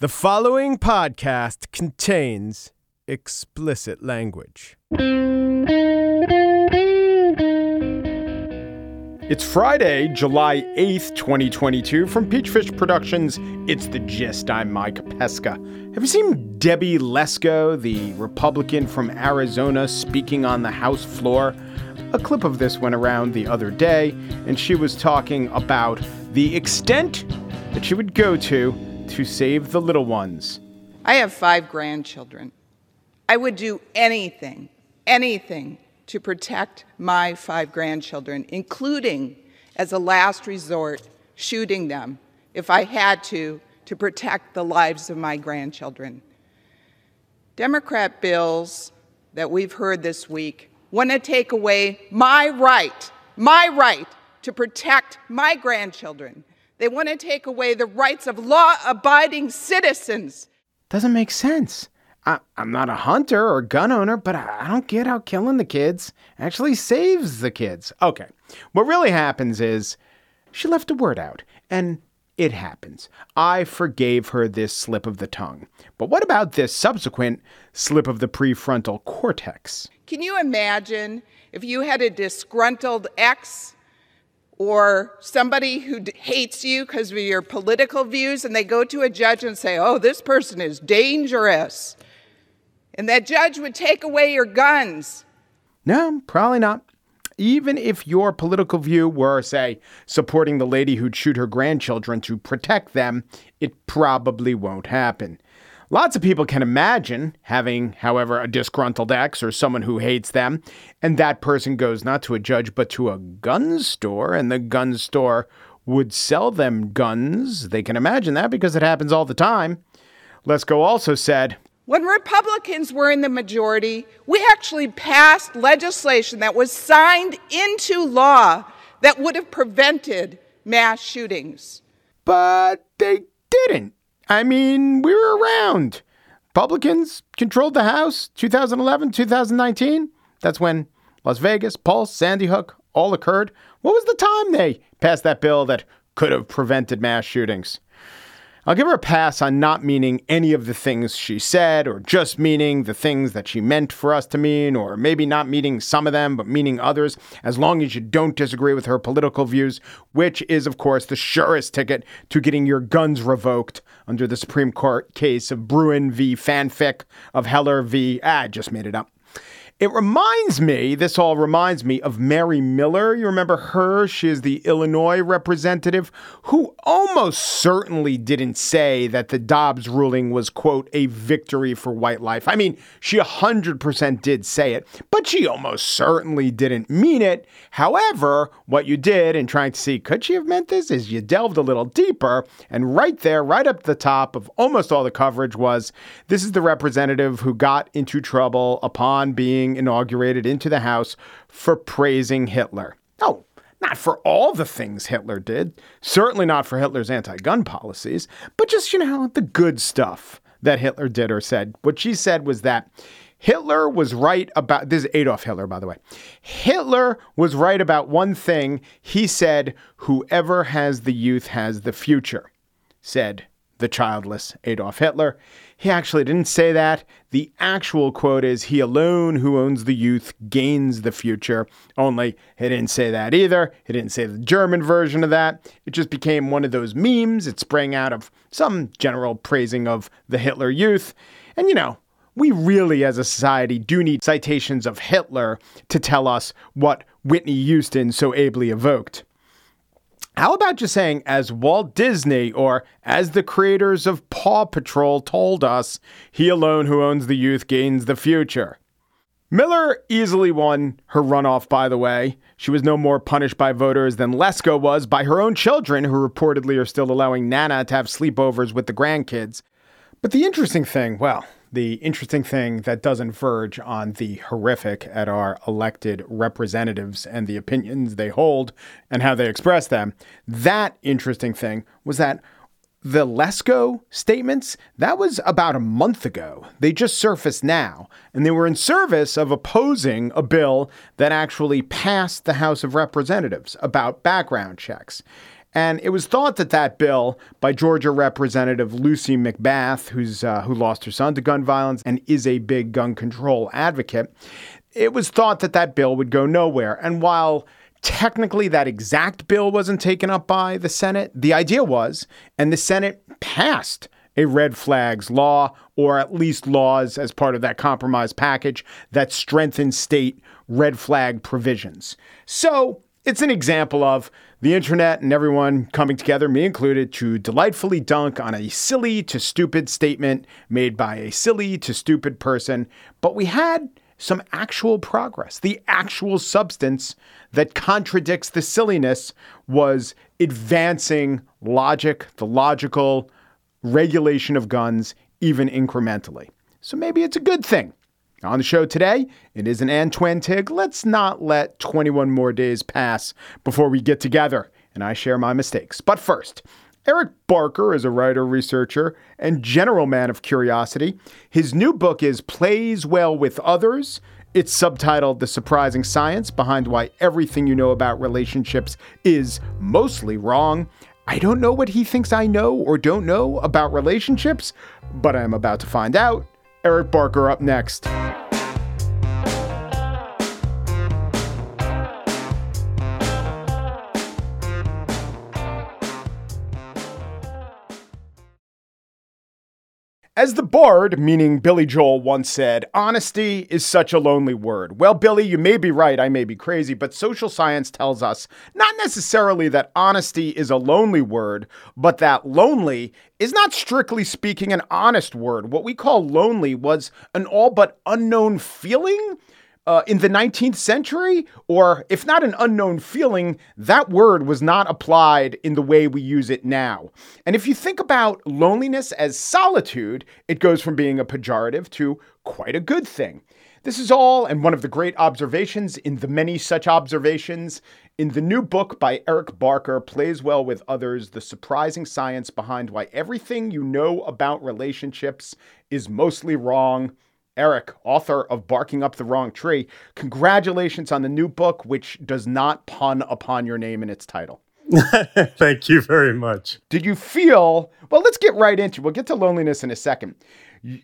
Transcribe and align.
The 0.00 0.06
following 0.06 0.78
podcast 0.78 1.72
contains 1.72 2.70
explicit 3.08 4.00
language. 4.00 4.76
It's 9.28 9.44
Friday, 9.44 10.06
July 10.14 10.60
8th, 10.78 11.16
2022. 11.16 12.06
From 12.06 12.30
Peachfish 12.30 12.78
Productions, 12.78 13.40
it's 13.68 13.88
The 13.88 13.98
Gist. 13.98 14.48
I'm 14.50 14.72
Mike 14.72 15.04
Pesca. 15.18 15.54
Have 15.94 16.04
you 16.04 16.06
seen 16.06 16.56
Debbie 16.60 16.98
Lesko, 16.98 17.82
the 17.82 18.12
Republican 18.12 18.86
from 18.86 19.10
Arizona, 19.10 19.88
speaking 19.88 20.44
on 20.44 20.62
the 20.62 20.70
House 20.70 21.04
floor? 21.04 21.56
A 22.12 22.20
clip 22.20 22.44
of 22.44 22.60
this 22.60 22.78
went 22.78 22.94
around 22.94 23.32
the 23.32 23.48
other 23.48 23.72
day, 23.72 24.10
and 24.46 24.60
she 24.60 24.76
was 24.76 24.94
talking 24.94 25.48
about 25.48 26.00
the 26.34 26.54
extent 26.54 27.24
that 27.72 27.84
she 27.84 27.94
would 27.94 28.14
go 28.14 28.36
to 28.36 28.87
to 29.08 29.24
save 29.24 29.72
the 29.72 29.80
little 29.80 30.04
ones. 30.04 30.60
I 31.04 31.14
have 31.14 31.32
five 31.32 31.68
grandchildren. 31.68 32.52
I 33.28 33.36
would 33.36 33.56
do 33.56 33.80
anything, 33.94 34.68
anything 35.06 35.78
to 36.06 36.20
protect 36.20 36.84
my 36.98 37.34
five 37.34 37.72
grandchildren, 37.72 38.46
including, 38.48 39.36
as 39.76 39.92
a 39.92 39.98
last 39.98 40.46
resort, 40.46 41.08
shooting 41.34 41.88
them 41.88 42.18
if 42.54 42.70
I 42.70 42.84
had 42.84 43.22
to, 43.24 43.60
to 43.86 43.96
protect 43.96 44.54
the 44.54 44.64
lives 44.64 45.10
of 45.10 45.16
my 45.16 45.36
grandchildren. 45.36 46.22
Democrat 47.56 48.20
bills 48.20 48.92
that 49.34 49.50
we've 49.50 49.72
heard 49.72 50.02
this 50.02 50.28
week 50.28 50.70
want 50.90 51.10
to 51.10 51.18
take 51.18 51.52
away 51.52 52.00
my 52.10 52.48
right, 52.48 53.12
my 53.36 53.68
right 53.68 54.08
to 54.42 54.52
protect 54.52 55.18
my 55.28 55.54
grandchildren 55.54 56.44
they 56.78 56.88
want 56.88 57.08
to 57.08 57.16
take 57.16 57.46
away 57.46 57.74
the 57.74 57.86
rights 57.86 58.26
of 58.26 58.38
law 58.38 58.74
abiding 58.86 59.50
citizens. 59.50 60.48
Doesn't 60.88 61.12
make 61.12 61.30
sense. 61.30 61.88
I, 62.24 62.40
am 62.56 62.70
not 62.70 62.88
a 62.88 62.94
hunter 62.94 63.48
or 63.48 63.62
gun 63.62 63.92
owner, 63.92 64.16
but 64.16 64.34
I, 64.34 64.58
I 64.60 64.68
don't 64.68 64.86
get 64.86 65.06
how 65.06 65.20
killing 65.20 65.56
the 65.56 65.64
kids 65.64 66.12
actually 66.38 66.74
saves 66.74 67.40
the 67.40 67.50
kids. 67.50 67.92
Okay. 68.02 68.26
What 68.72 68.86
really 68.86 69.10
happens 69.10 69.60
is 69.60 69.96
she 70.52 70.68
left 70.68 70.90
a 70.90 70.94
word 70.94 71.18
out, 71.18 71.42
and 71.70 72.00
it 72.36 72.52
happens. 72.52 73.08
I 73.36 73.64
forgave 73.64 74.28
her 74.28 74.46
this 74.46 74.72
slip 74.72 75.06
of 75.06 75.18
the 75.18 75.26
tongue. 75.26 75.66
But 75.98 76.08
what 76.08 76.22
about 76.22 76.52
this 76.52 76.74
subsequent 76.74 77.42
slip 77.72 78.06
of 78.06 78.20
the 78.20 78.28
prefrontal 78.28 79.04
cortex? 79.04 79.88
Can 80.06 80.22
you 80.22 80.38
imagine 80.38 81.22
if 81.52 81.64
you 81.64 81.80
had 81.80 82.00
a 82.00 82.10
disgruntled 82.10 83.08
ex 83.16 83.74
or 84.58 85.16
somebody 85.20 85.78
who 85.78 86.04
hates 86.14 86.64
you 86.64 86.84
because 86.84 87.12
of 87.12 87.18
your 87.18 87.42
political 87.42 88.04
views, 88.04 88.44
and 88.44 88.54
they 88.54 88.64
go 88.64 88.84
to 88.84 89.02
a 89.02 89.10
judge 89.10 89.44
and 89.44 89.56
say, 89.56 89.78
Oh, 89.78 89.98
this 89.98 90.20
person 90.20 90.60
is 90.60 90.80
dangerous. 90.80 91.96
And 92.94 93.08
that 93.08 93.26
judge 93.26 93.58
would 93.58 93.76
take 93.76 94.02
away 94.02 94.32
your 94.32 94.44
guns. 94.44 95.24
No, 95.86 96.20
probably 96.26 96.58
not. 96.58 96.82
Even 97.40 97.78
if 97.78 98.04
your 98.04 98.32
political 98.32 98.80
view 98.80 99.08
were, 99.08 99.40
say, 99.42 99.78
supporting 100.06 100.58
the 100.58 100.66
lady 100.66 100.96
who'd 100.96 101.14
shoot 101.14 101.36
her 101.36 101.46
grandchildren 101.46 102.20
to 102.22 102.36
protect 102.36 102.94
them, 102.94 103.22
it 103.60 103.86
probably 103.86 104.56
won't 104.56 104.88
happen. 104.88 105.40
Lots 105.90 106.16
of 106.16 106.20
people 106.20 106.44
can 106.44 106.60
imagine 106.60 107.34
having, 107.42 107.94
however, 107.94 108.40
a 108.40 108.46
disgruntled 108.46 109.10
ex 109.10 109.42
or 109.42 109.50
someone 109.50 109.82
who 109.82 109.98
hates 109.98 110.32
them, 110.32 110.62
and 111.00 111.16
that 111.16 111.40
person 111.40 111.76
goes 111.76 112.04
not 112.04 112.22
to 112.24 112.34
a 112.34 112.38
judge 112.38 112.74
but 112.74 112.90
to 112.90 113.08
a 113.08 113.18
gun 113.18 113.80
store, 113.80 114.34
and 114.34 114.52
the 114.52 114.58
gun 114.58 114.98
store 114.98 115.48
would 115.86 116.12
sell 116.12 116.50
them 116.50 116.92
guns. 116.92 117.70
They 117.70 117.82
can 117.82 117.96
imagine 117.96 118.34
that 118.34 118.50
because 118.50 118.76
it 118.76 118.82
happens 118.82 119.12
all 119.12 119.24
the 119.24 119.32
time. 119.32 119.82
Lesko 120.46 120.76
also 120.76 121.14
said, 121.14 121.56
when 121.86 122.04
Republicans 122.04 122.92
were 122.92 123.10
in 123.10 123.22
the 123.22 123.30
majority, 123.30 124.06
we 124.26 124.46
actually 124.50 124.88
passed 124.88 125.56
legislation 125.56 126.40
that 126.40 126.54
was 126.54 126.70
signed 126.70 127.38
into 127.48 128.04
law 128.04 128.64
that 129.00 129.18
would 129.18 129.36
have 129.36 129.50
prevented 129.50 130.38
mass 130.66 131.00
shootings. 131.00 131.80
But 132.26 132.84
they 132.98 133.22
didn't. 133.48 133.94
I 134.28 134.42
mean, 134.42 135.02
we 135.02 135.14
were 135.14 135.38
around. 135.38 136.02
Republicans 136.48 137.22
controlled 137.36 137.74
the 137.74 137.84
House 137.84 138.28
2011, 138.34 139.12
2019. 139.12 140.10
That's 140.42 140.60
when 140.60 140.86
Las 141.24 141.38
Vegas, 141.38 141.76
Pulse, 141.76 142.14
Sandy 142.14 142.46
Hook 142.46 142.76
all 142.92 143.14
occurred. 143.14 143.52
What 143.80 143.92
was 143.92 144.04
the 144.04 144.14
time 144.14 144.52
they 144.52 144.80
passed 145.00 145.22
that 145.24 145.40
bill 145.40 145.64
that 145.66 145.84
could 146.14 146.32
have 146.32 146.48
prevented 146.48 147.00
mass 147.00 147.24
shootings? 147.24 147.80
I'll 148.68 148.74
give 148.74 148.86
her 148.86 148.92
a 148.92 148.98
pass 148.98 149.40
on 149.40 149.58
not 149.58 149.82
meaning 149.82 150.20
any 150.28 150.52
of 150.52 150.66
the 150.66 150.74
things 150.74 151.16
she 151.16 151.38
said, 151.38 151.88
or 151.88 152.00
just 152.00 152.38
meaning 152.38 152.82
the 152.82 152.92
things 152.92 153.32
that 153.32 153.48
she 153.48 153.62
meant 153.62 153.94
for 153.94 154.12
us 154.12 154.26
to 154.26 154.36
mean, 154.36 154.76
or 154.76 154.94
maybe 154.94 155.24
not 155.24 155.48
meaning 155.48 155.80
some 155.80 156.06
of 156.06 156.12
them, 156.12 156.36
but 156.36 156.46
meaning 156.46 156.78
others, 156.78 157.16
as 157.42 157.56
long 157.56 157.80
as 157.80 157.94
you 157.94 158.02
don't 158.02 158.36
disagree 158.36 158.74
with 158.74 158.84
her 158.84 158.98
political 158.98 159.46
views, 159.46 159.80
which 160.12 160.42
is, 160.50 160.66
of 160.66 160.76
course, 160.76 161.06
the 161.06 161.16
surest 161.16 161.72
ticket 161.72 162.04
to 162.28 162.42
getting 162.42 162.66
your 162.66 162.80
guns 162.80 163.22
revoked 163.22 163.80
under 164.06 164.26
the 164.26 164.36
Supreme 164.36 164.70
Court 164.70 165.14
case 165.14 165.50
of 165.50 165.66
Bruen 165.66 166.10
v. 166.10 166.36
Fanfic 166.36 167.04
of 167.32 167.46
Heller 167.46 167.80
v. 167.80 168.20
Ah, 168.22 168.48
just 168.48 168.70
made 168.70 168.86
it 168.86 168.94
up. 168.94 169.10
It 169.80 169.92
reminds 169.92 170.60
me, 170.60 170.96
this 170.96 171.20
all 171.20 171.36
reminds 171.36 171.84
me 171.84 172.00
of 172.00 172.18
Mary 172.18 172.60
Miller. 172.60 173.14
You 173.14 173.26
remember 173.26 173.56
her? 173.56 174.08
She 174.08 174.26
is 174.26 174.40
the 174.40 174.56
Illinois 174.64 175.22
representative 175.22 176.10
who 176.42 176.74
almost 176.82 177.40
certainly 177.40 178.18
didn't 178.18 178.56
say 178.56 179.06
that 179.06 179.28
the 179.28 179.38
Dobbs 179.38 179.88
ruling 179.88 180.32
was, 180.32 180.50
quote, 180.50 180.88
a 180.92 181.06
victory 181.06 181.74
for 181.74 181.92
white 181.92 182.20
life. 182.20 182.48
I 182.48 182.56
mean, 182.56 182.76
she 182.98 183.18
100% 183.18 184.20
did 184.20 184.44
say 184.44 184.74
it, 184.74 184.84
but 185.12 185.28
she 185.28 185.46
almost 185.46 185.86
certainly 185.86 186.50
didn't 186.50 186.90
mean 186.90 187.22
it. 187.22 187.46
However, 187.70 188.50
what 188.66 188.86
you 188.86 188.96
did 188.96 189.36
in 189.36 189.46
trying 189.46 189.70
to 189.70 189.80
see, 189.80 190.00
could 190.00 190.24
she 190.24 190.34
have 190.34 190.46
meant 190.46 190.66
this, 190.66 190.90
is 190.90 191.12
you 191.12 191.20
delved 191.20 191.56
a 191.56 191.62
little 191.62 191.84
deeper. 191.84 192.44
And 192.68 192.96
right 192.96 193.16
there, 193.20 193.44
right 193.44 193.66
up 193.68 193.84
the 193.84 193.94
top 193.94 194.34
of 194.34 194.50
almost 194.56 194.90
all 194.90 195.04
the 195.04 195.12
coverage 195.12 195.54
was 195.54 195.92
this 196.26 196.42
is 196.42 196.50
the 196.50 196.62
representative 196.62 197.38
who 197.38 197.54
got 197.54 197.88
into 197.94 198.20
trouble 198.20 198.80
upon 198.82 199.34
being 199.34 199.67
being 199.68 199.76
inaugurated 199.76 200.46
into 200.46 200.68
the 200.68 200.80
House 200.80 201.16
for 201.48 201.76
praising 201.76 202.46
Hitler. 202.48 202.96
Oh, 203.20 203.44
not 203.80 203.96
for 203.96 204.18
all 204.18 204.54
the 204.54 204.64
things 204.64 205.06
Hitler 205.06 205.38
did, 205.38 205.80
certainly 206.00 206.46
not 206.46 206.66
for 206.66 206.78
Hitler's 206.78 207.10
anti 207.10 207.36
gun 207.36 207.64
policies, 207.64 208.26
but 208.56 208.68
just, 208.68 208.92
you 208.92 208.98
know, 208.98 209.30
the 209.34 209.42
good 209.42 209.80
stuff 209.80 210.40
that 210.62 210.80
Hitler 210.80 211.08
did 211.08 211.30
or 211.30 211.40
said. 211.40 211.74
What 211.82 211.98
she 211.98 212.14
said 212.14 212.46
was 212.46 212.62
that 212.62 212.90
Hitler 213.38 213.88
was 213.88 214.14
right 214.14 214.50
about 214.56 214.88
this 214.88 215.04
is 215.04 215.10
Adolf 215.14 215.44
Hitler, 215.44 215.68
by 215.68 215.78
the 215.78 215.86
way. 215.86 215.96
Hitler 216.40 217.18
was 217.36 217.54
right 217.54 217.80
about 217.80 218.08
one 218.08 218.34
thing. 218.34 218.80
He 219.00 219.28
said, 219.28 219.74
Whoever 219.98 220.64
has 220.64 221.02
the 221.02 221.12
youth 221.12 221.48
has 221.48 221.82
the 221.82 221.92
future, 221.92 222.50
said 223.00 223.46
the 223.78 223.88
childless 223.88 224.56
Adolf 224.64 224.98
Hitler. 224.98 225.38
He 225.80 225.92
actually 225.92 226.24
didn't 226.24 226.48
say 226.48 226.72
that. 226.72 227.04
The 227.30 227.52
actual 227.60 228.10
quote 228.10 228.44
is 228.44 228.64
He 228.64 228.80
alone 228.80 229.36
who 229.36 229.60
owns 229.60 229.84
the 229.84 229.94
youth 229.94 230.34
gains 230.50 231.02
the 231.02 231.12
future. 231.12 231.68
Only 231.96 232.36
he 232.56 232.68
didn't 232.68 232.90
say 232.90 233.12
that 233.12 233.32
either. 233.32 233.72
He 233.84 233.92
didn't 233.92 234.10
say 234.10 234.26
the 234.26 234.40
German 234.40 234.82
version 234.82 235.22
of 235.22 235.30
that. 235.30 235.72
It 235.86 235.92
just 235.92 236.10
became 236.10 236.50
one 236.50 236.64
of 236.64 236.72
those 236.72 236.96
memes. 236.96 237.46
It 237.46 237.60
sprang 237.60 237.94
out 237.94 238.12
of 238.12 238.28
some 238.50 238.90
general 238.98 239.36
praising 239.36 239.86
of 239.86 240.10
the 240.28 240.38
Hitler 240.38 240.68
youth. 240.68 241.14
And 241.56 241.68
you 241.68 241.74
know, 241.74 241.98
we 242.34 242.50
really 242.50 243.04
as 243.04 243.16
a 243.16 243.22
society 243.22 243.78
do 243.78 244.02
need 244.02 244.24
citations 244.24 244.84
of 244.84 244.98
Hitler 244.98 245.60
to 245.90 246.00
tell 246.00 246.26
us 246.26 246.52
what 246.74 247.04
Whitney 247.22 247.62
Houston 247.62 248.10
so 248.10 248.34
ably 248.34 248.70
evoked. 248.70 249.22
How 250.38 250.54
about 250.54 250.76
just 250.76 250.94
saying, 250.94 251.24
as 251.26 251.50
Walt 251.50 251.96
Disney 251.96 252.52
or 252.52 252.84
as 253.02 253.32
the 253.32 253.42
creators 253.42 254.06
of 254.06 254.30
Paw 254.30 254.66
Patrol 254.66 255.20
told 255.20 255.64
us, 255.64 255.98
he 256.30 256.48
alone 256.48 256.86
who 256.86 257.02
owns 257.02 257.26
the 257.26 257.36
youth 257.36 257.66
gains 257.66 258.04
the 258.04 258.14
future? 258.14 258.78
Miller 259.50 259.98
easily 260.08 260.52
won 260.52 261.00
her 261.06 261.24
runoff, 261.24 261.68
by 261.68 261.88
the 261.88 261.98
way. 261.98 262.38
She 262.56 262.70
was 262.70 262.84
no 262.84 262.96
more 262.96 263.18
punished 263.18 263.56
by 263.56 263.72
voters 263.72 264.14
than 264.14 264.32
Lesko 264.32 264.80
was 264.80 265.06
by 265.06 265.24
her 265.24 265.40
own 265.40 265.56
children, 265.56 266.04
who 266.04 266.12
reportedly 266.12 266.80
are 266.80 266.86
still 266.86 267.10
allowing 267.10 267.48
Nana 267.48 267.84
to 267.86 267.94
have 267.96 268.06
sleepovers 268.06 268.72
with 268.72 268.86
the 268.86 268.92
grandkids. 268.92 269.62
But 270.22 270.30
the 270.30 270.44
interesting 270.44 270.84
thing, 270.84 271.18
well, 271.18 271.44
the 271.72 271.94
interesting 271.94 272.42
thing 272.42 272.82
that 272.82 273.02
doesn't 273.02 273.32
verge 273.32 273.78
on 273.80 274.12
the 274.12 274.36
horrific 274.36 275.08
at 275.10 275.28
our 275.28 275.58
elected 275.66 276.24
representatives 276.28 277.26
and 277.26 277.46
the 277.46 277.56
opinions 277.56 278.16
they 278.16 278.28
hold 278.28 278.72
and 279.10 279.22
how 279.22 279.34
they 279.34 279.48
express 279.48 279.86
them. 279.86 280.14
That 280.46 280.96
interesting 281.02 281.54
thing 281.54 281.84
was 282.04 282.16
that 282.18 282.42
the 283.02 283.26
Lesko 283.26 284.00
statements, 284.10 284.76
that 284.96 285.18
was 285.18 285.40
about 285.46 285.76
a 285.76 285.80
month 285.80 286.26
ago. 286.26 286.66
They 286.80 286.92
just 286.92 287.16
surfaced 287.16 287.62
now, 287.62 288.08
and 288.34 288.44
they 288.44 288.50
were 288.50 288.66
in 288.66 288.74
service 288.74 289.36
of 289.36 289.52
opposing 289.52 290.32
a 290.34 290.42
bill 290.42 290.90
that 291.16 291.30
actually 291.30 291.82
passed 291.82 292.44
the 292.44 292.54
House 292.54 292.82
of 292.82 292.96
Representatives 292.96 293.76
about 293.80 294.24
background 294.24 294.78
checks. 294.78 295.22
And 295.74 296.00
it 296.02 296.08
was 296.10 296.26
thought 296.26 296.56
that 296.56 296.70
that 296.70 296.98
bill 296.98 297.38
by 297.60 297.72
Georgia 297.72 298.10
Representative 298.10 298.94
Lucy 298.94 299.36
McBath, 299.36 300.08
who's 300.08 300.42
uh, 300.42 300.62
who 300.62 300.74
lost 300.74 301.04
her 301.04 301.10
son 301.10 301.34
to 301.34 301.40
gun 301.40 301.64
violence 301.64 302.02
and 302.04 302.20
is 302.26 302.46
a 302.46 302.58
big 302.58 302.92
gun 302.92 303.14
control 303.14 303.70
advocate, 303.72 304.32
it 304.92 305.12
was 305.12 305.28
thought 305.28 305.60
that 305.60 305.74
that 305.74 305.94
bill 305.94 306.16
would 306.16 306.30
go 306.30 306.46
nowhere. 306.46 306.98
And 307.02 307.20
while 307.20 307.66
technically 308.00 308.68
that 308.68 308.88
exact 308.88 309.46
bill 309.48 309.70
wasn't 309.70 310.00
taken 310.00 310.30
up 310.30 310.46
by 310.46 310.78
the 310.78 310.88
Senate, 310.88 311.32
the 311.34 311.52
idea 311.52 311.84
was, 311.84 312.26
and 312.56 312.72
the 312.72 312.76
Senate 312.76 313.22
passed 313.40 314.08
a 314.36 314.46
red 314.46 314.76
flags 314.76 315.30
law, 315.30 315.74
or 315.96 316.18
at 316.18 316.32
least 316.32 316.66
laws 316.66 317.18
as 317.18 317.32
part 317.32 317.56
of 317.56 317.60
that 317.60 317.76
compromise 317.76 318.32
package 318.32 318.84
that 319.10 319.32
strengthen 319.32 319.90
state 319.90 320.40
red 320.68 320.96
flag 320.98 321.42
provisions. 321.42 322.16
So 322.46 323.02
it's 323.28 323.42
an 323.42 323.50
example 323.50 324.02
of 324.02 324.30
the 324.62 324.72
internet 324.72 325.20
and 325.20 325.34
everyone 325.34 325.84
coming 325.92 326.16
together, 326.16 326.48
me 326.48 326.64
included, 326.64 327.12
to 327.12 327.38
delightfully 327.38 328.00
dunk 328.00 328.40
on 328.40 328.54
a 328.54 328.70
silly 328.70 329.22
to 329.24 329.38
stupid 329.38 329.90
statement 329.90 330.46
made 330.70 330.96
by 330.96 331.16
a 331.16 331.30
silly 331.30 331.76
to 331.76 331.92
stupid 331.92 332.40
person. 332.40 332.88
But 333.20 333.34
we 333.34 333.44
had 333.44 333.86
some 334.16 334.42
actual 334.52 334.98
progress. 334.98 335.58
The 335.58 335.78
actual 335.88 336.38
substance 336.38 337.16
that 337.52 337.74
contradicts 337.74 338.48
the 338.48 338.62
silliness 338.62 339.34
was 339.66 340.14
advancing 340.40 341.42
logic, 341.60 342.26
the 342.36 342.46
logical 342.46 343.30
regulation 343.82 344.56
of 344.56 344.70
guns, 344.70 345.14
even 345.42 345.68
incrementally. 345.68 346.48
So 346.80 346.96
maybe 346.96 347.22
it's 347.24 347.36
a 347.36 347.40
good 347.40 347.62
thing. 347.62 347.92
On 348.44 348.58
the 348.58 348.64
show 348.64 348.86
today, 348.86 349.26
it 349.54 349.66
is 349.66 349.80
an 349.80 349.88
Antwentig. 349.88 350.70
Let's 350.70 351.04
not 351.04 351.42
let 351.42 351.78
21 351.80 352.30
more 352.30 352.52
days 352.52 352.84
pass 352.84 353.34
before 353.64 353.88
we 353.88 354.00
get 354.00 354.20
together 354.20 354.70
and 354.94 355.04
I 355.04 355.12
share 355.12 355.38
my 355.38 355.52
mistakes. 355.52 356.00
But 356.00 356.18
first, 356.18 356.62
Eric 357.06 357.30
Barker 357.46 357.94
is 357.94 358.04
a 358.04 358.10
writer, 358.10 358.44
researcher, 358.44 359.16
and 359.38 359.62
general 359.62 360.06
man 360.06 360.28
of 360.28 360.42
curiosity. 360.42 361.16
His 361.48 361.72
new 361.72 361.92
book 361.92 362.22
is 362.22 362.40
Plays 362.40 363.06
Well 363.06 363.38
with 363.38 363.60
Others. 363.60 364.20
It's 364.54 364.76
subtitled 364.76 365.38
The 365.38 365.46
Surprising 365.46 366.02
Science 366.02 366.50
Behind 366.50 366.88
Why 366.88 367.10
Everything 367.20 367.66
You 367.66 367.74
Know 367.74 367.90
About 367.90 368.20
Relationships 368.20 368.96
is 369.22 369.60
Mostly 369.78 370.36
Wrong. 370.36 370.88
I 371.28 371.38
don't 371.38 371.60
know 371.60 371.72
what 371.72 371.90
he 371.90 372.02
thinks 372.02 372.32
I 372.32 372.46
know 372.46 372.74
or 372.74 372.98
don't 372.98 373.24
know 373.24 373.58
about 373.60 373.92
relationships, 373.92 374.72
but 375.14 375.36
I'm 375.36 375.54
about 375.54 375.78
to 375.80 375.86
find 375.86 376.16
out. 376.16 376.44
Eric 376.84 377.10
Barker 377.10 377.50
up 377.50 377.60
next. 377.60 378.06
As 390.38 390.54
the 390.54 390.62
bard, 390.62 391.18
meaning 391.18 391.58
Billy 391.58 391.84
Joel, 391.84 392.20
once 392.20 392.48
said, 392.48 392.84
honesty 392.94 393.66
is 393.70 393.84
such 393.84 394.12
a 394.12 394.20
lonely 394.20 394.54
word. 394.54 395.00
Well, 395.00 395.14
Billy, 395.14 395.42
you 395.44 395.58
may 395.58 395.76
be 395.78 395.90
right, 395.90 396.20
I 396.20 396.28
may 396.28 396.44
be 396.44 396.54
crazy, 396.54 396.94
but 396.94 397.12
social 397.12 397.48
science 397.48 397.90
tells 397.90 398.22
us 398.22 398.46
not 398.72 398.94
necessarily 398.98 399.68
that 399.70 399.90
honesty 399.96 400.50
is 400.50 400.70
a 400.70 400.76
lonely 400.76 401.22
word, 401.22 401.66
but 401.96 402.18
that 402.18 402.46
lonely 402.46 403.12
is 403.40 403.52
not 403.52 403.72
strictly 403.72 404.22
speaking 404.22 404.72
an 404.72 404.82
honest 404.92 405.34
word. 405.34 405.72
What 405.72 405.82
we 405.82 405.92
call 405.92 406.24
lonely 406.24 406.76
was 406.76 407.10
an 407.34 407.44
all 407.44 407.70
but 407.70 407.98
unknown 408.06 408.60
feeling 408.60 409.38
uh, 409.88 410.02
in 410.06 410.18
the 410.18 410.28
19th 410.28 410.74
century, 410.74 411.46
or 411.66 412.04
if 412.10 412.26
not 412.26 412.44
an 412.44 412.54
unknown 412.58 412.98
feeling, 412.98 413.56
that 413.78 414.10
word 414.10 414.46
was 414.46 414.60
not 414.60 414.88
applied 414.88 415.54
in 415.64 415.72
the 415.72 415.82
way 415.82 416.06
we 416.06 416.20
use 416.20 416.50
it 416.50 416.62
now. 416.62 417.08
And 417.46 417.56
if 417.56 417.66
you 417.66 417.74
think 417.74 417.98
about 417.98 418.46
loneliness 418.46 419.12
as 419.12 419.38
solitude, 419.38 420.26
it 420.46 420.60
goes 420.60 420.82
from 420.82 420.94
being 420.94 421.18
a 421.18 421.24
pejorative 421.24 421.88
to 421.92 422.20
quite 422.44 422.76
a 422.76 422.80
good 422.80 423.08
thing. 423.08 423.40
This 423.82 423.98
is 423.98 424.10
all, 424.10 424.44
and 424.44 424.62
one 424.62 424.74
of 424.74 424.82
the 424.82 424.88
great 424.88 425.14
observations 425.16 425.96
in 425.96 426.16
the 426.16 426.28
many 426.28 426.58
such 426.58 426.86
observations 426.86 427.80
in 428.18 428.28
the 428.28 428.42
new 428.42 428.60
book 428.60 429.00
by 429.00 429.22
Eric 429.26 429.58
Barker, 429.58 430.00
Plays 430.00 430.42
Well 430.42 430.62
with 430.62 430.82
Others 430.86 431.30
The 431.30 431.40
Surprising 431.40 432.04
Science 432.04 432.50
Behind 432.50 432.90
Why 432.90 433.08
Everything 433.14 433.70
You 433.70 433.82
Know 433.82 434.20
About 434.24 434.62
Relationships 434.62 435.56
is 435.90 436.10
Mostly 436.10 436.56
Wrong. 436.56 437.12
Eric, 437.58 437.92
author 438.04 438.44
of 438.44 438.66
Barking 438.66 439.02
Up 439.02 439.16
the 439.16 439.24
Wrong 439.24 439.50
Tree, 439.50 439.88
congratulations 440.14 441.12
on 441.12 441.22
the 441.22 441.28
new 441.28 441.48
book, 441.48 441.84
which 441.84 442.18
does 442.24 442.46
not 442.46 442.86
pun 442.86 443.22
upon 443.22 443.66
your 443.66 443.76
name 443.76 444.02
in 444.02 444.08
its 444.08 444.24
title. 444.24 444.62
Thank 445.58 445.88
you 445.88 446.00
very 446.00 446.32
much. 446.32 446.78
Did 446.88 447.04
you 447.04 447.14
feel, 447.14 447.90
well, 448.10 448.22
let's 448.22 448.38
get 448.38 448.54
right 448.54 448.78
into 448.78 449.02
We'll 449.02 449.12
get 449.12 449.26
to 449.26 449.34
loneliness 449.34 449.84
in 449.84 449.90
a 449.90 449.96
second. 449.96 450.36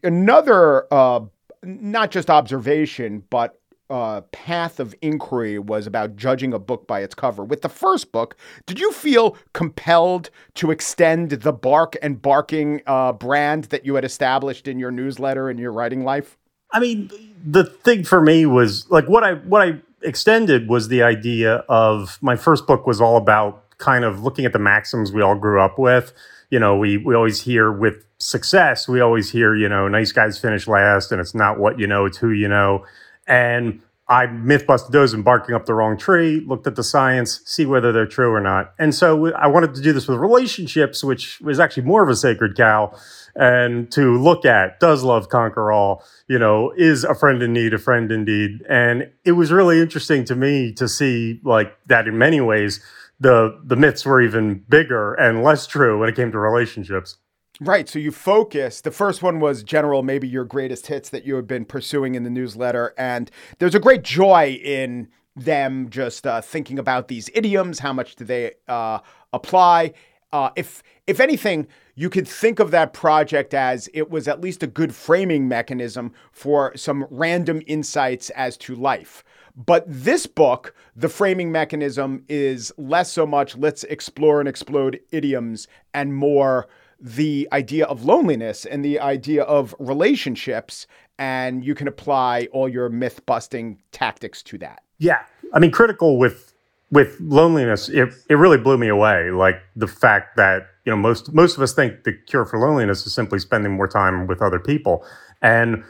Another, 0.03 0.87
uh, 0.93 1.21
not 1.63 2.11
just 2.11 2.31
observation, 2.31 3.25
but 3.29 3.61
uh, 3.91 4.23
path 4.33 4.81
of 4.81 4.95
inquiry 5.03 5.59
was 5.59 5.87
about 5.87 6.17
judging 6.17 6.55
a 6.55 6.59
book 6.59 6.87
by 6.87 7.01
its 7.01 7.15
cover. 7.15 7.45
With 7.45 7.63
the 7.63 7.69
first 7.69 8.13
book, 8.13 8.37
did 8.67 8.81
you 8.81 8.93
feel 8.93 9.37
compelled 9.53 10.31
to 10.55 10.71
extend 10.71 11.31
the 11.31 11.53
bark 11.53 11.97
and 12.01 12.21
barking 12.21 12.81
uh, 12.87 13.13
brand 13.13 13.65
that 13.65 13.85
you 13.85 13.97
had 13.97 14.05
established 14.05 14.67
in 14.67 14.79
your 14.79 14.91
newsletter 14.91 15.51
and 15.51 15.61
your 15.61 15.73
writing 15.73 16.05
life? 16.05 16.39
I 16.75 16.81
mean, 16.81 17.11
the 17.43 17.65
thing 17.65 18.05
for 18.05 18.21
me 18.21 18.45
was 18.45 18.91
like 18.91 19.09
what 19.09 19.25
I 19.25 19.35
what 19.35 19.63
I 19.63 19.81
extended 20.03 20.69
was 20.69 20.89
the 20.89 21.03
idea 21.03 21.65
of 21.69 22.19
my 22.21 22.37
first 22.37 22.67
book 22.67 22.87
was 22.87 23.01
all 23.01 23.17
about 23.17 23.79
kind 23.79 24.05
of 24.05 24.23
looking 24.23 24.45
at 24.45 24.53
the 24.53 24.59
maxims 24.59 25.13
we 25.13 25.23
all 25.23 25.37
grew 25.37 25.61
up 25.61 25.79
with. 25.79 26.13
You 26.51 26.59
know, 26.59 26.77
we 26.77 26.99
we 26.99 27.15
always 27.15 27.41
hear 27.43 27.73
with 27.73 28.05
success, 28.19 28.89
we 28.89 29.01
always 29.01 29.31
hear, 29.31 29.55
you 29.55 29.69
know, 29.69 29.87
nice 29.87 30.11
guys 30.11 30.37
finish 30.39 30.67
last 30.67 31.13
and 31.13 31.21
it's 31.21 31.35
not 31.35 31.59
what 31.59 31.79
you 31.79 31.87
know, 31.87 32.07
it's 32.07 32.19
who 32.19 32.31
you 32.31 32.49
know. 32.49 32.85
And 33.27 33.81
I 34.07 34.27
myth 34.27 34.67
busted 34.67 34.93
those 34.93 35.15
and 35.15 35.25
barking 35.25 35.55
up 35.55 35.65
the 35.65 35.75
wrong 35.75 35.97
tree, 35.97 36.41
looked 36.41 36.67
at 36.67 36.77
the 36.77 36.85
science, 36.85 37.41
see 37.47 37.65
whether 37.65 37.91
they're 37.93 38.07
true 38.07 38.33
or 38.33 38.41
not. 38.41 38.75
And 38.79 38.95
so 38.95 39.33
I 39.35 39.47
wanted 39.47 39.75
to 39.77 39.81
do 39.81 39.93
this 39.93 40.07
with 40.07 40.19
relationships, 40.19 41.03
which 41.03 41.41
was 41.41 41.59
actually 41.59 41.85
more 41.85 42.03
of 42.03 42.09
a 42.11 42.17
sacred 42.17 42.57
cow, 42.57 42.95
and 43.37 43.91
to 43.93 44.17
look 44.17 44.45
at 44.45 44.81
does 44.81 45.03
love 45.03 45.29
conquer 45.29 45.73
all? 45.73 46.05
You 46.29 46.39
know, 46.39 46.73
is 46.77 47.05
a 47.05 47.15
friend 47.15 47.43
in 47.43 47.53
need 47.53 47.75
a 47.75 47.79
friend 47.79 48.11
indeed? 48.11 48.63
And 48.69 49.11
it 49.25 49.33
was 49.33 49.53
really 49.53 49.81
interesting 49.81 50.25
to 50.27 50.35
me 50.35 50.73
to 50.75 50.89
see 50.89 51.41
like 51.45 51.77
that 51.87 52.09
in 52.09 52.19
many 52.19 52.41
ways 52.41 52.81
the 53.21 53.59
the 53.65 53.77
myths 53.77 54.05
were 54.05 54.21
even 54.21 54.65
bigger 54.69 55.15
and 55.15 55.43
less 55.43 55.67
true 55.67 55.99
when 55.99 56.09
it 56.09 56.17
came 56.17 56.33
to 56.33 56.39
relationships. 56.39 57.19
Right. 57.61 57.89
So 57.89 58.01
you 58.01 58.11
focus. 58.11 58.81
The 58.81 58.91
first 58.91 59.23
one 59.23 59.39
was 59.39 59.63
general, 59.63 60.03
maybe 60.03 60.27
your 60.27 60.45
greatest 60.45 60.89
hits 60.89 61.11
that 61.11 61.25
you 61.25 61.37
have 61.37 61.47
been 61.47 61.65
pursuing 61.65 62.17
in 62.17 62.25
the 62.25 62.31
newsletter. 62.31 62.93
And 62.99 63.31
there's 63.59 63.77
a 63.77 63.81
great 63.81 64.03
joy 64.03 64.59
in 64.63 65.09
them 65.37 65.89
just 65.89 66.27
uh, 66.27 66.41
thinking 66.41 66.79
about 66.79 67.07
these 67.09 67.31
idioms. 67.33 67.79
How 67.79 67.93
much 67.93 68.17
do 68.17 68.25
they 68.25 68.53
uh, 68.67 68.99
apply? 69.33 69.93
Uh, 70.33 70.51
if 70.57 70.83
if 71.07 71.21
anything, 71.21 71.69
you 71.95 72.11
could 72.11 72.27
think 72.27 72.59
of 72.59 72.71
that 72.71 72.93
project 72.93 73.55
as 73.55 73.89
it 73.95 74.11
was 74.11 74.29
at 74.29 74.41
least 74.41 74.63
a 74.63 74.67
good 74.67 74.95
framing 74.95 75.49
mechanism 75.49 76.13
for 76.33 76.77
some 76.77 77.07
random 77.11 77.63
insights 77.67 78.31
as 78.31 78.57
to 78.59 78.75
life. 78.75 79.23
But 79.57 79.85
this 79.87 80.27
book, 80.27 80.75
the 80.97 81.09
framing 81.09 81.53
mechanism 81.53 82.25
is 82.29 82.73
less 82.77 83.13
so 83.13 83.27
much 83.27 83.57
let's 83.57 83.85
explore 83.85 84.41
and 84.41 84.49
explode 84.49 85.01
idioms 85.13 85.69
and 85.93 86.15
more 86.15 86.69
the 87.01 87.49
idea 87.53 87.85
of 87.87 88.05
loneliness 88.05 88.65
and 88.65 88.85
the 88.85 88.99
idea 88.99 89.43
of 89.45 89.75
relationships, 89.79 90.87
and 91.19 91.65
you 91.65 91.75
can 91.75 91.87
apply 91.87 92.49
all 92.53 92.69
your 92.69 92.89
myth 92.89 93.25
busting 93.27 93.79
tactics 93.93 94.43
to 94.43 94.59
that. 94.59 94.83
Yeah. 94.99 95.23
I 95.53 95.59
mean, 95.59 95.71
critical 95.71 96.19
with 96.19 96.54
with 96.95 97.19
loneliness, 97.21 97.89
it, 97.89 98.15
it 98.31 98.35
really 98.35 98.57
blew 98.57 98.79
me 98.79 98.87
away. 98.89 99.31
Like 99.33 99.57
the 99.75 99.89
fact 99.89 100.37
that, 100.37 100.69
you 100.85 100.93
know, 100.93 100.97
most 100.97 101.33
most 101.35 101.57
of 101.57 101.63
us 101.63 101.73
think 101.75 102.05
the 102.05 102.13
cure 102.13 102.45
for 102.45 102.59
loneliness 102.59 103.05
is 103.05 103.13
simply 103.13 103.41
spending 103.41 103.73
more 103.73 103.89
time 103.89 104.29
with 104.29 104.41
other 104.41 104.61
people. 104.61 105.05
And 105.43 105.83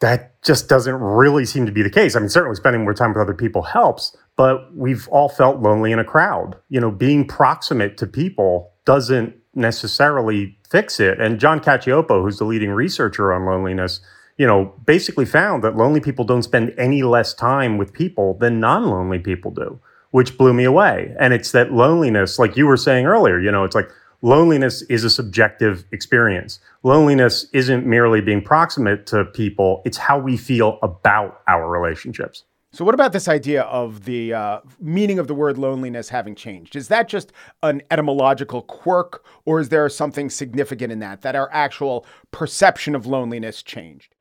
that 0.00 0.40
just 0.42 0.68
doesn't 0.68 0.94
really 0.94 1.46
seem 1.46 1.64
to 1.66 1.72
be 1.72 1.82
the 1.82 1.90
case. 1.90 2.14
I 2.14 2.20
mean, 2.20 2.28
certainly 2.28 2.56
spending 2.56 2.84
more 2.84 2.94
time 2.94 3.10
with 3.10 3.22
other 3.22 3.34
people 3.34 3.62
helps, 3.62 4.14
but 4.36 4.74
we've 4.76 5.08
all 5.08 5.30
felt 5.30 5.60
lonely 5.60 5.92
in 5.92 5.98
a 5.98 6.04
crowd. 6.04 6.56
You 6.68 6.80
know, 6.80 6.90
being 6.90 7.26
proximate 7.26 7.96
to 7.96 8.06
people 8.06 8.70
doesn't 8.84 9.34
necessarily 9.54 10.58
fix 10.70 11.00
it. 11.00 11.18
And 11.20 11.40
John 11.40 11.58
Cacioppo, 11.58 12.22
who's 12.22 12.38
the 12.38 12.44
leading 12.44 12.70
researcher 12.70 13.32
on 13.32 13.46
loneliness, 13.46 14.00
you 14.36 14.46
know, 14.46 14.74
basically 14.84 15.24
found 15.24 15.64
that 15.64 15.76
lonely 15.76 16.00
people 16.00 16.24
don't 16.24 16.44
spend 16.44 16.74
any 16.78 17.02
less 17.02 17.34
time 17.34 17.78
with 17.78 17.92
people 17.92 18.34
than 18.34 18.60
non-lonely 18.60 19.18
people 19.18 19.50
do, 19.50 19.80
which 20.10 20.38
blew 20.38 20.52
me 20.52 20.64
away. 20.64 21.14
And 21.20 21.34
it's 21.34 21.52
that 21.52 21.72
loneliness, 21.72 22.38
like 22.38 22.56
you 22.56 22.66
were 22.66 22.76
saying 22.76 23.06
earlier, 23.06 23.38
you 23.38 23.50
know, 23.50 23.64
it's 23.64 23.74
like 23.74 23.90
loneliness 24.22 24.82
is 24.82 25.04
a 25.04 25.10
subjective 25.10 25.84
experience. 25.92 26.60
Loneliness 26.82 27.46
isn't 27.52 27.86
merely 27.86 28.20
being 28.20 28.42
proximate 28.42 29.06
to 29.06 29.24
people, 29.26 29.82
it's 29.84 29.98
how 29.98 30.18
we 30.18 30.36
feel 30.36 30.78
about 30.82 31.42
our 31.46 31.68
relationships. 31.68 32.44
So, 32.70 32.84
what 32.84 32.94
about 32.94 33.12
this 33.12 33.28
idea 33.28 33.62
of 33.62 34.04
the 34.04 34.34
uh, 34.34 34.60
meaning 34.78 35.18
of 35.18 35.26
the 35.26 35.34
word 35.34 35.56
loneliness 35.56 36.10
having 36.10 36.34
changed? 36.34 36.76
Is 36.76 36.88
that 36.88 37.08
just 37.08 37.32
an 37.62 37.80
etymological 37.90 38.60
quirk, 38.60 39.24
or 39.46 39.58
is 39.58 39.70
there 39.70 39.88
something 39.88 40.28
significant 40.28 40.92
in 40.92 40.98
that, 40.98 41.22
that 41.22 41.34
our 41.34 41.48
actual 41.50 42.04
perception 42.30 42.94
of 42.94 43.06
loneliness 43.06 43.62
changed? 43.62 44.14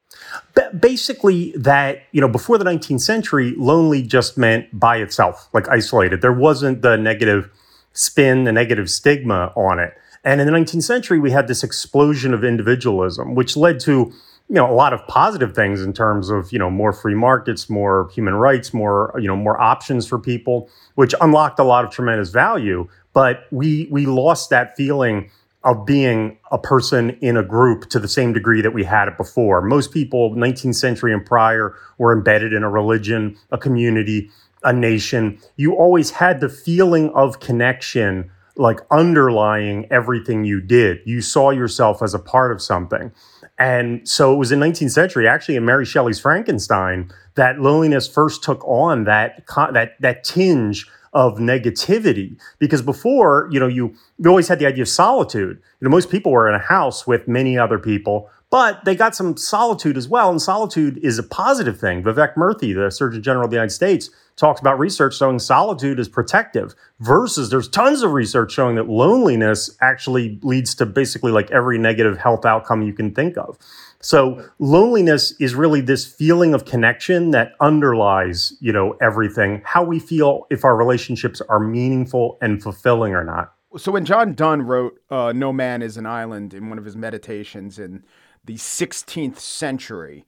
Basically, 0.80 1.52
that, 1.58 2.04
you 2.12 2.22
know, 2.22 2.28
before 2.28 2.58
the 2.58 2.66
19th 2.66 3.02
century, 3.02 3.54
lonely 3.58 4.02
just 4.02 4.38
meant 4.38 4.68
by 4.78 4.98
itself, 4.98 5.50
like 5.54 5.68
isolated. 5.70 6.22
There 6.22 6.34
wasn't 6.34 6.82
the 6.82 6.98
negative 6.98 7.50
spin, 7.94 8.44
the 8.44 8.52
negative 8.52 8.90
stigma 8.90 9.52
on 9.56 9.80
it. 9.80 9.94
And 10.24 10.42
in 10.42 10.48
the 10.48 10.54
19th 10.54 10.84
century, 10.84 11.20
we 11.20 11.32
had 11.32 11.48
this 11.48 11.64
explosion 11.64 12.34
of 12.34 12.44
individualism, 12.44 13.36
which 13.36 13.56
led 13.56 13.80
to 13.82 14.14
you 14.50 14.56
know 14.56 14.70
a 14.70 14.74
lot 14.74 14.94
of 14.94 15.06
positive 15.08 15.54
things 15.54 15.82
in 15.82 15.94
terms 15.94 16.30
of 16.30 16.52
you 16.52 16.60
know 16.60 16.70
more 16.70 16.94
free 16.94 17.16
markets 17.16 17.70
more 17.70 18.10
human 18.14 18.34
rights 18.34 18.74
more 18.74 19.14
you 19.20 19.28
know 19.28 19.36
more 19.36 19.60
options 19.60 20.08
for 20.08 20.18
people 20.18 20.70
which 20.96 21.14
unlocked 21.20 21.60
a 21.60 21.64
lot 21.64 21.84
of 21.84 21.92
tremendous 21.92 22.30
value 22.30 22.88
but 23.14 23.46
we 23.52 23.88
we 23.92 24.06
lost 24.06 24.50
that 24.50 24.76
feeling 24.78 25.30
of 25.64 25.86
being 25.86 26.38
a 26.52 26.58
person 26.58 27.12
in 27.22 27.36
a 27.36 27.44
group 27.44 27.90
to 27.90 28.00
the 28.00 28.08
same 28.08 28.32
degree 28.32 28.62
that 28.62 28.74
we 28.74 28.84
had 28.84 29.08
it 29.08 29.18
before. 29.18 29.62
Most 29.62 29.92
people 29.92 30.32
19th 30.36 30.76
century 30.76 31.14
and 31.14 31.26
prior 31.26 31.76
were 31.98 32.14
embedded 32.14 32.54
in 32.54 32.64
a 32.64 32.70
religion 32.70 33.38
a 33.52 33.58
community 33.58 34.30
a 34.64 34.74
nation. 34.74 35.40
You 35.56 35.76
always 35.76 36.12
had 36.12 36.40
the 36.40 36.50
feeling 36.50 37.10
of 37.12 37.40
connection 37.40 38.32
like 38.56 38.80
underlying 38.90 39.88
everything 39.92 40.44
you 40.44 40.60
did. 40.60 41.00
You 41.06 41.22
saw 41.22 41.52
yourself 41.52 42.02
as 42.02 42.14
a 42.14 42.20
part 42.20 42.52
of 42.52 42.62
something. 42.62 43.12
And 43.60 44.08
so 44.08 44.34
it 44.34 44.38
was 44.38 44.52
in 44.52 44.60
19th 44.60 44.92
century, 44.92 45.28
actually 45.28 45.56
in 45.56 45.66
Mary 45.66 45.86
Shelley's 45.86 46.20
Frankenstein, 46.20 47.12
that 47.36 47.60
loneliness 47.60 48.08
first 48.08 48.44
took 48.44 48.68
on 48.68 49.04
that 49.06 49.44
that 49.74 49.96
that 50.00 50.24
tinge 50.24 50.88
of 51.18 51.40
negativity. 51.40 52.40
Because 52.60 52.84
before, 52.84 53.50
you 53.52 53.60
know, 53.60 53.66
you, 53.66 53.96
you 54.20 54.30
always 54.30 54.48
had 54.48 54.60
the 54.60 54.68
idea 54.68 54.84
of 54.84 54.88
solitude. 54.88 55.60
You 55.82 55.86
know, 55.86 55.90
most 55.90 56.12
people 56.12 56.32
were 56.32 56.48
in 56.48 56.54
a 56.54 56.64
house 56.64 57.08
with 57.08 57.28
many 57.28 57.58
other 57.58 57.80
people, 57.80 58.30
but 58.52 58.86
they 58.86 58.94
got 58.94 59.16
some 59.16 59.36
solitude 59.36 59.98
as 59.98 60.08
well. 60.08 60.30
And 60.30 60.40
solitude 60.40 61.00
is 61.00 61.18
a 61.18 61.24
positive 61.24 61.80
thing. 61.80 62.04
Vivek 62.04 62.36
Murthy, 62.36 62.76
the 62.76 62.92
Surgeon 62.92 63.24
General 63.24 63.46
of 63.46 63.50
the 63.50 63.56
United 63.56 63.74
States, 63.74 64.12
talks 64.36 64.62
about 64.62 64.78
research 64.78 65.18
showing 65.18 65.40
solitude 65.40 66.00
is 66.00 66.08
protective 66.08 66.76
versus 67.00 67.50
there's 67.50 67.68
tons 67.68 68.04
of 68.04 68.12
research 68.12 68.52
showing 68.52 68.76
that 68.76 68.88
loneliness 68.88 69.76
actually 69.82 70.40
leads 70.44 70.76
to 70.76 70.86
basically 70.86 71.32
like 71.32 71.50
every 71.50 71.80
negative 71.80 72.20
health 72.20 72.46
outcome 72.46 72.84
you 72.84 72.94
can 72.94 73.12
think 73.12 73.36
of. 73.38 73.58
So 74.00 74.48
loneliness 74.60 75.34
is 75.40 75.56
really 75.56 75.82
this 75.82 76.06
feeling 76.06 76.54
of 76.54 76.66
connection 76.66 77.32
that 77.32 77.54
underlies, 77.60 78.54
you 78.60 78.72
know, 78.72 78.96
everything, 79.02 79.62
how 79.66 79.84
we 79.84 80.00
feel 80.00 80.46
if 80.50 80.64
our 80.64 80.76
relationships 80.76 81.42
are 81.50 81.60
meaningful 81.60 82.38
and 82.42 82.62
fulfilling 82.62 83.14
or 83.14 83.24
not. 83.24 83.54
So 83.78 83.92
when 83.92 84.06
John 84.06 84.34
Donne 84.34 84.62
wrote 84.62 85.00
uh, 85.10 85.34
No 85.36 85.52
Man 85.52 85.82
is 85.82 85.98
an 85.98 86.06
Island 86.06 86.54
in 86.54 86.70
one 86.70 86.78
of 86.78 86.86
his 86.86 86.96
meditations 86.96 87.80
in 87.80 88.04
the 88.46 88.56
16th 88.56 89.40
century, 89.40 90.26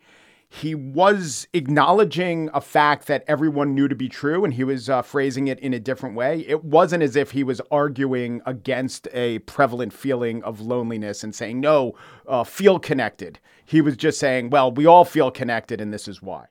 he 0.51 0.73
was 0.73 1.47
acknowledging 1.53 2.49
a 2.55 2.59
fact 2.59 3.05
that 3.05 3.23
everyone 3.27 3.75
knew 3.75 3.87
to 3.87 3.95
be 3.95 4.09
true 4.09 4.43
and 4.43 4.55
he 4.55 4.63
was 4.63 4.89
uh, 4.89 5.03
phrasing 5.03 5.47
it 5.47 5.59
in 5.59 5.75
a 5.75 5.79
different 5.79 6.15
way. 6.15 6.43
It 6.47 6.63
wasn't 6.63 7.03
as 7.03 7.15
if 7.15 7.31
he 7.31 7.43
was 7.43 7.61
arguing 7.69 8.41
against 8.47 9.07
a 9.13 9.39
prevalent 9.39 9.93
feeling 9.93 10.43
of 10.43 10.59
loneliness 10.59 11.23
and 11.23 11.35
saying, 11.35 11.59
no, 11.59 11.93
uh, 12.27 12.43
feel 12.43 12.79
connected. 12.79 13.39
He 13.69 13.81
was 13.81 13.95
just 13.95 14.19
saying, 14.19 14.49
well, 14.49 14.71
we 14.71 14.85
all 14.85 15.05
feel 15.05 15.29
connected 15.31 15.79
and 15.79 15.93
this 15.93 16.07
is 16.07 16.21
why. 16.21 16.45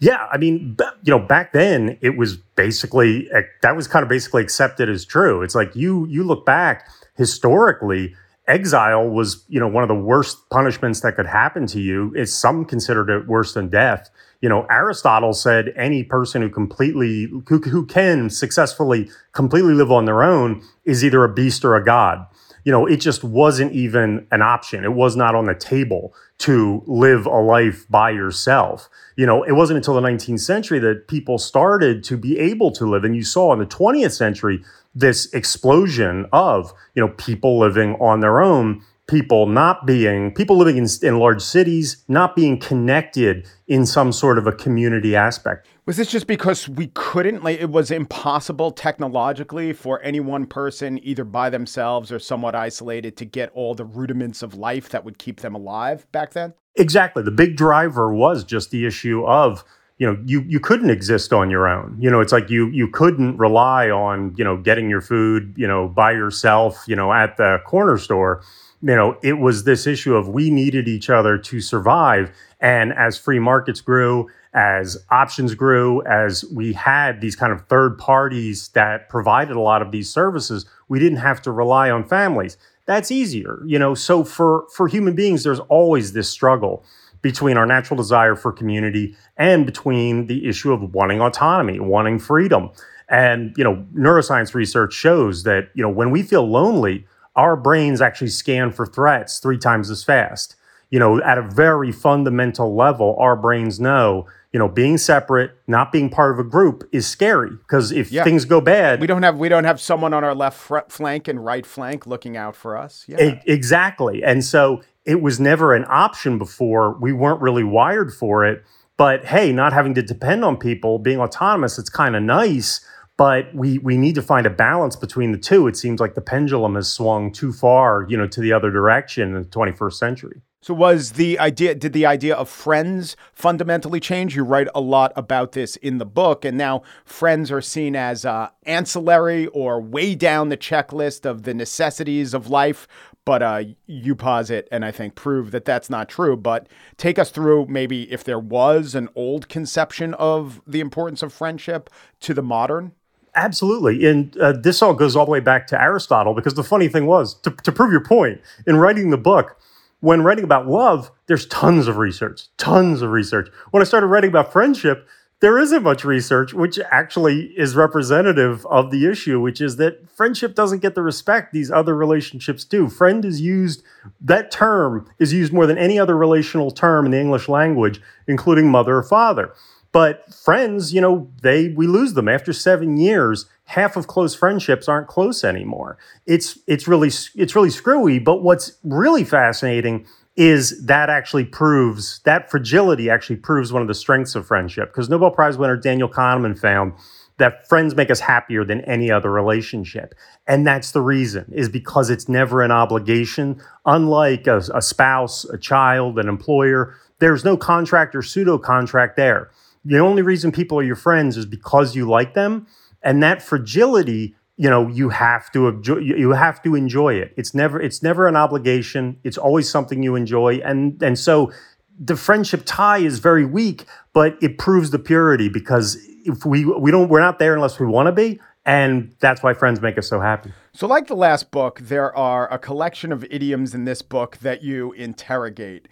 Yeah, 0.00 0.26
I 0.30 0.38
mean, 0.38 0.76
you 1.02 1.10
know, 1.10 1.18
back 1.18 1.52
then 1.52 1.98
it 2.00 2.16
was 2.16 2.36
basically 2.36 3.28
eh, 3.32 3.42
that 3.62 3.76
was 3.76 3.86
kind 3.86 4.02
of 4.02 4.08
basically 4.08 4.42
accepted 4.42 4.88
as 4.88 5.04
true. 5.04 5.42
It's 5.42 5.54
like 5.54 5.74
you 5.76 6.06
you 6.06 6.24
look 6.24 6.44
back 6.44 6.88
historically, 7.16 8.14
exile 8.48 9.06
was 9.08 9.44
you 9.48 9.60
know 9.60 9.68
one 9.68 9.84
of 9.84 9.88
the 9.88 9.94
worst 9.94 10.48
punishments 10.50 11.02
that 11.02 11.14
could 11.14 11.26
happen 11.26 11.66
to 11.66 11.80
you 11.80 12.12
is 12.16 12.34
some 12.34 12.64
considered 12.64 13.10
it 13.10 13.28
worse 13.28 13.52
than 13.52 13.68
death 13.68 14.08
you 14.40 14.48
know 14.48 14.66
aristotle 14.70 15.34
said 15.34 15.72
any 15.76 16.02
person 16.02 16.40
who 16.40 16.48
completely 16.48 17.30
who, 17.46 17.58
who 17.58 17.84
can 17.84 18.30
successfully 18.30 19.08
completely 19.32 19.74
live 19.74 19.92
on 19.92 20.06
their 20.06 20.22
own 20.22 20.62
is 20.86 21.04
either 21.04 21.22
a 21.24 21.32
beast 21.32 21.62
or 21.62 21.76
a 21.76 21.84
god 21.84 22.26
you 22.68 22.72
know 22.72 22.84
it 22.84 22.98
just 22.98 23.24
wasn't 23.24 23.72
even 23.72 24.26
an 24.30 24.42
option. 24.42 24.84
It 24.84 24.92
was 24.92 25.16
not 25.16 25.34
on 25.34 25.46
the 25.46 25.54
table 25.54 26.12
to 26.40 26.82
live 26.86 27.24
a 27.24 27.40
life 27.40 27.86
by 27.88 28.10
yourself. 28.10 28.90
You 29.16 29.24
know 29.24 29.42
it 29.42 29.52
wasn't 29.52 29.78
until 29.78 29.94
the 29.94 30.02
19th 30.02 30.40
century 30.40 30.78
that 30.80 31.08
people 31.08 31.38
started 31.38 32.04
to 32.04 32.18
be 32.18 32.38
able 32.38 32.70
to 32.72 32.84
live 32.84 33.04
and 33.04 33.16
you 33.16 33.24
saw 33.24 33.54
in 33.54 33.58
the 33.58 33.64
20th 33.64 34.12
century 34.12 34.62
this 34.94 35.32
explosion 35.32 36.26
of 36.30 36.74
you 36.94 37.00
know 37.00 37.14
people 37.16 37.58
living 37.58 37.94
on 38.02 38.20
their 38.20 38.42
own 38.42 38.82
people 39.06 39.46
not 39.46 39.86
being 39.86 40.34
people 40.34 40.58
living 40.58 40.76
in, 40.76 40.86
in 41.02 41.18
large 41.18 41.40
cities 41.40 42.04
not 42.06 42.36
being 42.36 42.60
connected 42.60 43.48
in 43.66 43.86
some 43.86 44.12
sort 44.12 44.36
of 44.36 44.46
a 44.46 44.52
community 44.52 45.16
aspect 45.16 45.66
was 45.88 45.96
this 45.96 46.10
just 46.10 46.26
because 46.26 46.68
we 46.68 46.88
couldn't? 46.88 47.42
Like 47.42 47.60
it 47.60 47.70
was 47.70 47.90
impossible 47.90 48.72
technologically 48.72 49.72
for 49.72 50.02
any 50.02 50.20
one 50.20 50.44
person 50.44 51.00
either 51.02 51.24
by 51.24 51.48
themselves 51.48 52.12
or 52.12 52.18
somewhat 52.18 52.54
isolated 52.54 53.16
to 53.16 53.24
get 53.24 53.50
all 53.54 53.74
the 53.74 53.86
rudiments 53.86 54.42
of 54.42 54.52
life 54.52 54.90
that 54.90 55.02
would 55.02 55.16
keep 55.16 55.40
them 55.40 55.54
alive 55.54 56.06
back 56.12 56.34
then? 56.34 56.52
Exactly. 56.76 57.22
The 57.22 57.30
big 57.30 57.56
driver 57.56 58.12
was 58.12 58.44
just 58.44 58.70
the 58.70 58.84
issue 58.84 59.24
of 59.24 59.64
you 59.96 60.06
know 60.06 60.22
you 60.26 60.42
you 60.42 60.60
couldn't 60.60 60.90
exist 60.90 61.32
on 61.32 61.48
your 61.48 61.66
own. 61.66 61.96
You 61.98 62.10
know 62.10 62.20
it's 62.20 62.32
like 62.32 62.50
you 62.50 62.68
you 62.68 62.88
couldn't 62.88 63.38
rely 63.38 63.88
on 63.88 64.34
you 64.36 64.44
know 64.44 64.58
getting 64.58 64.90
your 64.90 65.00
food 65.00 65.54
you 65.56 65.66
know 65.66 65.88
by 65.88 66.12
yourself 66.12 66.84
you 66.86 66.96
know 66.96 67.14
at 67.14 67.38
the 67.38 67.62
corner 67.64 67.96
store. 67.96 68.42
You 68.82 68.94
know 68.94 69.18
it 69.22 69.38
was 69.38 69.64
this 69.64 69.86
issue 69.86 70.14
of 70.16 70.28
we 70.28 70.50
needed 70.50 70.86
each 70.86 71.08
other 71.08 71.38
to 71.38 71.62
survive. 71.62 72.30
And 72.60 72.92
as 72.92 73.16
free 73.16 73.38
markets 73.38 73.80
grew 73.80 74.28
as 74.54 74.96
options 75.10 75.54
grew 75.54 76.02
as 76.06 76.44
we 76.52 76.72
had 76.72 77.20
these 77.20 77.36
kind 77.36 77.52
of 77.52 77.66
third 77.68 77.98
parties 77.98 78.68
that 78.68 79.08
provided 79.08 79.56
a 79.56 79.60
lot 79.60 79.82
of 79.82 79.92
these 79.92 80.10
services 80.10 80.64
we 80.88 80.98
didn't 80.98 81.18
have 81.18 81.40
to 81.42 81.52
rely 81.52 81.90
on 81.90 82.02
families 82.02 82.56
that's 82.86 83.10
easier 83.10 83.60
you 83.66 83.78
know 83.78 83.94
so 83.94 84.24
for 84.24 84.66
for 84.74 84.88
human 84.88 85.14
beings 85.14 85.42
there's 85.44 85.60
always 85.60 86.12
this 86.12 86.28
struggle 86.28 86.84
between 87.22 87.56
our 87.56 87.66
natural 87.66 87.96
desire 87.96 88.36
for 88.36 88.52
community 88.52 89.16
and 89.36 89.66
between 89.66 90.26
the 90.26 90.46
issue 90.46 90.72
of 90.72 90.94
wanting 90.94 91.20
autonomy, 91.20 91.80
wanting 91.80 92.18
freedom. 92.18 92.70
And 93.08 93.54
you 93.56 93.64
know, 93.64 93.84
neuroscience 93.94 94.54
research 94.54 94.92
shows 94.92 95.42
that 95.44 95.70
you 95.74 95.82
know 95.82 95.90
when 95.90 96.10
we 96.10 96.22
feel 96.22 96.48
lonely, 96.48 97.06
our 97.36 97.56
brains 97.56 98.00
actually 98.00 98.28
scan 98.28 98.70
for 98.72 98.86
threats 98.86 99.38
three 99.38 99.58
times 99.58 99.90
as 99.90 100.04
fast. 100.04 100.54
You 100.90 100.98
know, 100.98 101.22
at 101.22 101.36
a 101.38 101.42
very 101.42 101.92
fundamental 101.92 102.74
level, 102.74 103.16
our 103.18 103.36
brains 103.36 103.78
know 103.78 104.26
you 104.52 104.58
know 104.58 104.68
being 104.68 104.96
separate 104.96 105.52
not 105.66 105.92
being 105.92 106.08
part 106.08 106.32
of 106.32 106.38
a 106.38 106.48
group 106.48 106.88
is 106.92 107.06
scary 107.06 107.50
because 107.50 107.92
if 107.92 108.10
yeah. 108.10 108.24
things 108.24 108.44
go 108.44 108.60
bad 108.60 109.00
we 109.00 109.06
don't 109.06 109.22
have 109.22 109.38
we 109.38 109.48
don't 109.48 109.64
have 109.64 109.80
someone 109.80 110.14
on 110.14 110.24
our 110.24 110.34
left 110.34 110.58
flank 110.90 111.28
and 111.28 111.44
right 111.44 111.66
flank 111.66 112.06
looking 112.06 112.36
out 112.36 112.56
for 112.56 112.76
us 112.76 113.04
yeah 113.08 113.40
exactly 113.46 114.22
and 114.22 114.44
so 114.44 114.80
it 115.08 115.22
was 115.22 115.40
never 115.40 115.74
an 115.74 115.86
option 115.88 116.36
before. 116.36 116.92
We 117.00 117.14
weren't 117.14 117.40
really 117.40 117.64
wired 117.64 118.12
for 118.12 118.44
it. 118.44 118.62
But 118.98 119.24
hey, 119.24 119.52
not 119.52 119.72
having 119.72 119.94
to 119.94 120.02
depend 120.02 120.44
on 120.44 120.58
people, 120.58 120.98
being 120.98 121.18
autonomous, 121.18 121.78
it's 121.78 121.88
kind 121.88 122.14
of 122.14 122.22
nice. 122.22 122.84
But 123.16 123.52
we 123.54 123.78
we 123.78 123.96
need 123.96 124.14
to 124.16 124.22
find 124.22 124.46
a 124.46 124.50
balance 124.50 124.96
between 124.96 125.32
the 125.32 125.38
two. 125.38 125.66
It 125.66 125.76
seems 125.76 125.98
like 125.98 126.14
the 126.14 126.20
pendulum 126.20 126.74
has 126.74 126.92
swung 126.92 127.32
too 127.32 127.52
far, 127.52 128.06
you 128.08 128.18
know, 128.18 128.26
to 128.28 128.40
the 128.40 128.52
other 128.52 128.70
direction 128.70 129.34
in 129.34 129.42
the 129.42 129.48
21st 129.48 129.94
century. 129.94 130.42
So 130.60 130.74
was 130.74 131.12
the 131.12 131.38
idea 131.38 131.74
did 131.76 131.92
the 131.92 132.04
idea 132.04 132.34
of 132.34 132.48
friends 132.48 133.16
fundamentally 133.32 134.00
change? 134.00 134.34
You 134.34 134.42
write 134.42 134.68
a 134.74 134.80
lot 134.80 135.12
about 135.14 135.52
this 135.52 135.76
in 135.76 135.98
the 135.98 136.04
book, 136.04 136.44
and 136.44 136.58
now 136.58 136.82
friends 137.04 137.52
are 137.52 137.60
seen 137.60 137.94
as 137.94 138.24
uh, 138.24 138.48
ancillary 138.66 139.46
or 139.48 139.80
way 139.80 140.14
down 140.16 140.48
the 140.48 140.56
checklist 140.56 141.24
of 141.24 141.44
the 141.44 141.54
necessities 141.54 142.34
of 142.34 142.50
life 142.50 142.88
but 143.28 143.42
uh, 143.42 143.62
you 143.86 144.14
posit 144.14 144.66
and 144.72 144.86
I 144.86 144.90
think 144.90 145.14
prove 145.14 145.50
that 145.50 145.66
that's 145.66 145.90
not 145.90 146.08
true. 146.08 146.34
But 146.34 146.66
take 146.96 147.18
us 147.18 147.30
through 147.30 147.66
maybe 147.66 148.10
if 148.10 148.24
there 148.24 148.38
was 148.38 148.94
an 148.94 149.10
old 149.14 149.50
conception 149.50 150.14
of 150.14 150.62
the 150.66 150.80
importance 150.80 151.22
of 151.22 151.30
friendship 151.30 151.90
to 152.20 152.32
the 152.32 152.40
modern. 152.40 152.92
Absolutely. 153.34 154.06
And 154.06 154.34
uh, 154.38 154.52
this 154.52 154.80
all 154.80 154.94
goes 154.94 155.14
all 155.14 155.26
the 155.26 155.30
way 155.30 155.40
back 155.40 155.66
to 155.66 155.78
Aristotle 155.78 156.32
because 156.32 156.54
the 156.54 156.64
funny 156.64 156.88
thing 156.88 157.04
was, 157.04 157.34
to, 157.40 157.50
to 157.50 157.70
prove 157.70 157.92
your 157.92 158.02
point, 158.02 158.40
in 158.66 158.76
writing 158.78 159.10
the 159.10 159.18
book, 159.18 159.60
when 160.00 160.22
writing 160.22 160.44
about 160.44 160.68
love, 160.68 161.10
there's 161.26 161.46
tons 161.46 161.88
of 161.88 161.96
research, 161.96 162.46
tons 162.56 163.02
of 163.02 163.10
research. 163.10 163.48
When 163.70 163.80
I 163.80 163.84
started 163.84 164.06
writing 164.06 164.30
about 164.30 164.52
friendship, 164.52 165.08
there 165.40 165.58
isn't 165.58 165.84
much 165.84 166.04
research, 166.04 166.52
which 166.52 166.80
actually 166.90 167.52
is 167.56 167.76
representative 167.76 168.66
of 168.66 168.90
the 168.90 169.08
issue, 169.08 169.40
which 169.40 169.60
is 169.60 169.76
that 169.76 170.10
friendship 170.10 170.54
doesn't 170.54 170.80
get 170.80 170.96
the 170.96 171.02
respect 171.02 171.52
these 171.52 171.70
other 171.70 171.94
relationships 171.94 172.64
do. 172.64 172.88
Friend 172.88 173.24
is 173.24 173.40
used, 173.40 173.84
that 174.20 174.50
term 174.50 175.08
is 175.20 175.32
used 175.32 175.52
more 175.52 175.66
than 175.66 175.78
any 175.78 175.98
other 175.98 176.16
relational 176.16 176.72
term 176.72 177.04
in 177.04 177.12
the 177.12 177.20
English 177.20 177.48
language, 177.48 178.00
including 178.26 178.68
mother 178.68 178.96
or 178.96 179.02
father. 179.04 179.52
But 179.92 180.34
friends, 180.34 180.92
you 180.92 181.00
know, 181.00 181.30
they 181.42 181.68
we 181.68 181.86
lose 181.86 182.14
them 182.14 182.28
after 182.28 182.52
seven 182.52 182.96
years. 182.96 183.46
Half 183.68 183.96
of 183.96 184.06
close 184.06 184.34
friendships 184.34 184.88
aren't 184.88 185.08
close 185.08 185.44
anymore. 185.44 185.98
It's 186.26 186.58
it's 186.66 186.88
really 186.88 187.08
it's 187.08 187.54
really 187.54 187.70
screwy. 187.70 188.18
But 188.18 188.42
what's 188.42 188.78
really 188.82 189.24
fascinating 189.24 190.06
is 190.36 190.86
that 190.86 191.10
actually 191.10 191.44
proves 191.44 192.20
that 192.24 192.50
fragility 192.50 193.10
actually 193.10 193.36
proves 193.36 193.72
one 193.72 193.82
of 193.82 193.88
the 193.88 193.94
strengths 193.94 194.34
of 194.34 194.46
friendship 194.46 194.90
because 194.90 195.10
Nobel 195.10 195.30
Prize 195.30 195.58
winner 195.58 195.76
Daniel 195.76 196.08
Kahneman 196.08 196.58
found 196.58 196.94
that 197.38 197.68
friends 197.68 197.94
make 197.94 198.10
us 198.10 198.20
happier 198.20 198.64
than 198.64 198.80
any 198.82 199.10
other 199.10 199.30
relationship. 199.30 200.14
And 200.46 200.66
that's 200.66 200.92
the 200.92 201.00
reason, 201.00 201.52
is 201.54 201.68
because 201.68 202.10
it's 202.10 202.28
never 202.28 202.62
an 202.62 202.70
obligation. 202.70 203.60
Unlike 203.86 204.46
a, 204.46 204.58
a 204.74 204.82
spouse, 204.82 205.44
a 205.44 205.58
child, 205.58 206.18
an 206.18 206.28
employer, 206.28 206.94
there's 207.20 207.44
no 207.44 207.56
contract 207.56 208.14
or 208.14 208.22
pseudo 208.22 208.58
contract 208.58 209.16
there. 209.16 209.50
The 209.84 209.98
only 209.98 210.22
reason 210.22 210.52
people 210.52 210.78
are 210.78 210.82
your 210.82 210.96
friends 210.96 211.36
is 211.36 211.46
because 211.46 211.94
you 211.94 212.08
like 212.08 212.34
them. 212.34 212.66
And 213.02 213.22
that 213.22 213.42
fragility, 213.42 214.34
you 214.56 214.68
know, 214.68 214.88
you 214.88 215.08
have 215.10 215.50
to 215.52 215.68
enjoy, 215.68 215.98
you 215.98 216.30
have 216.30 216.62
to 216.62 216.74
enjoy 216.74 217.14
it. 217.14 217.32
It's 217.36 217.54
never 217.54 217.80
it's 217.80 218.02
never 218.02 218.26
an 218.26 218.36
obligation. 218.36 219.18
It's 219.24 219.38
always 219.38 219.70
something 219.70 220.02
you 220.02 220.16
enjoy. 220.16 220.60
And 220.64 221.02
and 221.02 221.18
so 221.18 221.52
the 221.98 222.16
friendship 222.16 222.62
tie 222.64 222.98
is 222.98 223.18
very 223.18 223.44
weak, 223.44 223.84
but 224.12 224.36
it 224.42 224.58
proves 224.58 224.90
the 224.90 224.98
purity 224.98 225.48
because 225.48 225.96
if 226.24 226.44
we 226.44 226.64
we 226.64 226.90
don't 226.90 227.08
we're 227.08 227.20
not 227.20 227.38
there 227.38 227.54
unless 227.54 227.78
we 227.80 227.86
want 227.86 228.06
to 228.06 228.12
be 228.12 228.38
and 228.64 229.14
that's 229.18 229.42
why 229.42 229.54
friends 229.54 229.80
make 229.80 229.96
us 229.96 230.06
so 230.08 230.20
happy 230.20 230.52
so 230.72 230.86
like 230.86 231.06
the 231.06 231.16
last 231.16 231.50
book 231.50 231.80
there 231.80 232.14
are 232.16 232.52
a 232.52 232.58
collection 232.58 233.10
of 233.12 233.24
idioms 233.30 233.74
in 233.74 233.84
this 233.84 234.02
book 234.02 234.36
that 234.38 234.62
you 234.62 234.92
interrogate 234.92 235.88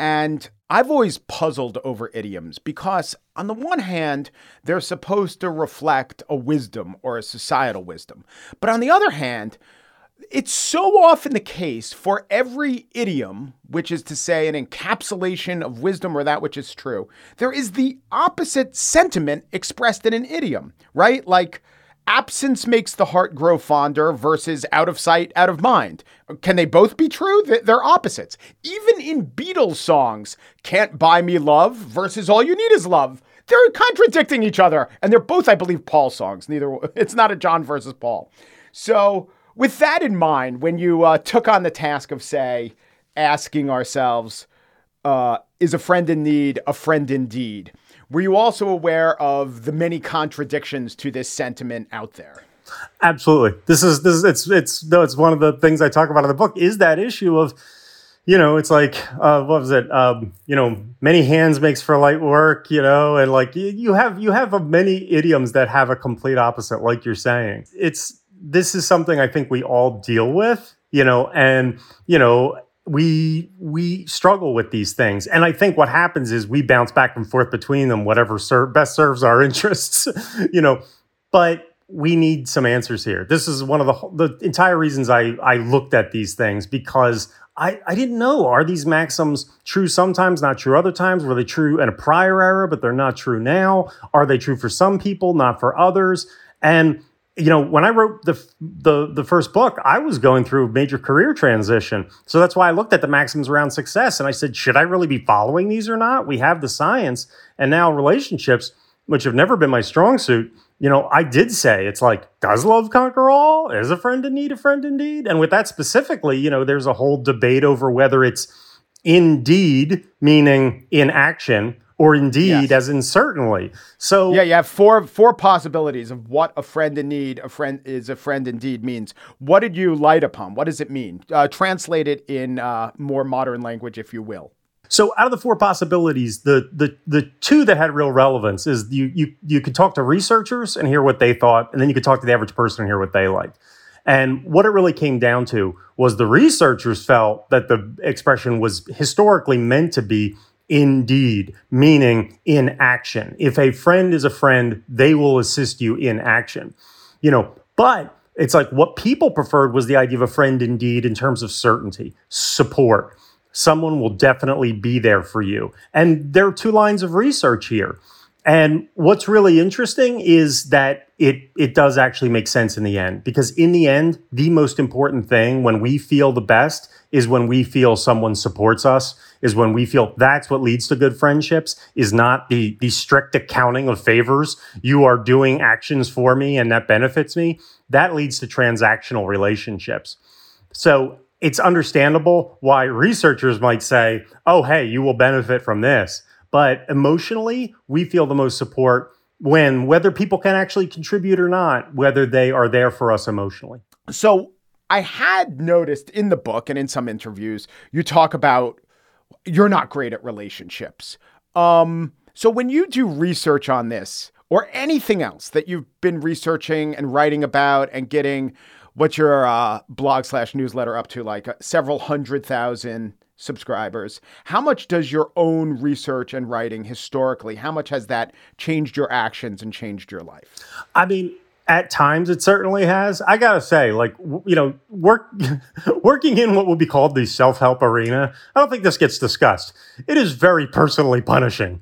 and 0.00 0.48
I've 0.70 0.90
always 0.90 1.18
puzzled 1.18 1.76
over 1.84 2.10
idioms 2.14 2.58
because, 2.58 3.14
on 3.36 3.48
the 3.48 3.54
one 3.54 3.80
hand, 3.80 4.30
they're 4.64 4.80
supposed 4.80 5.40
to 5.40 5.50
reflect 5.50 6.22
a 6.26 6.34
wisdom 6.34 6.96
or 7.02 7.18
a 7.18 7.22
societal 7.22 7.84
wisdom. 7.84 8.24
But 8.60 8.70
on 8.70 8.80
the 8.80 8.88
other 8.88 9.10
hand, 9.10 9.58
it's 10.30 10.52
so 10.52 11.02
often 11.04 11.34
the 11.34 11.40
case 11.40 11.92
for 11.92 12.26
every 12.30 12.86
idiom, 12.92 13.52
which 13.68 13.90
is 13.90 14.02
to 14.04 14.16
say 14.16 14.48
an 14.48 14.54
encapsulation 14.54 15.60
of 15.62 15.82
wisdom 15.82 16.16
or 16.16 16.24
that 16.24 16.40
which 16.40 16.56
is 16.56 16.74
true, 16.74 17.10
there 17.36 17.52
is 17.52 17.72
the 17.72 17.98
opposite 18.10 18.74
sentiment 18.74 19.44
expressed 19.52 20.06
in 20.06 20.14
an 20.14 20.24
idiom, 20.24 20.72
right? 20.94 21.26
Like, 21.26 21.62
absence 22.06 22.66
makes 22.66 22.94
the 22.94 23.06
heart 23.06 23.34
grow 23.34 23.58
fonder 23.58 24.12
versus 24.12 24.66
out 24.72 24.88
of 24.88 24.98
sight, 24.98 25.32
out 25.36 25.48
of 25.48 25.60
mind. 25.60 26.04
Can 26.42 26.56
they 26.56 26.64
both 26.64 26.96
be 26.96 27.08
true? 27.08 27.42
They're 27.42 27.82
opposites. 27.82 28.36
Even 28.62 29.00
in 29.00 29.26
Beatles 29.26 29.76
songs, 29.76 30.36
Can't 30.62 30.98
Buy 30.98 31.22
Me 31.22 31.38
Love 31.38 31.76
versus 31.76 32.28
All 32.28 32.42
You 32.42 32.54
Need 32.54 32.72
Is 32.72 32.86
Love, 32.86 33.22
they're 33.46 33.70
contradicting 33.70 34.42
each 34.42 34.60
other. 34.60 34.88
And 35.02 35.12
they're 35.12 35.20
both, 35.20 35.48
I 35.48 35.54
believe, 35.54 35.86
Paul 35.86 36.10
songs. 36.10 36.48
Neither, 36.48 36.76
it's 36.96 37.14
not 37.14 37.32
a 37.32 37.36
John 37.36 37.64
versus 37.64 37.92
Paul. 37.92 38.30
So, 38.72 39.30
with 39.56 39.78
that 39.78 40.02
in 40.02 40.16
mind, 40.16 40.62
when 40.62 40.78
you 40.78 41.02
uh, 41.02 41.18
took 41.18 41.48
on 41.48 41.64
the 41.64 41.70
task 41.70 42.12
of, 42.12 42.22
say, 42.22 42.74
asking 43.16 43.68
ourselves, 43.68 44.46
uh, 45.04 45.38
is 45.58 45.74
a 45.74 45.78
friend 45.78 46.08
in 46.08 46.22
need 46.22 46.60
a 46.66 46.72
friend 46.72 47.10
indeed? 47.10 47.72
Were 48.10 48.20
you 48.20 48.36
also 48.36 48.68
aware 48.68 49.20
of 49.22 49.64
the 49.64 49.72
many 49.72 50.00
contradictions 50.00 50.94
to 50.96 51.10
this 51.10 51.28
sentiment 51.28 51.88
out 51.92 52.14
there? 52.14 52.44
Absolutely. 53.02 53.58
This 53.66 53.82
is 53.82 54.02
this 54.02 54.14
is 54.14 54.24
it's 54.24 54.50
it's 54.50 54.84
no, 54.84 55.02
it's 55.02 55.16
one 55.16 55.32
of 55.32 55.40
the 55.40 55.52
things 55.54 55.80
I 55.80 55.88
talk 55.88 56.10
about 56.10 56.24
in 56.24 56.28
the 56.28 56.34
book 56.34 56.56
is 56.56 56.78
that 56.78 56.98
issue 56.98 57.38
of 57.38 57.54
you 58.26 58.36
know, 58.36 58.58
it's 58.58 58.70
like 58.70 58.96
uh, 59.18 59.42
what 59.44 59.60
was 59.60 59.70
it? 59.70 59.90
Um, 59.90 60.34
you 60.46 60.54
know, 60.54 60.80
many 61.00 61.24
hands 61.24 61.58
makes 61.58 61.80
for 61.80 61.96
light 61.98 62.20
work. 62.20 62.70
You 62.70 62.82
know, 62.82 63.16
and 63.16 63.32
like 63.32 63.56
you, 63.56 63.68
you 63.68 63.94
have 63.94 64.20
you 64.20 64.30
have 64.32 64.52
many 64.66 65.10
idioms 65.10 65.52
that 65.52 65.68
have 65.68 65.90
a 65.90 65.96
complete 65.96 66.38
opposite, 66.38 66.82
like 66.82 67.04
you're 67.04 67.14
saying. 67.14 67.66
It's 67.74 68.20
this 68.40 68.74
is 68.74 68.86
something 68.86 69.18
I 69.18 69.26
think 69.26 69.50
we 69.50 69.62
all 69.62 70.00
deal 70.00 70.32
with, 70.32 70.74
you 70.90 71.04
know, 71.04 71.28
and 71.28 71.78
you 72.06 72.18
know, 72.18 72.60
we 72.90 73.50
we 73.58 74.04
struggle 74.06 74.52
with 74.52 74.72
these 74.72 74.94
things, 74.94 75.28
and 75.28 75.44
I 75.44 75.52
think 75.52 75.76
what 75.76 75.88
happens 75.88 76.32
is 76.32 76.48
we 76.48 76.60
bounce 76.60 76.90
back 76.90 77.14
and 77.14 77.28
forth 77.28 77.50
between 77.50 77.88
them, 77.88 78.04
whatever 78.04 78.36
ser- 78.36 78.66
best 78.66 78.96
serves 78.96 79.22
our 79.22 79.42
interests, 79.48 80.08
you 80.52 80.60
know. 80.60 80.82
But 81.30 81.68
we 81.86 82.16
need 82.16 82.48
some 82.48 82.66
answers 82.66 83.04
here. 83.04 83.24
This 83.24 83.46
is 83.46 83.62
one 83.62 83.80
of 83.80 83.86
the 83.86 84.26
the 84.26 84.44
entire 84.44 84.76
reasons 84.76 85.08
I 85.08 85.34
I 85.42 85.56
looked 85.56 85.94
at 85.94 86.10
these 86.10 86.34
things 86.34 86.66
because 86.66 87.32
I, 87.56 87.80
I 87.86 87.94
didn't 87.94 88.18
know 88.18 88.46
are 88.46 88.64
these 88.64 88.86
maxims 88.86 89.50
true 89.64 89.86
sometimes 89.86 90.42
not 90.42 90.58
true 90.58 90.78
other 90.78 90.92
times 90.92 91.24
were 91.24 91.34
they 91.34 91.44
true 91.44 91.80
in 91.80 91.88
a 91.88 91.92
prior 91.92 92.40
era 92.40 92.66
but 92.66 92.80
they're 92.80 92.92
not 92.92 93.16
true 93.16 93.40
now 93.40 93.90
are 94.14 94.24
they 94.24 94.38
true 94.38 94.56
for 94.56 94.68
some 94.68 94.98
people 94.98 95.34
not 95.34 95.58
for 95.60 95.76
others 95.76 96.26
and 96.62 97.02
you 97.36 97.46
know, 97.46 97.60
when 97.60 97.84
I 97.84 97.90
wrote 97.90 98.24
the 98.24 98.34
the 98.60 99.06
the 99.12 99.24
first 99.24 99.52
book, 99.52 99.78
I 99.84 99.98
was 99.98 100.18
going 100.18 100.44
through 100.44 100.66
a 100.66 100.68
major 100.68 100.98
career 100.98 101.32
transition. 101.32 102.08
So 102.26 102.40
that's 102.40 102.56
why 102.56 102.68
I 102.68 102.72
looked 102.72 102.92
at 102.92 103.00
the 103.00 103.08
maxims 103.08 103.48
around 103.48 103.70
success 103.70 104.20
and 104.20 104.26
I 104.26 104.32
said, 104.32 104.56
should 104.56 104.76
I 104.76 104.82
really 104.82 105.06
be 105.06 105.24
following 105.24 105.68
these 105.68 105.88
or 105.88 105.96
not? 105.96 106.26
We 106.26 106.38
have 106.38 106.60
the 106.60 106.68
science 106.68 107.26
and 107.56 107.70
now 107.70 107.92
relationships, 107.92 108.72
which 109.06 109.24
have 109.24 109.34
never 109.34 109.56
been 109.56 109.70
my 109.70 109.80
strong 109.80 110.18
suit. 110.18 110.52
You 110.80 110.88
know, 110.88 111.08
I 111.12 111.22
did 111.22 111.52
say 111.52 111.86
it's 111.86 112.02
like, 112.02 112.28
does 112.40 112.64
love 112.64 112.90
conquer 112.90 113.30
all? 113.30 113.70
Is 113.70 113.90
a 113.90 113.96
friend 113.96 114.24
in 114.24 114.34
need 114.34 114.50
a 114.50 114.56
friend 114.56 114.84
indeed? 114.84 115.26
And 115.26 115.38
with 115.38 115.50
that 115.50 115.68
specifically, 115.68 116.38
you 116.38 116.50
know, 116.50 116.64
there's 116.64 116.86
a 116.86 116.94
whole 116.94 117.22
debate 117.22 117.64
over 117.64 117.90
whether 117.90 118.24
it's 118.24 118.48
indeed 119.04 120.06
meaning 120.20 120.86
in 120.90 121.10
action 121.10 121.79
or 122.00 122.14
indeed 122.14 122.48
yes. 122.48 122.72
as 122.72 122.88
in 122.88 123.02
certainly. 123.02 123.70
So 123.98 124.32
yeah, 124.32 124.40
you 124.40 124.54
have 124.54 124.66
four 124.66 125.06
four 125.06 125.34
possibilities 125.34 126.10
of 126.10 126.30
what 126.30 126.50
a 126.56 126.62
friend 126.62 126.96
in 126.96 127.10
need, 127.10 127.40
a 127.40 127.48
friend 127.50 127.78
is 127.84 128.08
a 128.08 128.16
friend 128.16 128.48
indeed 128.48 128.82
means. 128.82 129.12
What 129.38 129.60
did 129.60 129.76
you 129.76 129.94
light 129.94 130.24
upon? 130.24 130.54
What 130.54 130.64
does 130.64 130.80
it 130.80 130.90
mean? 130.90 131.22
Uh, 131.30 131.46
translate 131.46 132.08
it 132.08 132.24
in 132.26 132.58
uh, 132.58 132.92
more 132.96 133.22
modern 133.22 133.60
language, 133.60 133.98
if 133.98 134.14
you 134.14 134.22
will. 134.22 134.52
So 134.88 135.12
out 135.18 135.26
of 135.26 135.30
the 135.30 135.36
four 135.36 135.56
possibilities, 135.56 136.40
the 136.40 136.70
the 136.72 136.96
the 137.06 137.30
two 137.40 137.66
that 137.66 137.76
had 137.76 137.94
real 137.94 138.10
relevance 138.10 138.66
is 138.66 138.86
you 138.90 139.12
you 139.14 139.34
you 139.46 139.60
could 139.60 139.74
talk 139.74 139.94
to 139.96 140.02
researchers 140.02 140.78
and 140.78 140.88
hear 140.88 141.02
what 141.02 141.18
they 141.18 141.34
thought, 141.34 141.70
and 141.72 141.82
then 141.82 141.90
you 141.90 141.94
could 141.94 142.02
talk 142.02 142.20
to 142.20 142.26
the 142.26 142.32
average 142.32 142.54
person 142.54 142.82
and 142.82 142.88
hear 142.88 142.98
what 142.98 143.12
they 143.12 143.28
liked. 143.28 143.58
And 144.06 144.42
what 144.44 144.64
it 144.64 144.70
really 144.70 144.94
came 144.94 145.18
down 145.18 145.44
to 145.46 145.76
was 145.98 146.16
the 146.16 146.26
researchers 146.26 147.04
felt 147.04 147.50
that 147.50 147.68
the 147.68 147.94
expression 148.02 148.58
was 148.58 148.86
historically 148.96 149.58
meant 149.58 149.92
to 149.92 150.02
be 150.02 150.34
indeed, 150.70 151.52
meaning 151.70 152.38
in 152.46 152.76
action. 152.78 153.36
If 153.38 153.58
a 153.58 153.72
friend 153.72 154.14
is 154.14 154.24
a 154.24 154.30
friend, 154.30 154.82
they 154.88 155.14
will 155.14 155.38
assist 155.38 155.82
you 155.82 155.96
in 155.96 156.20
action. 156.20 156.72
You 157.20 157.32
know, 157.32 157.54
but 157.76 158.16
it's 158.36 158.54
like 158.54 158.70
what 158.70 158.96
people 158.96 159.32
preferred 159.32 159.74
was 159.74 159.86
the 159.86 159.96
idea 159.96 160.16
of 160.16 160.22
a 160.22 160.26
friend 160.26 160.62
indeed 160.62 161.04
in 161.04 161.14
terms 161.14 161.42
of 161.42 161.50
certainty, 161.50 162.14
support. 162.30 163.18
Someone 163.52 164.00
will 164.00 164.10
definitely 164.10 164.72
be 164.72 164.98
there 165.00 165.22
for 165.22 165.42
you. 165.42 165.72
And 165.92 166.32
there 166.32 166.46
are 166.46 166.52
two 166.52 166.70
lines 166.70 167.02
of 167.02 167.14
research 167.14 167.66
here. 167.66 167.98
And 168.46 168.88
what's 168.94 169.28
really 169.28 169.60
interesting 169.60 170.20
is 170.20 170.70
that 170.70 171.08
it 171.18 171.50
it 171.58 171.74
does 171.74 171.98
actually 171.98 172.30
make 172.30 172.48
sense 172.48 172.78
in 172.78 172.84
the 172.84 172.98
end 172.98 173.22
because 173.22 173.50
in 173.52 173.72
the 173.72 173.86
end 173.86 174.18
the 174.32 174.48
most 174.48 174.78
important 174.78 175.28
thing 175.28 175.62
when 175.62 175.80
we 175.80 175.98
feel 175.98 176.32
the 176.32 176.40
best 176.40 176.90
is 177.12 177.26
when 177.26 177.46
we 177.46 177.64
feel 177.64 177.96
someone 177.96 178.34
supports 178.34 178.86
us 178.86 179.14
is 179.42 179.54
when 179.54 179.72
we 179.72 179.86
feel 179.86 180.14
that's 180.16 180.50
what 180.50 180.60
leads 180.60 180.86
to 180.88 180.96
good 180.96 181.16
friendships 181.16 181.76
is 181.94 182.12
not 182.12 182.48
the 182.48 182.76
the 182.80 182.90
strict 182.90 183.34
accounting 183.34 183.88
of 183.88 184.00
favors. 184.00 184.56
You 184.82 185.04
are 185.04 185.16
doing 185.16 185.60
actions 185.60 186.08
for 186.08 186.36
me 186.36 186.56
and 186.58 186.70
that 186.70 186.86
benefits 186.86 187.36
me. 187.36 187.58
That 187.88 188.14
leads 188.14 188.38
to 188.40 188.46
transactional 188.46 189.26
relationships. 189.26 190.16
So 190.72 191.18
it's 191.40 191.58
understandable 191.58 192.58
why 192.60 192.84
researchers 192.84 193.60
might 193.60 193.82
say 193.82 194.24
oh 194.46 194.62
hey 194.62 194.84
you 194.84 195.02
will 195.02 195.14
benefit 195.14 195.62
from 195.62 195.80
this. 195.80 196.22
But 196.50 196.84
emotionally 196.88 197.74
we 197.88 198.04
feel 198.04 198.26
the 198.26 198.34
most 198.34 198.58
support 198.58 199.12
when 199.38 199.86
whether 199.86 200.10
people 200.10 200.38
can 200.38 200.54
actually 200.54 200.86
contribute 200.86 201.40
or 201.40 201.48
not, 201.48 201.94
whether 201.94 202.26
they 202.26 202.50
are 202.50 202.68
there 202.68 202.90
for 202.90 203.10
us 203.10 203.26
emotionally. 203.26 203.80
So 204.10 204.52
I 204.90 205.00
had 205.00 205.60
noticed 205.60 206.10
in 206.10 206.28
the 206.28 206.36
book 206.36 206.68
and 206.68 206.78
in 206.78 206.88
some 206.88 207.08
interviews, 207.08 207.66
you 207.92 208.02
talk 208.02 208.34
about 208.34 208.80
you're 209.46 209.68
not 209.68 209.88
great 209.88 210.12
at 210.12 210.22
relationships. 210.22 211.16
Um, 211.54 212.12
so 212.34 212.50
when 212.50 212.68
you 212.68 212.86
do 212.88 213.06
research 213.06 213.68
on 213.68 213.88
this 213.88 214.32
or 214.50 214.68
anything 214.72 215.22
else 215.22 215.48
that 215.50 215.68
you've 215.68 216.00
been 216.00 216.20
researching 216.20 216.94
and 216.94 217.14
writing 217.14 217.44
about 217.44 217.88
and 217.92 218.10
getting 218.10 218.52
what's 218.94 219.16
your 219.16 219.46
uh, 219.46 219.80
blog 219.88 220.24
slash 220.24 220.54
newsletter 220.54 220.96
up 220.96 221.06
to 221.08 221.22
like 221.22 221.48
uh, 221.48 221.54
several 221.60 222.00
hundred 222.00 222.44
thousand 222.44 223.14
subscribers. 223.36 224.20
How 224.44 224.60
much 224.60 224.88
does 224.88 225.10
your 225.10 225.32
own 225.36 225.80
research 225.80 226.34
and 226.34 226.50
writing 226.50 226.84
historically, 226.84 227.54
how 227.54 227.72
much 227.72 227.88
has 227.88 228.08
that 228.08 228.34
changed 228.58 228.96
your 228.96 229.10
actions 229.10 229.62
and 229.62 229.72
changed 229.72 230.12
your 230.12 230.20
life? 230.20 230.44
I 230.94 231.06
mean, 231.06 231.34
at 231.70 231.88
times 231.88 232.28
it 232.28 232.42
certainly 232.42 232.84
has. 232.84 233.22
I 233.22 233.36
gotta 233.36 233.60
say 233.60 233.92
like 233.92 234.16
you 234.44 234.56
know 234.56 234.74
work 234.88 235.30
working 236.02 236.36
in 236.36 236.56
what 236.56 236.66
would 236.66 236.80
be 236.80 236.86
called 236.86 237.14
the 237.14 237.24
self-help 237.24 237.80
arena 237.80 238.34
i 238.56 238.60
don't 238.60 238.68
think 238.68 238.82
this 238.82 238.98
gets 238.98 239.18
discussed. 239.18 239.72
It 240.08 240.16
is 240.16 240.32
very 240.32 240.66
personally 240.66 241.22
punishing 241.22 241.80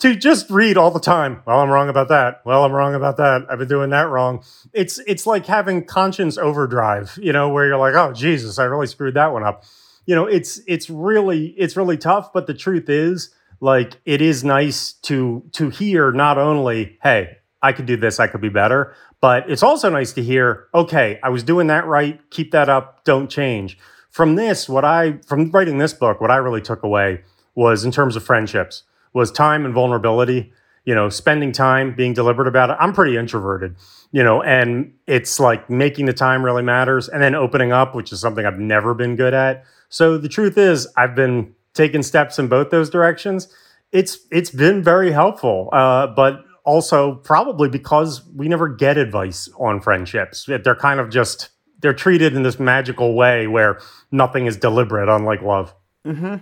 to 0.00 0.14
just 0.14 0.50
read 0.50 0.76
all 0.76 0.90
the 0.90 1.00
time 1.00 1.42
well 1.46 1.60
i'm 1.60 1.70
wrong 1.70 1.88
about 1.88 2.08
that. 2.08 2.42
Well 2.44 2.64
i'm 2.66 2.72
wrong 2.72 2.94
about 2.94 3.16
that. 3.16 3.46
I've 3.50 3.58
been 3.58 3.66
doing 3.66 3.88
that 3.90 4.10
wrong. 4.10 4.44
It's 4.74 4.98
it's 5.06 5.26
like 5.26 5.46
having 5.46 5.86
conscience 5.86 6.36
overdrive 6.36 7.18
you 7.20 7.32
know 7.32 7.48
where 7.48 7.66
you're 7.66 7.78
like 7.78 7.94
oh 7.94 8.12
jesus 8.12 8.58
i 8.58 8.64
really 8.64 8.86
screwed 8.86 9.14
that 9.14 9.32
one 9.32 9.42
up. 9.42 9.64
You 10.04 10.14
know 10.16 10.26
it's 10.26 10.60
it's 10.66 10.90
really 10.90 11.54
it's 11.56 11.78
really 11.78 11.96
tough 11.96 12.30
but 12.34 12.46
the 12.46 12.54
truth 12.54 12.90
is 12.90 13.34
like 13.60 13.98
it 14.04 14.20
is 14.20 14.44
nice 14.44 14.92
to 15.08 15.42
to 15.52 15.70
hear 15.70 16.12
not 16.12 16.36
only 16.36 16.98
hey 17.02 17.38
i 17.62 17.72
could 17.72 17.86
do 17.86 17.96
this 17.96 18.18
i 18.20 18.26
could 18.26 18.40
be 18.40 18.48
better 18.48 18.94
but 19.20 19.50
it's 19.50 19.62
also 19.62 19.90
nice 19.90 20.12
to 20.14 20.22
hear, 20.22 20.66
okay, 20.74 21.18
I 21.22 21.28
was 21.28 21.42
doing 21.42 21.66
that 21.66 21.86
right. 21.86 22.20
Keep 22.30 22.52
that 22.52 22.68
up. 22.68 23.04
Don't 23.04 23.28
change. 23.30 23.78
From 24.10 24.34
this, 24.34 24.68
what 24.68 24.84
I, 24.84 25.18
from 25.26 25.50
writing 25.50 25.78
this 25.78 25.92
book, 25.92 26.20
what 26.20 26.30
I 26.30 26.36
really 26.36 26.62
took 26.62 26.82
away 26.82 27.22
was 27.54 27.84
in 27.84 27.92
terms 27.92 28.16
of 28.16 28.24
friendships, 28.24 28.84
was 29.12 29.30
time 29.30 29.64
and 29.64 29.74
vulnerability, 29.74 30.52
you 30.84 30.94
know, 30.94 31.08
spending 31.08 31.52
time, 31.52 31.94
being 31.94 32.14
deliberate 32.14 32.48
about 32.48 32.70
it. 32.70 32.76
I'm 32.80 32.92
pretty 32.92 33.16
introverted, 33.16 33.76
you 34.12 34.22
know, 34.22 34.42
and 34.42 34.92
it's 35.06 35.38
like 35.38 35.68
making 35.68 36.06
the 36.06 36.12
time 36.12 36.44
really 36.44 36.62
matters 36.62 37.08
and 37.08 37.22
then 37.22 37.34
opening 37.34 37.72
up, 37.72 37.94
which 37.94 38.12
is 38.12 38.20
something 38.20 38.46
I've 38.46 38.58
never 38.58 38.94
been 38.94 39.16
good 39.16 39.34
at. 39.34 39.64
So 39.90 40.16
the 40.16 40.28
truth 40.28 40.56
is, 40.56 40.88
I've 40.96 41.14
been 41.14 41.54
taking 41.74 42.02
steps 42.02 42.38
in 42.38 42.48
both 42.48 42.70
those 42.70 42.90
directions. 42.90 43.48
It's 43.92 44.20
it's 44.30 44.50
been 44.50 44.82
very 44.82 45.12
helpful, 45.12 45.68
uh, 45.72 46.06
but 46.08 46.44
also 46.70 47.16
probably 47.16 47.68
because 47.68 48.24
we 48.32 48.46
never 48.46 48.68
get 48.68 48.96
advice 48.96 49.48
on 49.58 49.80
friendships. 49.80 50.44
They're 50.46 50.76
kind 50.76 51.00
of 51.00 51.10
just 51.10 51.50
they're 51.80 51.92
treated 51.92 52.36
in 52.36 52.44
this 52.44 52.60
magical 52.60 53.14
way 53.14 53.48
where 53.48 53.80
nothing 54.12 54.46
is 54.46 54.56
deliberate, 54.56 55.08
unlike 55.08 55.42
love. 55.42 55.74
Mm-hmm. 56.06 56.36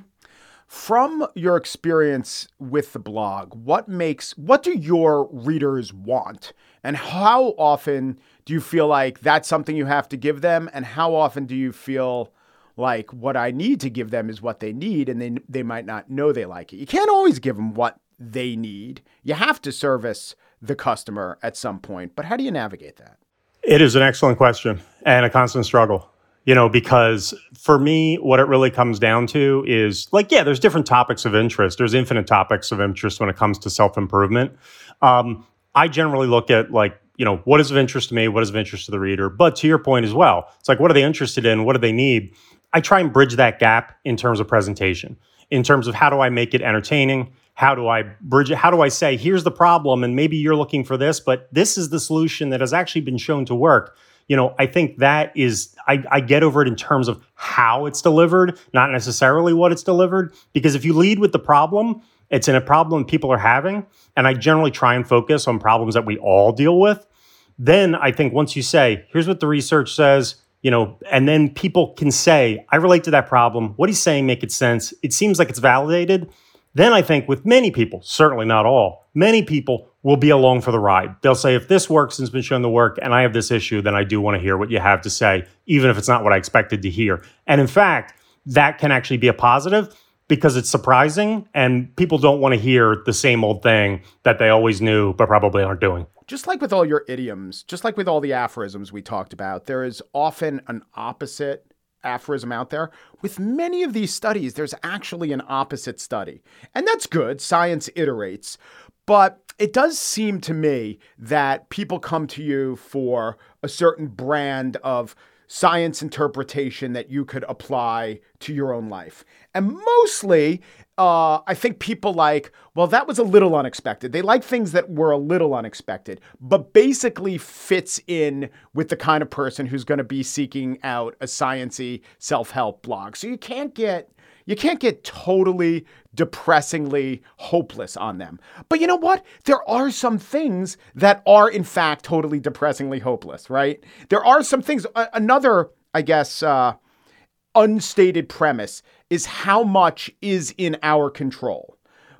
From 0.67 1.27
your 1.35 1.57
experience 1.57 2.47
with 2.59 2.93
the 2.93 2.99
blog, 2.99 3.55
what 3.55 3.89
makes 3.89 4.37
what 4.37 4.63
do 4.63 4.73
your 4.73 5.31
readers 5.33 5.95
want, 5.95 6.53
and 6.85 6.95
how 6.95 7.55
often 7.57 8.19
do 8.45 8.53
you 8.53 8.61
feel 8.61 8.87
like 8.87 9.21
that's 9.21 9.49
something 9.49 9.77
you 9.77 9.87
have 9.87 10.11
to 10.11 10.19
give 10.19 10.43
them, 10.43 10.69
and 10.75 10.85
how 10.85 11.15
often 11.15 11.47
do 11.47 11.57
you 11.57 11.73
feel 11.73 12.35
like 12.77 13.15
what 13.15 13.35
I 13.35 13.51
need 13.51 13.81
to 13.81 13.89
give 13.89 14.11
them 14.11 14.29
is 14.29 14.43
what 14.43 14.61
they 14.61 14.75
need, 14.75 15.09
and 15.09 15.23
they 15.23 15.39
they 15.49 15.63
might 15.63 15.87
not 15.87 16.11
know 16.11 16.33
they 16.33 16.45
like 16.45 16.75
it. 16.75 16.77
You 16.77 16.87
can't 16.87 17.09
always 17.09 17.39
give 17.39 17.57
them 17.57 17.73
what 17.73 17.99
they 18.19 18.57
need. 18.57 19.03
You 19.23 19.35
have 19.35 19.61
to 19.63 19.73
service 19.73 20.35
the 20.61 20.75
customer 20.75 21.39
at 21.43 21.57
some 21.57 21.79
point, 21.79 22.13
but 22.17 22.25
how 22.25 22.37
do 22.37 22.45
you 22.45 22.51
navigate 22.51 22.97
that? 22.97 23.19
It 23.63 23.81
is 23.81 23.95
an 23.95 24.03
excellent 24.03 24.39
question 24.39 24.81
and 25.05 25.25
a 25.27 25.31
constant 25.31 25.65
struggle. 25.67 26.11
You 26.45 26.55
know, 26.55 26.71
because 26.71 27.35
for 27.59 27.79
me, 27.79 28.17
what 28.17 28.41
it 28.41 28.45
really 28.45 28.71
comes 28.71 28.99
down 28.99 29.27
to 29.29 29.65
is 29.69 30.09
like, 30.13 30.33
yeah, 30.33 30.43
there's 30.43 30.59
different 30.59 30.87
topics 30.87 31.27
of 31.27 31.35
interest. 31.35 31.77
There's 31.77 31.93
infinite 31.93 32.27
topics 32.27 32.73
of 32.73 32.81
interest 32.81 33.21
when 33.21 33.29
it 33.29 33.37
comes 33.37 33.59
to 33.59 33.71
self 33.71 33.99
improvement. 33.99 34.57
Um, 35.03 35.47
I 35.75 35.89
generally 35.89 36.27
look 36.27 36.51
at 36.51 36.71
like, 36.71 36.99
you 37.17 37.27
know, 37.27 37.39
what 37.45 37.61
is 37.61 37.71
of 37.71 37.77
interest 37.77 38.09
to 38.09 38.15
me? 38.15 38.29
What 38.29 38.43
is 38.43 38.49
of 38.49 38.57
interest 38.57 38.87
to 38.87 38.91
the 38.91 38.99
reader? 38.99 39.29
But 39.29 39.57
to 39.57 39.67
your 39.67 39.79
point 39.79 40.07
as 40.07 40.15
well, 40.15 40.49
it's 40.59 40.69
like, 40.69 40.81
what 40.81 40.91
are 40.91 40.95
they 40.95 41.03
interested 41.03 41.45
in? 41.45 41.67
What 41.67 41.75
do 41.75 41.81
they 41.81 41.93
need? 41.93 42.35
I 42.73 42.81
try 42.81 43.01
and 43.01 43.13
bridge 43.13 43.37
that 43.37 43.59
gap 43.59 43.99
in 44.05 44.17
terms 44.17 44.41
of 44.41 44.49
presentation, 44.49 45.19
in 45.51 45.63
terms 45.63 45.87
of 45.87 45.95
how 45.95 46.09
do 46.09 46.21
I 46.21 46.31
make 46.31 46.55
it 46.55 46.63
entertaining? 46.63 47.31
How 47.59 47.75
do 47.75 47.89
I 47.89 48.05
bridge 48.21 48.53
it? 48.53 48.57
How 48.57 48.71
do 48.71 48.83
I 48.83 48.89
say, 48.89 49.17
here's 49.17 49.43
the 49.43 49.51
problem, 49.51 50.05
and 50.05 50.15
maybe 50.15 50.37
you're 50.37 50.55
looking 50.55 50.85
for 50.85 50.97
this, 50.97 51.19
but 51.19 51.53
this 51.53 51.77
is 51.77 51.91
the 51.91 51.99
solution 51.99 52.51
that 52.51 52.61
has 52.61 52.73
actually 52.73 53.01
been 53.01 53.19
shown 53.19 53.45
to 53.47 53.55
work. 53.57 53.97
You 54.29 54.37
know, 54.37 54.55
I 54.61 54.67
think 54.67 54.99
that 54.99 55.33
is, 55.37 55.75
I, 55.89 56.05
I 56.09 56.21
get 56.21 56.45
over 56.45 56.63
it 56.63 56.69
in 56.69 56.77
terms 56.77 57.09
of 57.09 57.21
how 57.35 57.87
it's 57.87 58.01
delivered, 58.01 58.61
not 58.73 58.93
necessarily 58.93 59.53
what 59.53 59.73
it's 59.73 59.83
delivered. 59.83 60.33
Because 60.53 60.77
if 60.77 60.85
you 60.85 60.93
lead 60.93 61.19
with 61.19 61.33
the 61.33 61.41
problem, 61.41 62.01
it's 62.31 62.47
in 62.47 62.55
a 62.55 62.61
problem 62.61 63.05
people 63.05 63.33
are 63.33 63.39
having. 63.39 63.85
And 64.17 64.29
I 64.29 64.35
generally 64.35 64.71
try 64.71 64.95
and 64.95 65.05
focus 65.05 65.49
on 65.49 65.59
problems 65.59 65.95
that 65.95 66.07
we 66.07 66.17
all 66.19 66.53
deal 66.53 66.79
with. 66.79 67.05
Then 67.59 67.97
I 67.97 68.13
think 68.13 68.33
once 68.33 68.55
you 68.55 68.63
say, 68.63 69.05
here's 69.13 69.27
what 69.27 69.41
the 69.41 69.49
research 69.49 69.93
says, 69.97 70.37
you 70.63 70.71
know, 70.71 70.97
and 71.11 71.27
then 71.27 71.53
people 71.53 71.95
can 71.95 72.13
say, 72.13 72.65
I 72.71 72.77
relate 72.77 73.03
to 73.05 73.11
that 73.11 73.27
problem. 73.27 73.71
What 73.71 73.89
he's 73.89 74.01
saying 74.01 74.27
make 74.27 74.45
it 74.45 74.53
sense. 74.53 74.95
It 75.03 75.13
seems 75.13 75.41
like 75.41 75.49
it's 75.49 75.59
validated 75.59 76.31
then 76.79 76.93
I 76.93 77.03
think 77.03 77.29
with 77.29 77.45
many 77.45 77.71
people, 77.73 78.01
certainly 78.03 78.47
not 78.47 78.65
all, 78.65 79.07
many 79.13 79.43
people 79.43 79.89
will 80.05 80.17
be 80.17 80.31
along 80.31 80.61
for 80.61 80.71
the 80.71 80.79
ride. 80.79 81.17
They'll 81.23 81.35
say, 81.35 81.57
if 81.57 81.67
this 81.67 81.91
works 81.91 82.19
and 82.19 82.23
has 82.23 82.31
been 82.31 82.43
shown 82.43 82.63
to 82.63 82.69
work 82.69 82.99
and 83.03 83.13
I 83.13 83.23
have 83.23 83.33
this 83.33 83.51
issue, 83.51 83.83
then 83.83 83.97
I 83.97 84.05
do 84.05 84.21
want 84.21 84.37
to 84.37 84.41
hear 84.41 84.57
what 84.57 84.71
you 84.71 84.79
have 84.79 85.01
to 85.03 85.11
say, 85.11 85.45
even 85.67 85.91
if 85.91 85.99
it's 85.99 86.07
not 86.07 86.23
what 86.23 86.33
I 86.33 86.37
expected 86.37 86.83
to 86.83 86.91
hear. 86.91 87.25
And 87.49 87.61
in 87.61 87.67
fact, 87.67 88.15
that 88.47 88.79
can 88.79 88.93
actually 88.93 89.17
be 89.17 89.27
a 89.27 89.35
positive 89.35 89.93
because 90.29 90.57
it's 90.57 90.71
surprising 90.71 91.49
and 91.53 91.95
people 91.97 92.19
don't 92.19 92.41
want 92.41 92.55
to 92.55 92.61
hear 92.61 93.03
the 93.07 93.13
same 93.13 93.43
old 93.43 93.63
thing 93.63 94.03
that 94.23 94.39
they 94.39 94.49
always 94.49 94.81
knew 94.81 95.15
but 95.15 95.27
probably 95.27 95.65
aren't 95.65 95.81
doing. 95.81 96.07
Just 96.29 96.47
like 96.47 96.61
with 96.61 96.73
all 96.73 96.85
your 96.85 97.05
idioms, 97.09 97.63
just 97.65 97.83
like 97.83 97.97
with 97.97 98.07
all 98.07 98.21
the 98.21 98.35
aphorisms 98.35 98.93
we 98.93 99.03
talked 99.03 99.33
about, 99.33 99.65
there 99.65 99.83
is 99.83 100.03
often 100.13 100.61
an 100.69 100.83
opposite 100.95 101.68
aphorism 102.05 102.53
out 102.53 102.71
there. 102.71 102.91
With 103.23 103.39
many 103.39 103.83
of 103.83 103.93
these 103.93 104.15
studies, 104.15 104.55
there's 104.55 104.75
actually 104.83 105.33
an 105.33 105.43
opposite 105.49 106.01
study. 106.01 106.43
And 106.75 106.87
that's 106.87 107.07
good. 107.07 107.41
Science 107.41 107.89
iterates. 107.97 108.57
But 109.07 109.41
it 109.59 109.73
does 109.73 109.99
seem 109.99 110.41
to 110.43 110.55
me 110.55 110.99
that 111.19 111.71
people 111.71 111.99
come 111.99 112.27
to 112.29 112.43
you 112.43 112.77
for 112.77 113.39
a 113.63 113.69
certain 113.69 114.07
brand 114.09 114.77
of 114.85 115.17
science 115.49 116.03
interpretation 116.03 116.93
that 116.93 117.11
you 117.11 117.25
could 117.25 117.45
apply 117.49 118.21
to 118.41 118.53
your 118.53 118.73
own 118.73 118.89
life. 118.89 119.25
And 119.55 119.73
mostly, 119.73 120.61
uh, 120.99 121.41
I 121.47 121.55
think 121.55 121.79
people 121.79 122.13
like, 122.13 122.53
well, 122.75 122.89
that 122.89 123.07
was 123.07 123.19
a 123.19 123.23
little 123.23 123.55
unexpected. 123.55 124.13
They 124.13 124.21
like 124.21 124.43
things 124.43 124.73
that 124.73 124.91
were 124.91 125.13
a 125.13 125.17
little 125.17 125.55
unexpected, 125.55 126.21
but 126.41 126.73
basically 126.73 127.39
fits 127.39 128.01
in 128.09 128.51
with 128.75 128.89
the 128.89 128.97
kind 128.97 129.23
of 129.23 129.31
person 129.31 129.67
who's 129.67 129.85
going 129.85 129.99
to 129.99 130.05
be 130.05 130.25
seeking 130.25 130.79
out 130.83 131.15
a 131.21 131.27
sciency 131.27 132.03
self-help 132.19 132.83
blog. 132.83 133.15
So 133.15 133.29
you 133.29 133.39
can't 133.39 133.75
get 133.75 134.11
you 134.45 134.57
can't 134.57 134.81
get 134.81 135.05
totally 135.05 135.85
depressingly 136.15 137.23
hopeless 137.37 137.99
on 137.99 138.17
them. 138.17 138.41
But 138.71 138.81
you 138.81 138.87
know 138.87 138.97
what? 138.97 139.23
There 139.45 139.69
are 139.69 139.91
some 139.91 140.19
things 140.19 140.79
that 140.95 141.23
are, 141.27 141.51
in 141.51 141.65
fact, 141.65 142.03
totally 142.03 142.41
depressingly 142.41 142.99
hopeless, 142.99 143.51
right? 143.51 143.85
There 144.09 144.25
are 144.25 144.43
some 144.43 144.63
things. 144.63 144.87
another, 145.13 145.69
I 145.93 146.01
guess, 146.01 146.43
uh, 146.43 146.77
unstated 147.55 148.29
premise 148.31 148.83
is 149.11 149.27
how 149.27 149.63
much 149.63 150.11
is 150.21 150.55
in 150.59 150.77
our 150.83 151.11
control. 151.11 151.77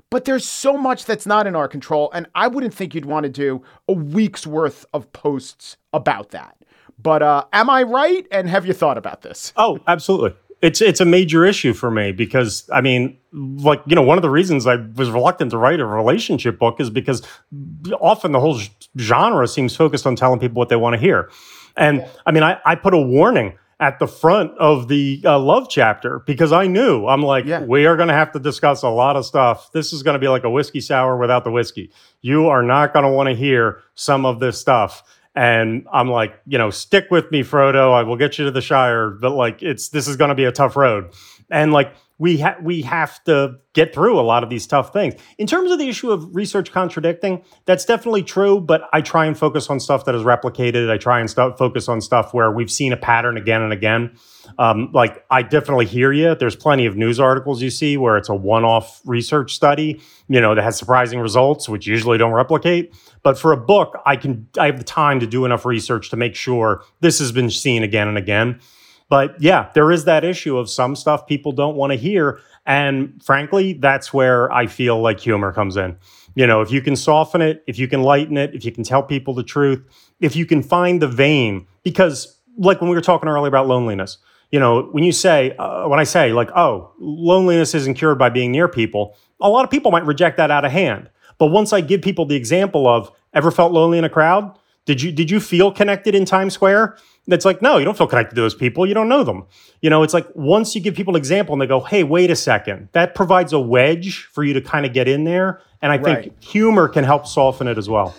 But 0.09 0.25
there's 0.25 0.45
so 0.45 0.75
much 0.75 1.05
that's 1.05 1.27
not 1.27 1.45
in 1.45 1.55
our 1.55 1.67
control. 1.67 2.09
And 2.13 2.27
I 2.33 2.47
wouldn't 2.47 2.73
think 2.73 2.95
you'd 2.95 3.05
want 3.05 3.25
to 3.25 3.29
do 3.29 3.63
a 3.87 3.93
week's 3.93 4.47
worth 4.47 4.85
of 4.93 5.11
posts 5.13 5.77
about 5.93 6.31
that. 6.31 6.57
But 7.01 7.21
uh, 7.21 7.45
am 7.53 7.69
I 7.69 7.83
right? 7.83 8.25
And 8.31 8.49
have 8.49 8.65
you 8.65 8.73
thought 8.73 8.97
about 8.97 9.21
this? 9.21 9.53
Oh, 9.55 9.79
absolutely 9.87 10.33
it's 10.61 10.81
it's 10.81 10.99
a 10.99 11.05
major 11.05 11.45
issue 11.45 11.73
for 11.73 11.89
me 11.89 12.11
because 12.11 12.69
I 12.71 12.81
mean, 12.81 13.17
like 13.31 13.81
you 13.85 13.95
know, 13.95 14.01
one 14.01 14.17
of 14.17 14.21
the 14.21 14.29
reasons 14.29 14.67
I 14.67 14.75
was 14.75 15.09
reluctant 15.09 15.51
to 15.51 15.57
write 15.57 15.79
a 15.79 15.85
relationship 15.85 16.59
book 16.59 16.79
is 16.79 16.89
because 16.89 17.21
often 17.99 18.31
the 18.33 18.39
whole 18.39 18.59
genre 18.97 19.47
seems 19.47 19.75
focused 19.75 20.05
on 20.05 20.15
telling 20.15 20.39
people 20.39 20.59
what 20.59 20.69
they 20.69 20.75
want 20.75 20.95
to 20.95 20.99
hear, 20.99 21.29
and 21.77 22.05
I 22.25 22.31
mean, 22.31 22.43
I, 22.43 22.59
I 22.65 22.75
put 22.75 22.93
a 22.93 22.99
warning 22.99 23.57
at 23.79 23.99
the 23.99 24.07
front 24.07 24.51
of 24.57 24.87
the 24.87 25.21
uh, 25.23 25.39
love 25.39 25.69
chapter 25.69 26.19
because 26.19 26.51
I 26.51 26.67
knew 26.67 27.07
I'm 27.07 27.21
like, 27.21 27.45
yeah. 27.45 27.61
we 27.61 27.85
are 27.85 27.95
going 27.95 28.09
to 28.09 28.13
have 28.13 28.31
to 28.33 28.39
discuss 28.39 28.83
a 28.83 28.89
lot 28.89 29.15
of 29.15 29.25
stuff. 29.25 29.71
This 29.71 29.93
is 29.93 30.03
going 30.03 30.15
to 30.15 30.19
be 30.19 30.27
like 30.27 30.43
a 30.43 30.49
whiskey 30.49 30.81
sour 30.81 31.17
without 31.17 31.43
the 31.45 31.51
whiskey. 31.51 31.91
You 32.21 32.47
are 32.47 32.63
not 32.63 32.93
going 32.93 33.05
to 33.05 33.11
want 33.11 33.29
to 33.29 33.35
hear 33.35 33.81
some 33.95 34.25
of 34.25 34.39
this 34.39 34.59
stuff 34.59 35.03
and 35.35 35.87
I'm 35.93 36.09
like, 36.09 36.39
you 36.47 36.57
know, 36.57 36.69
stick 36.69 37.07
with 37.11 37.31
me, 37.31 37.43
Frodo. 37.43 37.93
I 37.93 38.03
will 38.03 38.17
get 38.17 38.37
you 38.37 38.45
to 38.45 38.51
the 38.51 38.61
Shire, 38.61 39.11
but 39.11 39.31
like, 39.31 39.61
it's 39.61 39.89
this 39.89 40.07
is 40.07 40.17
going 40.17 40.29
to 40.29 40.35
be 40.35 40.43
a 40.43 40.51
tough 40.51 40.75
road, 40.75 41.13
and 41.49 41.71
like 41.71 41.93
we 42.19 42.37
have 42.37 42.61
we 42.61 42.81
have 42.81 43.23
to 43.23 43.55
get 43.73 43.93
through 43.93 44.19
a 44.19 44.21
lot 44.21 44.43
of 44.43 44.49
these 44.49 44.67
tough 44.67 44.91
things. 44.91 45.13
In 45.37 45.47
terms 45.47 45.71
of 45.71 45.79
the 45.79 45.87
issue 45.87 46.11
of 46.11 46.35
research 46.35 46.71
contradicting, 46.71 47.43
that's 47.65 47.85
definitely 47.85 48.23
true. 48.23 48.59
But 48.59 48.83
I 48.91 49.01
try 49.01 49.25
and 49.25 49.37
focus 49.37 49.69
on 49.69 49.79
stuff 49.79 50.03
that 50.05 50.13
is 50.13 50.23
replicated. 50.23 50.91
I 50.91 50.97
try 50.97 51.21
and 51.21 51.29
st- 51.29 51.57
focus 51.57 51.87
on 51.87 52.01
stuff 52.01 52.33
where 52.33 52.51
we've 52.51 52.69
seen 52.69 52.91
a 52.91 52.97
pattern 52.97 53.37
again 53.37 53.61
and 53.61 53.71
again. 53.71 54.17
Um, 54.57 54.91
like 54.93 55.23
I 55.31 55.43
definitely 55.43 55.85
hear 55.85 56.11
you. 56.11 56.35
There's 56.35 56.57
plenty 56.57 56.85
of 56.85 56.97
news 56.97 57.19
articles 57.19 57.61
you 57.61 57.69
see 57.69 57.95
where 57.95 58.17
it's 58.17 58.29
a 58.29 58.35
one-off 58.35 59.01
research 59.05 59.53
study, 59.55 60.01
you 60.27 60.41
know, 60.41 60.55
that 60.55 60.63
has 60.63 60.77
surprising 60.77 61.19
results, 61.21 61.69
which 61.69 61.87
usually 61.87 62.17
don't 62.17 62.33
replicate. 62.33 62.93
But 63.23 63.39
for 63.39 63.53
a 63.53 63.57
book, 63.57 63.97
I 64.05 64.17
can 64.17 64.47
I 64.57 64.65
have 64.65 64.77
the 64.77 64.83
time 64.83 65.21
to 65.21 65.27
do 65.27 65.45
enough 65.45 65.65
research 65.65 66.09
to 66.09 66.17
make 66.17 66.35
sure 66.35 66.83
this 66.99 67.19
has 67.19 67.31
been 67.31 67.49
seen 67.49 67.81
again 67.83 68.09
and 68.09 68.17
again. 68.17 68.59
But 69.09 69.41
yeah, 69.41 69.69
there 69.73 69.91
is 69.91 70.05
that 70.05 70.23
issue 70.23 70.57
of 70.57 70.69
some 70.69 70.95
stuff 70.95 71.27
people 71.27 71.51
don't 71.51 71.75
want 71.75 71.91
to 71.91 71.97
hear. 71.97 72.39
And 72.65 73.21
frankly, 73.23 73.73
that's 73.73 74.13
where 74.13 74.51
I 74.51 74.67
feel 74.67 75.01
like 75.01 75.19
humor 75.19 75.51
comes 75.51 75.75
in. 75.75 75.97
You 76.35 76.45
know, 76.45 76.61
if 76.61 76.71
you 76.71 76.81
can 76.81 76.95
soften 76.95 77.41
it, 77.41 77.63
if 77.67 77.79
you 77.79 77.87
can 77.87 78.03
lighten 78.03 78.37
it, 78.37 78.53
if 78.53 78.63
you 78.63 78.71
can 78.71 78.83
tell 78.83 79.01
people 79.01 79.33
the 79.33 79.43
truth, 79.43 79.83
if 80.19 80.35
you 80.35 80.45
can 80.45 80.61
find 80.61 81.01
the 81.01 81.07
vein, 81.07 81.67
because 81.83 82.39
like 82.57 82.81
when 82.81 82.89
we 82.89 82.95
were 82.95 83.01
talking 83.01 83.27
earlier 83.27 83.47
about 83.47 83.67
loneliness, 83.67 84.19
you 84.51 84.59
know, 84.59 84.83
when 84.91 85.03
you 85.03 85.11
say, 85.11 85.55
uh, 85.57 85.87
when 85.87 85.99
I 85.99 86.03
say 86.03 86.31
like, 86.31 86.51
oh, 86.55 86.91
loneliness 86.99 87.73
isn't 87.73 87.95
cured 87.95 88.19
by 88.19 88.29
being 88.29 88.51
near 88.51 88.67
people, 88.67 89.15
a 89.41 89.49
lot 89.49 89.63
of 89.63 89.71
people 89.71 89.91
might 89.91 90.05
reject 90.05 90.37
that 90.37 90.51
out 90.51 90.65
of 90.65 90.71
hand. 90.71 91.09
But 91.39 91.47
once 91.47 91.73
I 91.73 91.81
give 91.81 92.01
people 92.01 92.25
the 92.25 92.35
example 92.35 92.87
of 92.87 93.11
ever 93.33 93.49
felt 93.49 93.71
lonely 93.71 93.97
in 93.97 94.03
a 94.03 94.09
crowd, 94.09 94.55
did 94.89 95.03
you 95.03 95.11
did 95.11 95.29
you 95.29 95.39
feel 95.39 95.71
connected 95.71 96.15
in 96.15 96.25
Times 96.25 96.55
Square? 96.55 96.97
It's 97.27 97.45
like, 97.45 97.61
no, 97.61 97.77
you 97.77 97.85
don't 97.85 97.95
feel 97.95 98.07
connected 98.07 98.33
to 98.33 98.41
those 98.41 98.55
people. 98.55 98.87
You 98.87 98.95
don't 98.95 99.07
know 99.07 99.23
them. 99.23 99.45
You 99.81 99.89
know, 99.91 100.01
it's 100.01 100.15
like 100.15 100.25
once 100.33 100.73
you 100.73 100.81
give 100.81 100.95
people 100.95 101.13
an 101.15 101.19
example 101.19 101.53
and 101.53 101.61
they 101.61 101.67
go, 101.67 101.79
hey, 101.79 102.03
wait 102.03 102.31
a 102.31 102.35
second, 102.35 102.89
that 102.93 103.13
provides 103.13 103.53
a 103.53 103.59
wedge 103.59 104.27
for 104.31 104.43
you 104.43 104.51
to 104.53 104.61
kind 104.61 104.87
of 104.87 104.93
get 104.93 105.07
in 105.07 105.25
there. 105.25 105.61
And 105.83 105.91
I 105.91 105.99
think 105.99 106.43
humor 106.43 106.87
can 106.87 107.03
help 107.03 107.27
soften 107.27 107.67
it 107.67 107.77
as 107.77 107.87
well. 107.87 108.15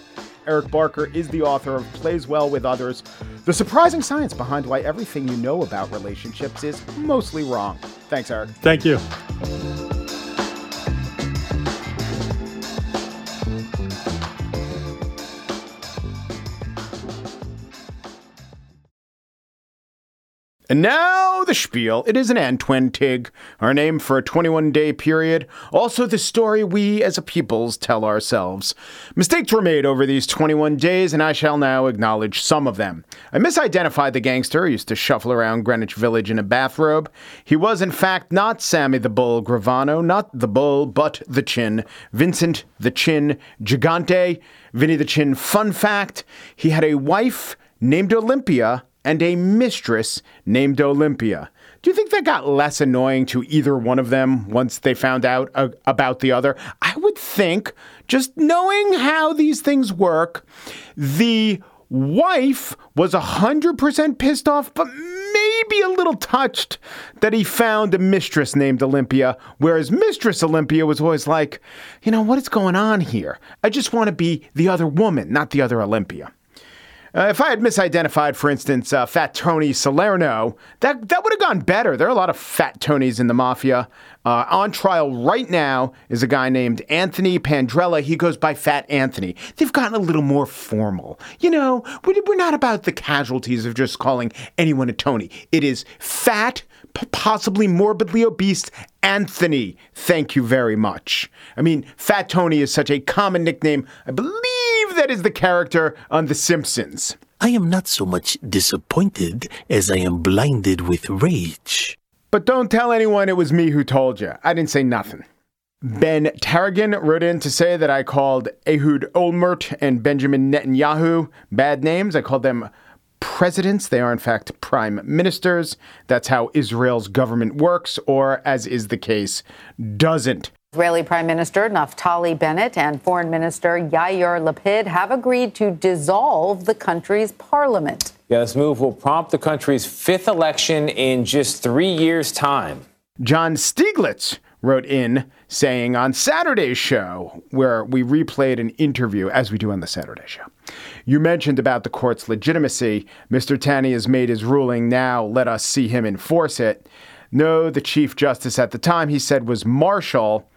Eric 0.46 0.70
Barker 0.70 1.06
is 1.06 1.28
the 1.28 1.42
author 1.42 1.74
of 1.74 1.84
Plays 1.94 2.28
Well 2.28 2.48
with 2.48 2.64
Others 2.64 3.02
The 3.46 3.52
Surprising 3.52 4.00
Science 4.00 4.32
Behind 4.32 4.64
Why 4.64 4.80
Everything 4.80 5.26
You 5.26 5.36
Know 5.38 5.62
About 5.62 5.90
Relationships 5.90 6.62
is 6.62 6.80
Mostly 6.98 7.42
Wrong. 7.42 7.78
Thanks, 8.08 8.30
Eric. 8.30 8.50
Thank 8.62 8.84
you. 8.84 8.98
And 20.70 20.82
now 20.82 21.42
the 21.42 21.52
spiel. 21.52 22.04
It 22.06 22.16
is 22.16 22.30
an 22.30 22.36
Antwentig, 22.36 23.30
our 23.58 23.74
name 23.74 23.98
for 23.98 24.18
a 24.18 24.22
21 24.22 24.70
day 24.70 24.92
period. 24.92 25.48
Also, 25.72 26.06
the 26.06 26.16
story 26.16 26.62
we 26.62 27.02
as 27.02 27.18
a 27.18 27.22
peoples 27.22 27.76
tell 27.76 28.04
ourselves. 28.04 28.76
Mistakes 29.16 29.52
were 29.52 29.62
made 29.62 29.84
over 29.84 30.06
these 30.06 30.28
21 30.28 30.76
days, 30.76 31.12
and 31.12 31.24
I 31.24 31.32
shall 31.32 31.58
now 31.58 31.86
acknowledge 31.86 32.40
some 32.40 32.68
of 32.68 32.76
them. 32.76 33.04
I 33.32 33.38
misidentified 33.38 34.12
the 34.12 34.20
gangster 34.20 34.64
who 34.64 34.70
used 34.70 34.86
to 34.86 34.94
shuffle 34.94 35.32
around 35.32 35.64
Greenwich 35.64 35.94
Village 35.94 36.30
in 36.30 36.38
a 36.38 36.44
bathrobe. 36.44 37.10
He 37.42 37.56
was, 37.56 37.82
in 37.82 37.90
fact, 37.90 38.30
not 38.30 38.62
Sammy 38.62 38.98
the 38.98 39.10
Bull 39.10 39.42
Gravano, 39.42 40.04
not 40.04 40.30
the 40.32 40.46
Bull, 40.46 40.86
but 40.86 41.20
the 41.26 41.42
Chin. 41.42 41.84
Vincent 42.12 42.64
the 42.78 42.92
Chin 42.92 43.38
Gigante. 43.64 44.38
Vinny 44.72 44.94
the 44.94 45.04
Chin. 45.04 45.34
Fun 45.34 45.72
fact 45.72 46.22
he 46.54 46.70
had 46.70 46.84
a 46.84 46.94
wife 46.94 47.56
named 47.80 48.14
Olympia 48.14 48.84
and 49.04 49.22
a 49.22 49.36
mistress 49.36 50.22
named 50.44 50.80
Olympia. 50.80 51.50
Do 51.82 51.90
you 51.90 51.96
think 51.96 52.10
that 52.10 52.24
got 52.24 52.46
less 52.46 52.80
annoying 52.80 53.24
to 53.26 53.42
either 53.44 53.76
one 53.76 53.98
of 53.98 54.10
them 54.10 54.48
once 54.48 54.78
they 54.78 54.92
found 54.92 55.24
out 55.24 55.50
about 55.86 56.20
the 56.20 56.32
other? 56.32 56.56
I 56.82 56.92
would 56.96 57.16
think, 57.16 57.72
just 58.06 58.36
knowing 58.36 58.94
how 58.94 59.32
these 59.32 59.62
things 59.62 59.92
work, 59.92 60.46
the 60.96 61.62
wife 61.88 62.76
was 62.94 63.14
100% 63.14 64.18
pissed 64.18 64.48
off, 64.48 64.72
but 64.74 64.86
maybe 64.86 65.80
a 65.80 65.88
little 65.88 66.14
touched 66.14 66.78
that 67.20 67.32
he 67.32 67.42
found 67.42 67.94
a 67.94 67.98
mistress 67.98 68.54
named 68.54 68.82
Olympia, 68.82 69.36
whereas 69.58 69.90
Mistress 69.90 70.42
Olympia 70.42 70.84
was 70.84 71.00
always 71.00 71.26
like, 71.26 71.60
you 72.02 72.12
know, 72.12 72.20
what 72.20 72.38
is 72.38 72.48
going 72.48 72.76
on 72.76 73.00
here? 73.00 73.38
I 73.64 73.70
just 73.70 73.92
want 73.92 74.08
to 74.08 74.12
be 74.12 74.48
the 74.54 74.68
other 74.68 74.86
woman, 74.86 75.32
not 75.32 75.50
the 75.50 75.62
other 75.62 75.80
Olympia. 75.80 76.32
Uh, 77.14 77.26
if 77.28 77.40
I 77.40 77.50
had 77.50 77.60
misidentified, 77.60 78.36
for 78.36 78.50
instance, 78.50 78.92
uh, 78.92 79.04
Fat 79.04 79.34
Tony 79.34 79.72
Salerno, 79.72 80.56
that 80.80 81.08
that 81.08 81.24
would 81.24 81.32
have 81.32 81.40
gone 81.40 81.60
better. 81.60 81.96
There 81.96 82.06
are 82.06 82.10
a 82.10 82.14
lot 82.14 82.30
of 82.30 82.36
Fat 82.36 82.80
Tonys 82.80 83.18
in 83.18 83.26
the 83.26 83.34
mafia. 83.34 83.88
Uh, 84.24 84.44
on 84.50 84.70
trial 84.70 85.24
right 85.24 85.48
now 85.48 85.92
is 86.10 86.22
a 86.22 86.26
guy 86.26 86.50
named 86.50 86.82
Anthony 86.90 87.38
Pandrella. 87.38 88.02
He 88.02 88.16
goes 88.16 88.36
by 88.36 88.54
Fat 88.54 88.88
Anthony. 88.90 89.34
They've 89.56 89.72
gotten 89.72 89.94
a 89.94 89.98
little 89.98 90.22
more 90.22 90.44
formal. 90.44 91.18
You 91.40 91.50
know, 91.50 91.82
we're 92.04 92.36
not 92.36 92.52
about 92.52 92.82
the 92.82 92.92
casualties 92.92 93.64
of 93.64 93.74
just 93.74 93.98
calling 93.98 94.30
anyone 94.58 94.90
a 94.90 94.92
Tony. 94.92 95.30
It 95.52 95.64
is 95.64 95.84
Fat 95.98 96.62
possibly 97.12 97.66
morbidly 97.66 98.24
obese 98.24 98.70
Anthony. 99.02 99.76
Thank 99.94 100.36
you 100.36 100.46
very 100.46 100.76
much. 100.76 101.30
I 101.56 101.62
mean, 101.62 101.84
Fat 101.96 102.28
Tony 102.28 102.60
is 102.60 102.72
such 102.72 102.90
a 102.90 103.00
common 103.00 103.44
nickname. 103.44 103.86
I 104.06 104.10
believe 104.12 104.96
that 104.96 105.10
is 105.10 105.22
the 105.22 105.30
character 105.30 105.96
on 106.10 106.26
The 106.26 106.34
Simpsons. 106.34 107.16
I 107.40 107.50
am 107.50 107.70
not 107.70 107.88
so 107.88 108.04
much 108.04 108.36
disappointed 108.46 109.48
as 109.68 109.90
I 109.90 109.96
am 109.96 110.18
blinded 110.18 110.82
with 110.82 111.08
rage. 111.08 111.98
But 112.30 112.44
don't 112.44 112.70
tell 112.70 112.92
anyone 112.92 113.28
it 113.28 113.36
was 113.36 113.52
me 113.52 113.70
who 113.70 113.82
told 113.82 114.20
you. 114.20 114.34
I 114.44 114.52
didn't 114.54 114.70
say 114.70 114.82
nothing. 114.82 115.24
Ben 115.82 116.30
Tarragon 116.42 116.94
wrote 117.00 117.22
in 117.22 117.40
to 117.40 117.50
say 117.50 117.78
that 117.78 117.88
I 117.88 118.02
called 118.02 118.50
Ehud 118.66 119.10
Olmert 119.14 119.74
and 119.80 120.02
Benjamin 120.02 120.52
Netanyahu 120.52 121.30
bad 121.50 121.82
names. 121.82 122.14
I 122.14 122.20
called 122.20 122.42
them 122.42 122.68
presidents. 123.20 123.88
They 123.88 124.00
are, 124.00 124.12
in 124.12 124.18
fact, 124.18 124.60
prime 124.60 125.00
ministers. 125.04 125.76
That's 126.06 126.28
how 126.28 126.50
Israel's 126.54 127.08
government 127.08 127.56
works, 127.56 127.98
or, 128.06 128.42
as 128.44 128.66
is 128.66 128.88
the 128.88 128.96
case, 128.96 129.42
doesn't. 129.96 130.50
Israeli 130.72 131.02
Prime 131.02 131.26
Minister 131.26 131.68
Naftali 131.68 132.38
Bennett 132.38 132.78
and 132.78 133.02
Foreign 133.02 133.28
Minister 133.28 133.70
Yair 133.70 134.40
Lapid 134.40 134.86
have 134.86 135.10
agreed 135.10 135.52
to 135.56 135.72
dissolve 135.72 136.64
the 136.64 136.76
country's 136.76 137.32
parliament. 137.32 138.12
Yeah, 138.28 138.38
this 138.38 138.54
move 138.54 138.78
will 138.78 138.92
prompt 138.92 139.32
the 139.32 139.38
country's 139.38 139.84
fifth 139.84 140.28
election 140.28 140.88
in 140.88 141.24
just 141.24 141.60
three 141.60 141.90
years' 141.90 142.30
time. 142.30 142.82
John 143.20 143.54
Stieglitz 143.54 144.38
wrote 144.62 144.84
in 144.84 145.30
saying 145.48 145.96
on 145.96 146.12
Saturday's 146.12 146.78
show, 146.78 147.42
where 147.50 147.84
we 147.84 148.02
replayed 148.02 148.60
an 148.60 148.70
interview, 148.70 149.28
as 149.30 149.50
we 149.50 149.58
do 149.58 149.70
on 149.70 149.80
the 149.80 149.86
Saturday 149.86 150.24
show, 150.26 150.44
you 151.04 151.18
mentioned 151.18 151.58
about 151.58 151.84
the 151.84 151.90
court's 151.90 152.28
legitimacy. 152.28 153.06
Mr. 153.30 153.60
Taney 153.60 153.92
has 153.92 154.06
made 154.06 154.28
his 154.28 154.44
ruling. 154.44 154.88
Now 154.88 155.24
let 155.24 155.48
us 155.48 155.64
see 155.64 155.88
him 155.88 156.04
enforce 156.04 156.60
it. 156.60 156.86
No, 157.32 157.70
the 157.70 157.80
Chief 157.80 158.16
Justice 158.16 158.58
at 158.58 158.72
the 158.72 158.78
time, 158.78 159.08
he 159.08 159.18
said, 159.18 159.48
was 159.48 159.64
Marshall. 159.64 160.48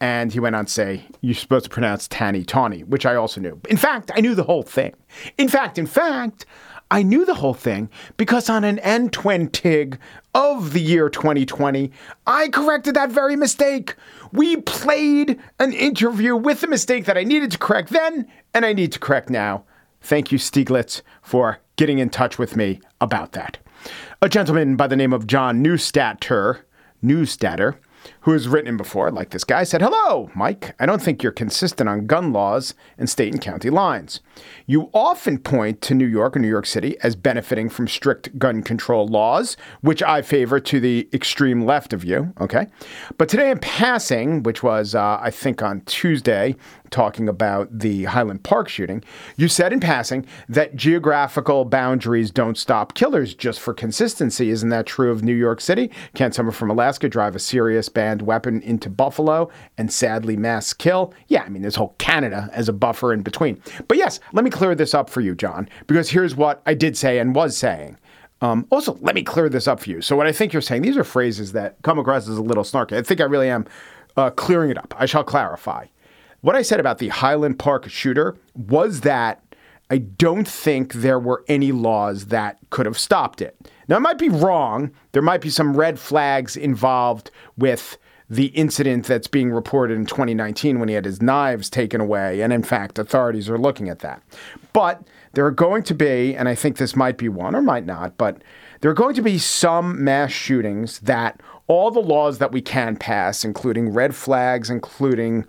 And 0.00 0.32
he 0.32 0.38
went 0.38 0.54
on 0.54 0.66
to 0.66 0.72
say, 0.72 1.04
You're 1.22 1.34
supposed 1.34 1.64
to 1.64 1.70
pronounce 1.70 2.06
Tanny 2.06 2.44
Tawny, 2.44 2.84
which 2.84 3.04
I 3.04 3.16
also 3.16 3.40
knew. 3.40 3.60
In 3.68 3.76
fact, 3.76 4.12
I 4.14 4.20
knew 4.20 4.36
the 4.36 4.44
whole 4.44 4.62
thing. 4.62 4.94
In 5.38 5.48
fact, 5.48 5.76
in 5.76 5.86
fact, 5.86 6.46
I 6.90 7.02
knew 7.02 7.24
the 7.26 7.34
whole 7.34 7.54
thing 7.54 7.90
because 8.16 8.48
on 8.48 8.64
an 8.64 8.78
Antwentig 8.78 9.98
of 10.34 10.72
the 10.72 10.80
year 10.80 11.10
2020, 11.10 11.92
I 12.26 12.48
corrected 12.48 12.94
that 12.94 13.10
very 13.10 13.36
mistake. 13.36 13.94
We 14.32 14.56
played 14.56 15.38
an 15.58 15.72
interview 15.72 16.34
with 16.34 16.62
the 16.62 16.66
mistake 16.66 17.04
that 17.04 17.18
I 17.18 17.24
needed 17.24 17.50
to 17.52 17.58
correct 17.58 17.90
then 17.90 18.26
and 18.54 18.64
I 18.64 18.72
need 18.72 18.92
to 18.92 18.98
correct 18.98 19.28
now. 19.28 19.64
Thank 20.00 20.32
you, 20.32 20.38
Stieglitz, 20.38 21.02
for 21.22 21.58
getting 21.76 21.98
in 21.98 22.08
touch 22.08 22.38
with 22.38 22.56
me 22.56 22.80
about 23.00 23.32
that. 23.32 23.58
A 24.22 24.28
gentleman 24.28 24.76
by 24.76 24.86
the 24.86 24.96
name 24.96 25.12
of 25.12 25.26
John 25.26 25.62
Newstatter, 25.62 26.60
Newstatter, 27.04 27.76
who 28.22 28.32
has 28.32 28.48
written 28.48 28.76
before, 28.76 29.10
like 29.10 29.30
this 29.30 29.44
guy, 29.44 29.64
said, 29.64 29.82
Hello, 29.82 30.30
Mike. 30.34 30.74
I 30.78 30.86
don't 30.86 31.02
think 31.02 31.22
you're 31.22 31.32
consistent 31.32 31.88
on 31.88 32.06
gun 32.06 32.32
laws 32.32 32.74
and 32.96 33.08
state 33.08 33.32
and 33.32 33.40
county 33.40 33.70
lines. 33.70 34.20
You 34.66 34.90
often 34.92 35.38
point 35.38 35.80
to 35.82 35.94
New 35.94 36.06
York 36.06 36.36
or 36.36 36.40
New 36.40 36.48
York 36.48 36.66
City 36.66 36.96
as 37.02 37.16
benefiting 37.16 37.68
from 37.68 37.88
strict 37.88 38.38
gun 38.38 38.62
control 38.62 39.06
laws, 39.06 39.56
which 39.80 40.02
I 40.02 40.22
favor 40.22 40.60
to 40.60 40.80
the 40.80 41.08
extreme 41.12 41.64
left 41.64 41.92
of 41.92 42.04
you. 42.04 42.32
Okay. 42.40 42.66
But 43.16 43.28
today 43.28 43.50
in 43.50 43.58
passing, 43.58 44.42
which 44.42 44.62
was, 44.62 44.94
uh, 44.94 45.18
I 45.20 45.30
think, 45.30 45.62
on 45.62 45.80
Tuesday, 45.82 46.56
talking 46.90 47.28
about 47.28 47.78
the 47.78 48.04
Highland 48.04 48.42
Park 48.42 48.68
shooting, 48.68 49.02
you 49.36 49.48
said 49.48 49.72
in 49.72 49.80
passing 49.80 50.26
that 50.48 50.76
geographical 50.76 51.64
boundaries 51.64 52.30
don't 52.30 52.56
stop 52.56 52.94
killers 52.94 53.34
just 53.34 53.60
for 53.60 53.74
consistency. 53.74 54.50
Isn't 54.50 54.70
that 54.70 54.86
true 54.86 55.10
of 55.10 55.22
New 55.22 55.34
York 55.34 55.60
City? 55.60 55.90
Can't 56.14 56.34
someone 56.34 56.54
from 56.54 56.70
Alaska 56.70 57.08
drive 57.08 57.36
a 57.36 57.38
serious 57.38 57.88
weapon 58.22 58.60
into 58.62 58.90
Buffalo 58.90 59.50
and 59.76 59.92
sadly 59.92 60.36
mass 60.36 60.72
kill? 60.72 61.12
Yeah, 61.28 61.42
I 61.42 61.48
mean, 61.48 61.62
there's 61.62 61.76
whole 61.76 61.94
Canada 61.98 62.48
as 62.52 62.68
a 62.68 62.72
buffer 62.72 63.12
in 63.12 63.22
between. 63.22 63.60
But 63.86 63.98
yes, 63.98 64.20
let 64.32 64.44
me 64.44 64.50
clear 64.50 64.74
this 64.74 64.94
up 64.94 65.10
for 65.10 65.20
you, 65.20 65.34
John, 65.34 65.68
because 65.86 66.10
here's 66.10 66.36
what 66.36 66.62
I 66.66 66.74
did 66.74 66.96
say 66.96 67.18
and 67.18 67.34
was 67.34 67.56
saying. 67.56 67.96
Um, 68.40 68.66
also, 68.70 68.96
let 69.00 69.14
me 69.14 69.22
clear 69.22 69.48
this 69.48 69.66
up 69.66 69.80
for 69.80 69.90
you. 69.90 70.00
So, 70.00 70.16
what 70.16 70.26
I 70.26 70.32
think 70.32 70.52
you're 70.52 70.62
saying, 70.62 70.82
these 70.82 70.96
are 70.96 71.04
phrases 71.04 71.52
that 71.52 71.76
come 71.82 71.98
across 71.98 72.28
as 72.28 72.36
a 72.36 72.42
little 72.42 72.62
snarky. 72.62 72.96
I 72.96 73.02
think 73.02 73.20
I 73.20 73.24
really 73.24 73.50
am 73.50 73.66
uh, 74.16 74.30
clearing 74.30 74.70
it 74.70 74.78
up. 74.78 74.94
I 74.96 75.06
shall 75.06 75.24
clarify. 75.24 75.86
What 76.40 76.54
I 76.54 76.62
said 76.62 76.78
about 76.78 76.98
the 76.98 77.08
Highland 77.08 77.58
Park 77.58 77.88
shooter 77.88 78.36
was 78.54 79.00
that 79.00 79.42
I 79.90 79.98
don't 79.98 80.46
think 80.46 80.92
there 80.92 81.18
were 81.18 81.44
any 81.48 81.72
laws 81.72 82.26
that 82.26 82.58
could 82.70 82.86
have 82.86 82.98
stopped 82.98 83.40
it. 83.40 83.56
Now, 83.88 83.96
I 83.96 84.00
might 84.00 84.18
be 84.18 84.28
wrong. 84.28 84.92
There 85.12 85.22
might 85.22 85.40
be 85.40 85.50
some 85.50 85.76
red 85.76 85.98
flags 85.98 86.56
involved 86.56 87.30
with 87.56 87.96
the 88.30 88.46
incident 88.46 89.06
that's 89.06 89.26
being 89.26 89.50
reported 89.50 89.96
in 89.96 90.06
2019 90.06 90.78
when 90.78 90.88
he 90.88 90.94
had 90.94 91.04
his 91.04 91.22
knives 91.22 91.70
taken 91.70 92.00
away. 92.00 92.40
And 92.42 92.52
in 92.52 92.62
fact, 92.62 92.98
authorities 92.98 93.48
are 93.48 93.58
looking 93.58 93.88
at 93.88 94.00
that. 94.00 94.22
But 94.72 95.02
there 95.32 95.46
are 95.46 95.50
going 95.50 95.82
to 95.84 95.94
be, 95.94 96.34
and 96.34 96.48
I 96.48 96.54
think 96.54 96.76
this 96.76 96.94
might 96.94 97.16
be 97.16 97.28
one 97.28 97.54
or 97.54 97.62
might 97.62 97.86
not, 97.86 98.18
but 98.18 98.42
there 98.80 98.90
are 98.90 98.94
going 98.94 99.14
to 99.14 99.22
be 99.22 99.38
some 99.38 100.02
mass 100.04 100.30
shootings 100.30 101.00
that 101.00 101.40
all 101.66 101.90
the 101.90 102.00
laws 102.00 102.38
that 102.38 102.52
we 102.52 102.60
can 102.60 102.96
pass, 102.96 103.44
including 103.44 103.92
red 103.92 104.14
flags, 104.14 104.70
including 104.70 105.46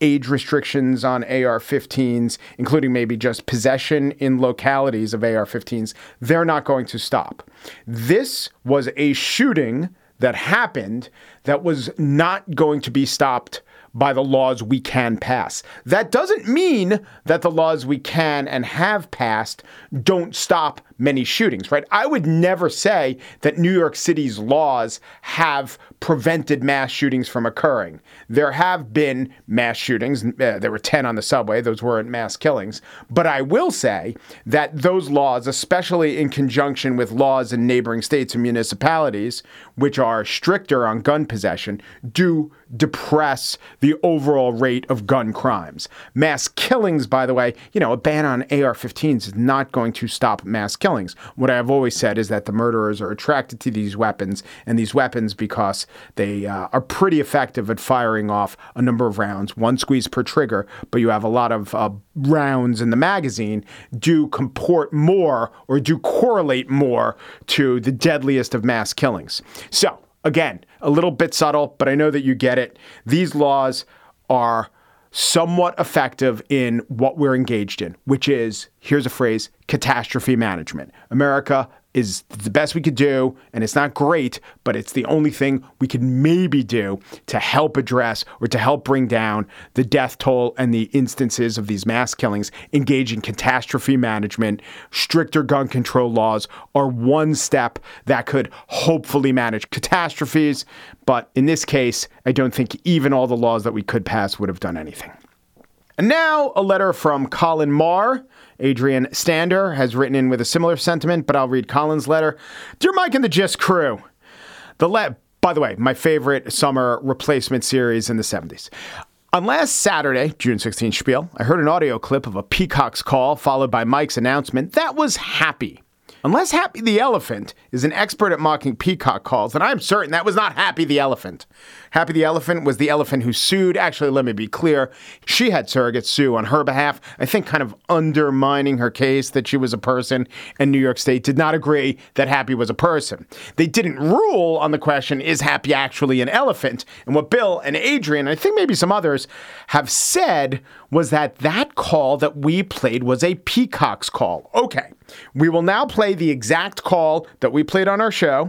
age 0.00 0.28
restrictions 0.28 1.04
on 1.04 1.22
AR 1.24 1.60
15s, 1.60 2.36
including 2.58 2.92
maybe 2.92 3.16
just 3.16 3.46
possession 3.46 4.10
in 4.12 4.40
localities 4.40 5.14
of 5.14 5.22
AR 5.22 5.46
15s, 5.46 5.94
they're 6.20 6.44
not 6.44 6.64
going 6.64 6.84
to 6.86 6.98
stop. 6.98 7.48
This 7.86 8.50
was 8.64 8.88
a 8.96 9.12
shooting 9.12 9.88
that 10.22 10.34
happened 10.36 11.10
that 11.42 11.64
was 11.64 11.90
not 11.98 12.54
going 12.54 12.80
to 12.80 12.90
be 12.90 13.04
stopped 13.04 13.60
by 13.92 14.12
the 14.12 14.22
laws 14.22 14.62
we 14.62 14.80
can 14.80 15.18
pass. 15.18 15.62
That 15.84 16.10
doesn't 16.10 16.48
mean 16.48 17.04
that 17.26 17.42
the 17.42 17.50
laws 17.50 17.84
we 17.84 17.98
can 17.98 18.48
and 18.48 18.64
have 18.64 19.10
passed 19.10 19.62
don't 20.02 20.34
stop 20.34 20.80
many 20.96 21.24
shootings, 21.24 21.70
right? 21.70 21.84
I 21.90 22.06
would 22.06 22.24
never 22.24 22.70
say 22.70 23.18
that 23.40 23.58
New 23.58 23.72
York 23.72 23.96
City's 23.96 24.38
laws 24.38 25.00
have 25.22 25.76
prevented 26.02 26.64
mass 26.64 26.90
shootings 26.90 27.28
from 27.28 27.46
occurring. 27.46 28.00
There 28.28 28.50
have 28.50 28.92
been 28.92 29.32
mass 29.46 29.76
shootings. 29.76 30.24
Uh, 30.24 30.58
there 30.58 30.72
were 30.72 30.80
10 30.80 31.06
on 31.06 31.14
the 31.14 31.22
subway. 31.22 31.60
Those 31.60 31.80
weren't 31.80 32.08
mass 32.08 32.36
killings. 32.36 32.82
But 33.08 33.28
I 33.28 33.40
will 33.40 33.70
say 33.70 34.16
that 34.44 34.76
those 34.82 35.10
laws, 35.10 35.46
especially 35.46 36.18
in 36.18 36.28
conjunction 36.28 36.96
with 36.96 37.12
laws 37.12 37.52
in 37.52 37.68
neighboring 37.68 38.02
states 38.02 38.34
and 38.34 38.42
municipalities, 38.42 39.44
which 39.76 39.96
are 39.96 40.24
stricter 40.24 40.84
on 40.86 41.02
gun 41.02 41.24
possession, 41.24 41.80
do 42.12 42.50
depress 42.76 43.58
the 43.80 43.94
overall 44.02 44.52
rate 44.52 44.86
of 44.90 45.06
gun 45.06 45.32
crimes. 45.32 45.88
Mass 46.14 46.48
killings, 46.48 47.06
by 47.06 47.26
the 47.26 47.34
way, 47.34 47.54
you 47.72 47.80
know, 47.80 47.92
a 47.92 47.96
ban 47.96 48.24
on 48.24 48.42
AR 48.42 48.74
15s 48.74 49.28
is 49.28 49.34
not 49.34 49.70
going 49.72 49.92
to 49.92 50.08
stop 50.08 50.42
mass 50.44 50.74
killings. 50.74 51.14
What 51.36 51.50
I've 51.50 51.70
always 51.70 51.94
said 51.94 52.18
is 52.18 52.28
that 52.28 52.46
the 52.46 52.52
murderers 52.52 53.00
are 53.00 53.10
attracted 53.10 53.60
to 53.60 53.70
these 53.70 53.96
weapons 53.96 54.42
and 54.66 54.78
these 54.78 54.94
weapons 54.94 55.34
because 55.34 55.86
they 56.16 56.46
uh, 56.46 56.68
are 56.72 56.80
pretty 56.80 57.20
effective 57.20 57.70
at 57.70 57.80
firing 57.80 58.30
off 58.30 58.56
a 58.74 58.82
number 58.82 59.06
of 59.06 59.18
rounds, 59.18 59.56
one 59.56 59.78
squeeze 59.78 60.08
per 60.08 60.22
trigger, 60.22 60.66
but 60.90 61.00
you 61.00 61.08
have 61.08 61.24
a 61.24 61.28
lot 61.28 61.52
of 61.52 61.74
uh, 61.74 61.90
rounds 62.14 62.80
in 62.80 62.90
the 62.90 62.96
magazine, 62.96 63.64
do 63.98 64.28
comport 64.28 64.92
more 64.92 65.52
or 65.68 65.80
do 65.80 65.98
correlate 65.98 66.70
more 66.70 67.16
to 67.46 67.80
the 67.80 67.92
deadliest 67.92 68.54
of 68.54 68.64
mass 68.64 68.92
killings. 68.92 69.42
So, 69.70 69.98
again, 70.24 70.64
a 70.80 70.90
little 70.90 71.10
bit 71.10 71.34
subtle, 71.34 71.74
but 71.78 71.88
I 71.88 71.94
know 71.94 72.10
that 72.10 72.22
you 72.22 72.34
get 72.34 72.58
it. 72.58 72.78
These 73.06 73.34
laws 73.34 73.84
are 74.28 74.70
somewhat 75.12 75.78
effective 75.78 76.42
in 76.48 76.78
what 76.88 77.18
we're 77.18 77.34
engaged 77.34 77.82
in, 77.82 77.94
which 78.04 78.28
is 78.28 78.68
here's 78.80 79.06
a 79.06 79.10
phrase 79.10 79.50
catastrophe 79.68 80.36
management. 80.36 80.90
America 81.10 81.68
is 81.94 82.22
the 82.22 82.50
best 82.50 82.74
we 82.74 82.80
could 82.80 82.94
do, 82.94 83.36
and 83.52 83.62
it's 83.62 83.74
not 83.74 83.94
great, 83.94 84.40
but 84.64 84.76
it's 84.76 84.92
the 84.92 85.04
only 85.06 85.30
thing 85.30 85.64
we 85.78 85.86
could 85.86 86.02
maybe 86.02 86.62
do 86.62 86.98
to 87.26 87.38
help 87.38 87.76
address 87.76 88.24
or 88.40 88.46
to 88.46 88.58
help 88.58 88.84
bring 88.84 89.06
down 89.06 89.46
the 89.74 89.84
death 89.84 90.18
toll 90.18 90.54
and 90.56 90.72
the 90.72 90.84
instances 90.92 91.58
of 91.58 91.66
these 91.66 91.84
mass 91.84 92.14
killings. 92.14 92.50
Engage 92.72 93.12
in 93.12 93.20
catastrophe 93.20 93.96
management, 93.96 94.62
stricter 94.90 95.42
gun 95.42 95.68
control 95.68 96.10
laws 96.10 96.48
are 96.74 96.88
one 96.88 97.34
step 97.34 97.78
that 98.06 98.26
could 98.26 98.50
hopefully 98.68 99.32
manage 99.32 99.68
catastrophes. 99.70 100.64
But 101.04 101.30
in 101.34 101.46
this 101.46 101.64
case, 101.64 102.08
I 102.24 102.32
don't 102.32 102.54
think 102.54 102.80
even 102.84 103.12
all 103.12 103.26
the 103.26 103.36
laws 103.36 103.64
that 103.64 103.72
we 103.72 103.82
could 103.82 104.06
pass 104.06 104.38
would 104.38 104.48
have 104.48 104.60
done 104.60 104.76
anything. 104.76 105.12
And 105.98 106.08
now 106.08 106.52
a 106.56 106.62
letter 106.62 106.92
from 106.92 107.26
Colin 107.26 107.70
Marr. 107.70 108.24
Adrian 108.62 109.08
Stander 109.12 109.74
has 109.74 109.94
written 109.94 110.14
in 110.14 110.28
with 110.28 110.40
a 110.40 110.44
similar 110.44 110.76
sentiment, 110.76 111.26
but 111.26 111.36
I'll 111.36 111.48
read 111.48 111.68
Colin's 111.68 112.08
letter. 112.08 112.38
Dear 112.78 112.92
Mike 112.94 113.14
and 113.14 113.22
the 113.22 113.28
Gist 113.28 113.58
crew, 113.58 114.00
the 114.78 114.88
le- 114.88 115.16
by 115.40 115.52
the 115.52 115.60
way, 115.60 115.74
my 115.76 115.92
favorite 115.92 116.52
summer 116.52 117.00
replacement 117.02 117.64
series 117.64 118.08
in 118.08 118.16
the 118.16 118.22
70s. 118.22 118.70
On 119.32 119.44
last 119.44 119.76
Saturday, 119.76 120.34
June 120.38 120.58
16th 120.58 120.94
spiel, 120.94 121.28
I 121.36 121.44
heard 121.44 121.58
an 121.58 121.66
audio 121.66 121.98
clip 121.98 122.26
of 122.26 122.36
a 122.36 122.42
peacock's 122.42 123.02
call 123.02 123.34
followed 123.34 123.70
by 123.70 123.82
Mike's 123.82 124.16
announcement. 124.16 124.74
That 124.74 124.94
was 124.94 125.16
happy. 125.16 125.82
Unless 126.24 126.52
Happy 126.52 126.80
the 126.80 127.00
Elephant 127.00 127.52
is 127.72 127.82
an 127.82 127.92
expert 127.92 128.32
at 128.32 128.38
mocking 128.38 128.76
peacock 128.76 129.24
calls, 129.24 129.54
then 129.54 129.62
I'm 129.62 129.80
certain 129.80 130.12
that 130.12 130.24
was 130.24 130.36
not 130.36 130.54
Happy 130.54 130.84
the 130.84 131.00
Elephant. 131.00 131.46
Happy 131.90 132.12
the 132.12 132.22
Elephant 132.22 132.64
was 132.64 132.76
the 132.76 132.90
elephant 132.90 133.24
who 133.24 133.32
sued. 133.32 133.76
Actually, 133.76 134.10
let 134.10 134.24
me 134.24 134.32
be 134.32 134.46
clear. 134.46 134.92
She 135.26 135.50
had 135.50 135.66
surrogates 135.66 136.06
sue 136.06 136.36
on 136.36 136.44
her 136.46 136.62
behalf, 136.62 137.00
I 137.18 137.26
think 137.26 137.46
kind 137.46 137.62
of 137.62 137.74
undermining 137.88 138.78
her 138.78 138.90
case 138.90 139.30
that 139.30 139.48
she 139.48 139.56
was 139.56 139.72
a 139.72 139.78
person, 139.78 140.28
and 140.60 140.70
New 140.70 140.78
York 140.78 140.98
State 140.98 141.24
did 141.24 141.36
not 141.36 141.54
agree 141.54 141.98
that 142.14 142.28
Happy 142.28 142.54
was 142.54 142.70
a 142.70 142.74
person. 142.74 143.26
They 143.56 143.66
didn't 143.66 143.98
rule 143.98 144.58
on 144.58 144.70
the 144.70 144.78
question, 144.78 145.20
is 145.20 145.40
Happy 145.40 145.74
actually 145.74 146.20
an 146.20 146.28
elephant? 146.28 146.84
And 147.04 147.16
what 147.16 147.30
Bill 147.30 147.58
and 147.58 147.76
Adrian, 147.76 148.28
I 148.28 148.36
think 148.36 148.54
maybe 148.54 148.74
some 148.74 148.92
others, 148.92 149.26
have 149.68 149.90
said 149.90 150.60
was 150.92 151.08
that 151.08 151.36
that 151.36 151.74
call 151.74 152.18
that 152.18 152.36
we 152.36 152.62
played 152.62 153.02
was 153.02 153.24
a 153.24 153.34
peacock's 153.34 154.10
call. 154.10 154.50
Okay. 154.54 154.92
We 155.34 155.48
will 155.48 155.62
now 155.62 155.86
play 155.86 156.12
the 156.14 156.30
exact 156.30 156.84
call 156.84 157.26
that 157.40 157.50
we 157.50 157.64
played 157.64 157.88
on 157.88 158.00
our 158.00 158.12
show. 158.12 158.46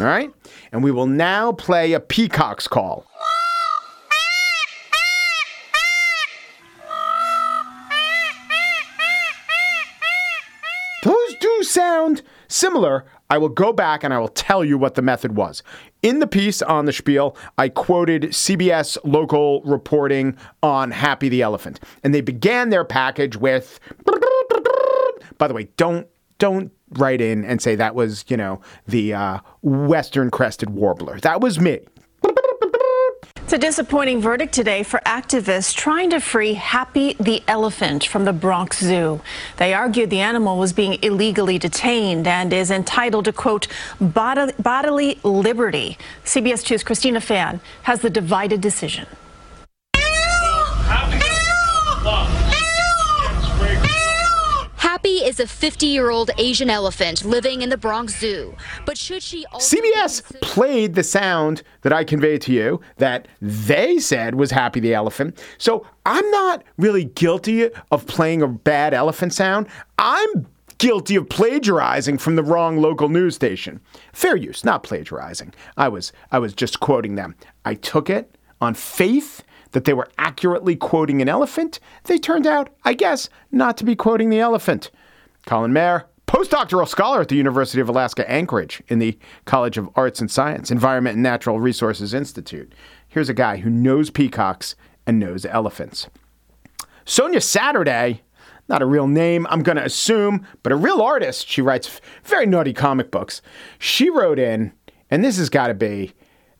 All 0.00 0.06
right. 0.06 0.30
And 0.72 0.82
we 0.82 0.90
will 0.90 1.06
now 1.06 1.52
play 1.52 1.92
a 1.92 2.00
peacock's 2.00 2.66
call. 2.66 3.04
Those 11.04 11.34
do 11.40 11.62
sound 11.62 12.22
similar. 12.48 13.04
I 13.30 13.38
will 13.38 13.50
go 13.50 13.72
back 13.72 14.04
and 14.04 14.14
I 14.14 14.18
will 14.18 14.28
tell 14.28 14.64
you 14.64 14.78
what 14.78 14.94
the 14.94 15.02
method 15.02 15.36
was. 15.36 15.62
In 16.02 16.18
the 16.20 16.26
piece 16.26 16.62
on 16.62 16.86
the 16.86 16.92
spiel, 16.92 17.36
I 17.58 17.68
quoted 17.68 18.22
CBS 18.24 18.96
local 19.04 19.60
reporting 19.62 20.36
on 20.62 20.90
Happy 20.90 21.28
the 21.28 21.42
Elephant, 21.42 21.80
and 22.02 22.14
they 22.14 22.20
began 22.20 22.70
their 22.70 22.84
package 22.84 23.36
with. 23.36 23.80
By 25.36 25.46
the 25.46 25.54
way, 25.54 25.68
don't 25.76 26.06
don't 26.38 26.72
write 26.92 27.20
in 27.20 27.44
and 27.44 27.60
say 27.60 27.74
that 27.74 27.94
was 27.94 28.24
you 28.28 28.36
know 28.36 28.60
the 28.86 29.12
uh, 29.12 29.38
western 29.62 30.30
crested 30.30 30.70
warbler. 30.70 31.20
That 31.20 31.40
was 31.40 31.60
me. 31.60 31.80
It's 33.48 33.54
a 33.54 33.58
disappointing 33.58 34.20
verdict 34.20 34.52
today 34.52 34.82
for 34.82 35.00
activists 35.06 35.74
trying 35.74 36.10
to 36.10 36.20
free 36.20 36.52
Happy 36.52 37.14
the 37.18 37.42
elephant 37.48 38.04
from 38.04 38.26
the 38.26 38.32
Bronx 38.34 38.78
Zoo. 38.78 39.22
They 39.56 39.72
argued 39.72 40.10
the 40.10 40.20
animal 40.20 40.58
was 40.58 40.74
being 40.74 40.98
illegally 41.00 41.58
detained 41.58 42.26
and 42.26 42.52
is 42.52 42.70
entitled 42.70 43.24
to, 43.24 43.32
quote, 43.32 43.66
bodily 44.02 45.18
liberty. 45.22 45.96
CBS 46.26 46.62
2's 46.62 46.84
Christina 46.84 47.22
Fan 47.22 47.62
has 47.84 48.02
the 48.02 48.10
divided 48.10 48.60
decision. 48.60 49.06
Happy 54.98 55.18
is 55.18 55.38
a 55.38 55.46
50 55.46 55.86
year 55.86 56.10
old 56.10 56.32
Asian 56.38 56.68
elephant 56.68 57.24
living 57.24 57.62
in 57.62 57.68
the 57.68 57.76
Bronx 57.76 58.18
Zoo. 58.18 58.56
But 58.84 58.98
should 58.98 59.22
she 59.22 59.46
also. 59.52 59.76
CBS 59.76 60.40
played 60.40 60.96
the 60.96 61.04
sound 61.04 61.62
that 61.82 61.92
I 61.92 62.02
conveyed 62.02 62.42
to 62.42 62.52
you 62.52 62.80
that 62.96 63.28
they 63.40 64.00
said 64.00 64.34
was 64.34 64.50
Happy 64.50 64.80
the 64.80 64.94
Elephant. 64.94 65.40
So 65.56 65.86
I'm 66.04 66.28
not 66.32 66.64
really 66.78 67.04
guilty 67.04 67.70
of 67.92 68.08
playing 68.08 68.42
a 68.42 68.48
bad 68.48 68.92
elephant 68.92 69.32
sound. 69.32 69.68
I'm 70.00 70.48
guilty 70.78 71.14
of 71.14 71.28
plagiarizing 71.28 72.18
from 72.18 72.34
the 72.34 72.42
wrong 72.42 72.78
local 72.78 73.08
news 73.08 73.36
station. 73.36 73.80
Fair 74.12 74.34
use, 74.34 74.64
not 74.64 74.82
plagiarizing. 74.82 75.54
I 75.76 75.86
was 75.86 76.10
I 76.32 76.40
was 76.40 76.54
just 76.54 76.80
quoting 76.80 77.14
them. 77.14 77.36
I 77.64 77.74
took 77.74 78.10
it 78.10 78.36
on 78.60 78.74
faith 78.74 79.44
that 79.72 79.84
they 79.84 79.94
were 79.94 80.08
accurately 80.18 80.76
quoting 80.76 81.20
an 81.22 81.28
elephant, 81.28 81.80
they 82.04 82.18
turned 82.18 82.46
out, 82.46 82.70
I 82.84 82.94
guess, 82.94 83.28
not 83.50 83.76
to 83.78 83.84
be 83.84 83.96
quoting 83.96 84.30
the 84.30 84.40
elephant. 84.40 84.90
Colin 85.46 85.72
Mayer, 85.72 86.06
postdoctoral 86.26 86.88
scholar 86.88 87.22
at 87.22 87.28
the 87.28 87.36
University 87.36 87.80
of 87.80 87.88
Alaska 87.88 88.28
Anchorage 88.30 88.82
in 88.88 88.98
the 88.98 89.18
College 89.44 89.78
of 89.78 89.88
Arts 89.94 90.20
and 90.20 90.30
Science, 90.30 90.70
Environment 90.70 91.14
and 91.14 91.22
Natural 91.22 91.58
Resources 91.58 92.12
Institute. 92.12 92.72
Here's 93.08 93.28
a 93.28 93.34
guy 93.34 93.56
who 93.56 93.70
knows 93.70 94.10
peacocks 94.10 94.76
and 95.06 95.18
knows 95.18 95.46
elephants. 95.46 96.08
Sonia 97.06 97.40
Saturday, 97.40 98.20
not 98.68 98.82
a 98.82 98.86
real 98.86 99.06
name, 99.06 99.46
I'm 99.48 99.62
going 99.62 99.76
to 99.76 99.84
assume, 99.84 100.46
but 100.62 100.72
a 100.72 100.76
real 100.76 101.00
artist. 101.00 101.48
She 101.48 101.62
writes 101.62 102.00
very 102.24 102.44
naughty 102.44 102.74
comic 102.74 103.10
books. 103.10 103.40
She 103.78 104.10
wrote 104.10 104.38
in, 104.38 104.72
and 105.10 105.24
this 105.24 105.38
has 105.38 105.48
got 105.48 105.68
to 105.68 105.74
be, 105.74 106.12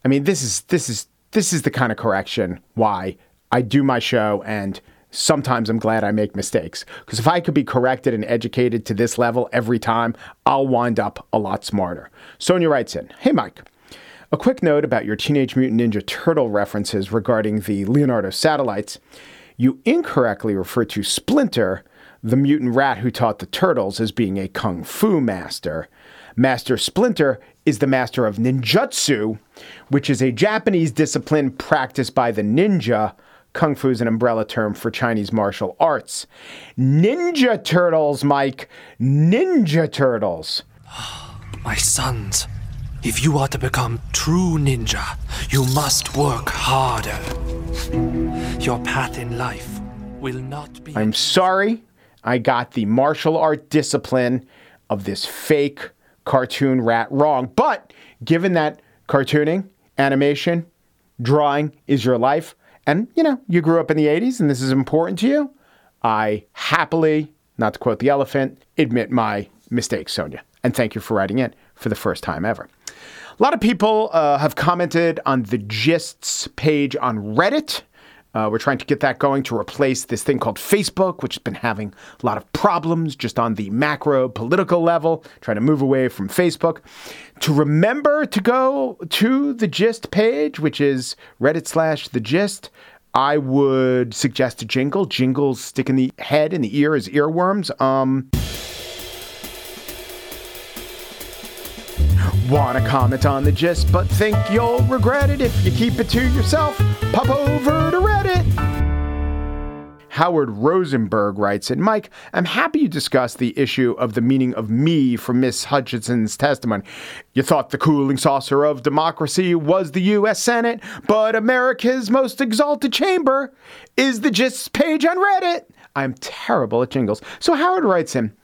I 0.03 0.09
mean, 0.09 0.25
this 0.25 0.43
is 0.43 0.63
this 0.63 0.89
is 0.89 1.07
this 1.33 1.53
is 1.53 1.63
the 1.63 1.71
kind 1.71 1.93
of 1.93 1.99
correction 1.99 2.61
why 2.75 3.17
I 3.53 3.63
do 3.63 3.83
my 3.83 3.99
show 3.99 4.43
and 4.47 4.81
sometimes 5.11 5.71
I'm 5.71 5.79
glad 5.79 6.05
I 6.05 6.13
make 6.13 6.37
mistakes. 6.37 6.85
Because 7.01 7.19
if 7.19 7.29
I 7.29 7.41
could 7.41 7.55
be 7.55 7.65
corrected 7.65 8.15
and 8.15 8.25
educated 8.27 8.85
to 8.87 8.95
this 8.95 9.19
level 9.19 9.49
every 9.53 9.79
time, 9.79 10.15
I'll 10.47 10.67
wind 10.67 11.01
up 11.01 11.27
a 11.33 11.39
lot 11.39 11.65
smarter. 11.65 12.11
Sonia 12.39 12.69
writes 12.69 12.95
in 12.95 13.11
Hey, 13.21 13.33
Mike. 13.33 13.63
A 14.31 14.37
quick 14.37 14.63
note 14.63 14.85
about 14.85 15.07
your 15.07 15.17
Teenage 15.17 15.57
Mutant 15.57 15.81
Ninja 15.81 16.07
Turtle 16.07 16.51
references 16.51 17.11
regarding 17.11 17.61
the 17.61 17.87
Leonardo 17.87 18.29
satellites. 18.29 18.99
You 19.57 19.81
incorrectly 19.87 20.55
refer 20.55 20.85
to 20.85 21.03
Splinter, 21.03 21.83
the 22.23 22.37
mutant 22.37 22.75
rat 22.75 22.99
who 22.99 23.11
taught 23.11 23.39
the 23.39 23.47
turtles, 23.47 24.01
as 24.01 24.13
being 24.13 24.39
a 24.39 24.47
kung 24.47 24.85
fu 24.85 25.21
master. 25.21 25.89
Master 26.37 26.77
Splinter 26.77 27.41
is 27.69 27.79
the 27.81 27.87
master 27.87 28.25
of 28.27 28.37
ninjutsu, 28.37 29.39
which 29.89 30.09
is 30.09 30.23
a 30.23 30.33
Japanese 30.33 30.91
discipline 30.91 31.51
practiced 31.51 32.15
by 32.15 32.33
the 32.33 32.43
ninja. 32.43 33.15
Kung 33.53 33.75
Fu 33.75 33.91
is 33.91 34.01
an 34.01 34.09
umbrella 34.09 34.47
term 34.47 34.73
for 34.73 34.91
Chinese 34.91 35.33
martial 35.33 35.77
arts. 35.79 36.27
Ninja 36.79 37.63
Turtles, 37.63 38.25
Mike. 38.25 38.71
Ninja 38.99 39.91
Turtles. 39.91 40.63
My 41.65 41.75
sons, 41.75 42.47
if 43.03 43.23
you 43.23 43.37
are 43.37 43.49
to 43.49 43.59
become 43.59 44.01
true 44.13 44.57
ninja, 44.59 45.19
you 45.53 45.67
must 45.75 46.17
work 46.17 46.49
harder. 46.49 47.19
Your 48.61 48.79
path 48.81 49.19
in 49.19 49.37
life 49.37 49.81
will 50.21 50.39
not 50.39 50.83
be. 50.85 50.97
I'm 50.97 51.13
sorry 51.13 51.83
I 52.25 52.39
got 52.39 52.73
the 52.73 52.87
martial 52.87 53.37
art 53.37 53.69
discipline 53.69 54.47
of 54.89 55.05
this 55.05 55.27
fake 55.27 55.91
cartoon 56.29 56.83
rat 56.83 57.09
wrong. 57.11 57.51
But 57.57 57.93
given 58.23 58.53
that 58.53 58.81
cartooning, 59.09 59.67
animation, 59.97 60.67
drawing 61.23 61.75
is 61.87 62.05
your 62.05 62.19
life, 62.19 62.55
and 62.87 63.09
you 63.17 63.23
know, 63.23 63.41
you 63.49 63.61
grew 63.61 63.81
up 63.81 63.91
in 63.91 63.97
the 63.97 64.07
80s 64.07 64.39
and 64.39 64.49
this 64.49 64.61
is 64.61 64.71
important 64.71 65.19
to 65.21 65.29
you, 65.29 65.51
I 66.03 66.45
happily, 66.53 67.33
not 67.57 67.73
to 67.73 67.79
quote 67.79 67.99
the 67.99 68.11
elephant, 68.11 68.63
admit 68.77 69.11
my 69.11 69.49
mistake, 69.71 70.09
Sonia. 70.09 70.43
And 70.63 70.77
thank 70.77 70.95
you 70.95 71.01
for 71.01 71.15
writing 71.15 71.39
it 71.39 71.55
for 71.75 71.89
the 71.89 71.95
first 71.95 72.23
time 72.23 72.45
ever. 72.45 72.69
A 72.89 73.43
lot 73.43 73.55
of 73.55 73.61
people 73.61 74.11
uh, 74.13 74.37
have 74.37 74.55
commented 74.55 75.21
on 75.25 75.45
the 75.45 75.59
Gists 75.59 76.55
page 76.57 76.95
on 77.01 77.37
Reddit. 77.37 77.83
Uh, 78.39 78.49
we're 78.49 78.59
trying 78.59 78.79
to 78.79 78.85
get 78.85 79.01
that 79.01 79.19
going 79.19 79.43
to 79.43 79.59
replace 79.59 80.05
this 80.05 80.23
thing 80.23 80.39
called 80.39 80.59
Facebook, 80.59 81.23
which 81.25 81.35
has 81.35 81.43
been 81.43 81.57
having 81.57 81.93
a 82.23 82.27
lot 82.27 82.37
of 82.37 82.53
problems 82.53 83.17
just 83.17 83.37
on 83.37 83.57
the 83.57 83.69
macro 83.71 84.29
political 84.29 84.81
level, 84.81 85.25
trying 85.41 85.57
to 85.57 85.61
move 85.61 85.83
away 85.83 86.07
from 86.07 86.29
Facebook. 86.29 86.79
To 87.41 87.53
remember 87.53 88.27
to 88.27 88.41
go 88.41 88.97
to 89.11 89.55
the 89.55 89.67
Gist 89.67 90.13
page, 90.13 90.61
which 90.61 90.81
is 90.81 91.17
Reddit 91.41 91.67
slash 91.67 92.07
the 92.07 92.21
Gist. 92.21 92.71
I 93.13 93.39
would 93.39 94.15
suggest 94.15 94.63
a 94.63 94.67
jingle. 94.67 95.05
Jingles 95.05 95.61
stick 95.61 95.91
in 95.91 95.97
the 95.97 96.13
head 96.21 96.53
and 96.53 96.63
the 96.63 96.79
ear 96.79 96.95
as 96.95 97.09
earworms. 97.09 97.73
Um, 97.81 98.31
Want 102.49 102.79
to 102.79 102.89
comment 102.89 103.27
on 103.27 103.45
the 103.45 103.53
gist, 103.53 103.93
but 103.93 104.07
think 104.07 104.35
you'll 104.51 104.81
regret 104.85 105.29
it 105.29 105.43
if 105.43 105.65
you 105.67 105.71
keep 105.71 106.01
it 106.01 106.09
to 106.09 106.27
yourself? 106.31 106.79
Pop 107.13 107.29
over 107.29 107.91
to 107.91 107.99
Reddit. 107.99 108.43
Howard 110.09 110.49
Rosenberg 110.49 111.39
writes 111.39 111.71
in 111.71 111.83
Mike, 111.83 112.09
I'm 112.33 112.47
happy 112.47 112.81
you 112.81 112.89
discussed 112.89 113.37
the 113.37 113.57
issue 113.59 113.95
of 113.99 114.15
the 114.15 114.23
meaning 114.23 114.55
of 114.55 114.71
me 114.71 115.17
from 115.17 115.41
Miss 115.41 115.65
Hutchinson's 115.65 116.39
testimony. 116.39 116.85
You 117.35 117.43
thought 117.43 117.69
the 117.69 117.77
cooling 117.77 118.17
saucer 118.17 118.65
of 118.65 118.83
democracy 118.83 119.55
was 119.55 119.93
the 119.93 120.03
U.S. 120.03 120.43
Senate, 120.43 120.81
but 121.07 121.37
America's 121.37 122.11
most 122.11 122.41
exalted 122.41 122.95
chamber 122.95 123.53
is 123.99 124.23
the 124.23 124.31
gist 124.31 124.73
page 124.73 125.05
on 125.05 125.19
Reddit. 125.19 125.67
I'm 125.95 126.15
terrible 126.15 126.83
at 126.83 126.91
jingles. 126.91 127.21
So 127.41 127.55
Howard 127.55 127.85
writes 127.85 128.15
him, 128.15 128.35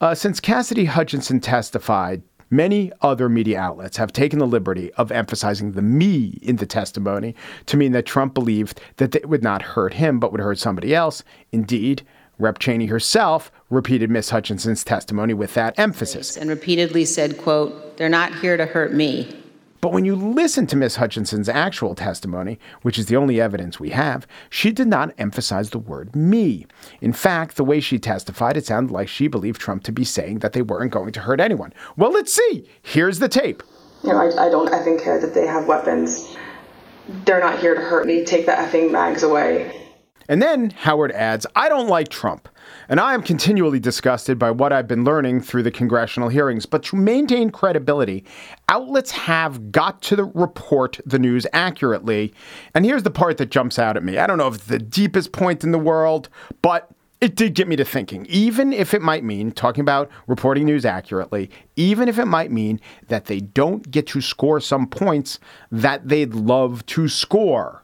uh, 0.00 0.14
since 0.16 0.40
Cassidy 0.40 0.86
Hutchinson 0.86 1.38
testified, 1.38 2.22
Many 2.52 2.92
other 3.00 3.30
media 3.30 3.58
outlets 3.58 3.96
have 3.96 4.12
taken 4.12 4.38
the 4.38 4.46
liberty 4.46 4.92
of 4.98 5.10
emphasizing 5.10 5.72
the 5.72 5.80
me 5.80 6.38
in 6.42 6.56
the 6.56 6.66
testimony 6.66 7.34
to 7.64 7.78
mean 7.78 7.92
that 7.92 8.04
Trump 8.04 8.34
believed 8.34 8.78
that 8.98 9.14
it 9.14 9.26
would 9.26 9.42
not 9.42 9.62
hurt 9.62 9.94
him, 9.94 10.20
but 10.20 10.32
would 10.32 10.40
hurt 10.42 10.58
somebody 10.58 10.94
else. 10.94 11.24
Indeed, 11.50 12.02
Rep. 12.38 12.58
Cheney 12.58 12.86
herself 12.86 13.50
repeated 13.70 14.10
Miss 14.10 14.28
Hutchinson's 14.28 14.84
testimony 14.84 15.32
with 15.32 15.54
that 15.54 15.78
emphasis. 15.78 16.36
And 16.36 16.50
repeatedly 16.50 17.06
said, 17.06 17.38
quote, 17.38 17.96
they're 17.96 18.10
not 18.10 18.34
here 18.40 18.58
to 18.58 18.66
hurt 18.66 18.92
me. 18.92 19.41
But 19.82 19.92
when 19.92 20.04
you 20.04 20.14
listen 20.14 20.68
to 20.68 20.76
Miss 20.76 20.94
Hutchinson's 20.94 21.48
actual 21.48 21.96
testimony, 21.96 22.60
which 22.82 23.00
is 23.00 23.06
the 23.06 23.16
only 23.16 23.40
evidence 23.40 23.80
we 23.80 23.90
have, 23.90 24.28
she 24.48 24.70
did 24.70 24.86
not 24.86 25.12
emphasize 25.18 25.70
the 25.70 25.80
word 25.80 26.14
me. 26.14 26.66
In 27.00 27.12
fact, 27.12 27.56
the 27.56 27.64
way 27.64 27.80
she 27.80 27.98
testified, 27.98 28.56
it 28.56 28.64
sounded 28.64 28.92
like 28.92 29.08
she 29.08 29.26
believed 29.26 29.60
Trump 29.60 29.82
to 29.82 29.90
be 29.90 30.04
saying 30.04 30.38
that 30.38 30.52
they 30.52 30.62
weren't 30.62 30.92
going 30.92 31.10
to 31.14 31.20
hurt 31.20 31.40
anyone. 31.40 31.74
Well, 31.96 32.12
let's 32.12 32.32
see. 32.32 32.64
Here's 32.80 33.18
the 33.18 33.28
tape. 33.28 33.64
You 34.04 34.10
know, 34.10 34.18
I, 34.18 34.46
I 34.46 34.50
don't 34.50 34.70
effing 34.70 35.02
care 35.02 35.20
that 35.20 35.34
they 35.34 35.48
have 35.48 35.66
weapons. 35.66 36.36
They're 37.24 37.40
not 37.40 37.58
here 37.58 37.74
to 37.74 37.80
hurt 37.80 38.06
me. 38.06 38.24
Take 38.24 38.46
the 38.46 38.52
effing 38.52 38.92
mags 38.92 39.24
away. 39.24 39.81
And 40.28 40.42
then 40.42 40.70
Howard 40.70 41.12
adds, 41.12 41.46
I 41.56 41.68
don't 41.68 41.88
like 41.88 42.08
Trump. 42.08 42.48
And 42.88 43.00
I 43.00 43.14
am 43.14 43.22
continually 43.22 43.80
disgusted 43.80 44.38
by 44.38 44.50
what 44.50 44.72
I've 44.72 44.88
been 44.88 45.04
learning 45.04 45.42
through 45.42 45.62
the 45.62 45.70
congressional 45.70 46.28
hearings. 46.28 46.66
But 46.66 46.82
to 46.84 46.96
maintain 46.96 47.50
credibility, 47.50 48.24
outlets 48.68 49.10
have 49.10 49.72
got 49.72 50.02
to 50.02 50.30
report 50.34 51.00
the 51.04 51.18
news 51.18 51.46
accurately. 51.52 52.32
And 52.74 52.84
here's 52.84 53.02
the 53.02 53.10
part 53.10 53.38
that 53.38 53.50
jumps 53.50 53.78
out 53.78 53.96
at 53.96 54.04
me. 54.04 54.18
I 54.18 54.26
don't 54.26 54.38
know 54.38 54.48
if 54.48 54.56
it's 54.56 54.64
the 54.64 54.78
deepest 54.78 55.32
point 55.32 55.64
in 55.64 55.72
the 55.72 55.78
world, 55.78 56.28
but 56.60 56.90
it 57.20 57.36
did 57.36 57.54
get 57.54 57.68
me 57.68 57.76
to 57.76 57.84
thinking, 57.84 58.26
even 58.28 58.72
if 58.72 58.92
it 58.94 59.00
might 59.00 59.22
mean 59.22 59.52
talking 59.52 59.82
about 59.82 60.10
reporting 60.26 60.66
news 60.66 60.84
accurately, 60.84 61.50
even 61.76 62.08
if 62.08 62.18
it 62.18 62.26
might 62.26 62.50
mean 62.50 62.80
that 63.06 63.26
they 63.26 63.38
don't 63.38 63.88
get 63.92 64.08
to 64.08 64.20
score 64.20 64.58
some 64.58 64.88
points 64.88 65.38
that 65.70 66.08
they'd 66.08 66.34
love 66.34 66.84
to 66.86 67.06
score. 67.08 67.81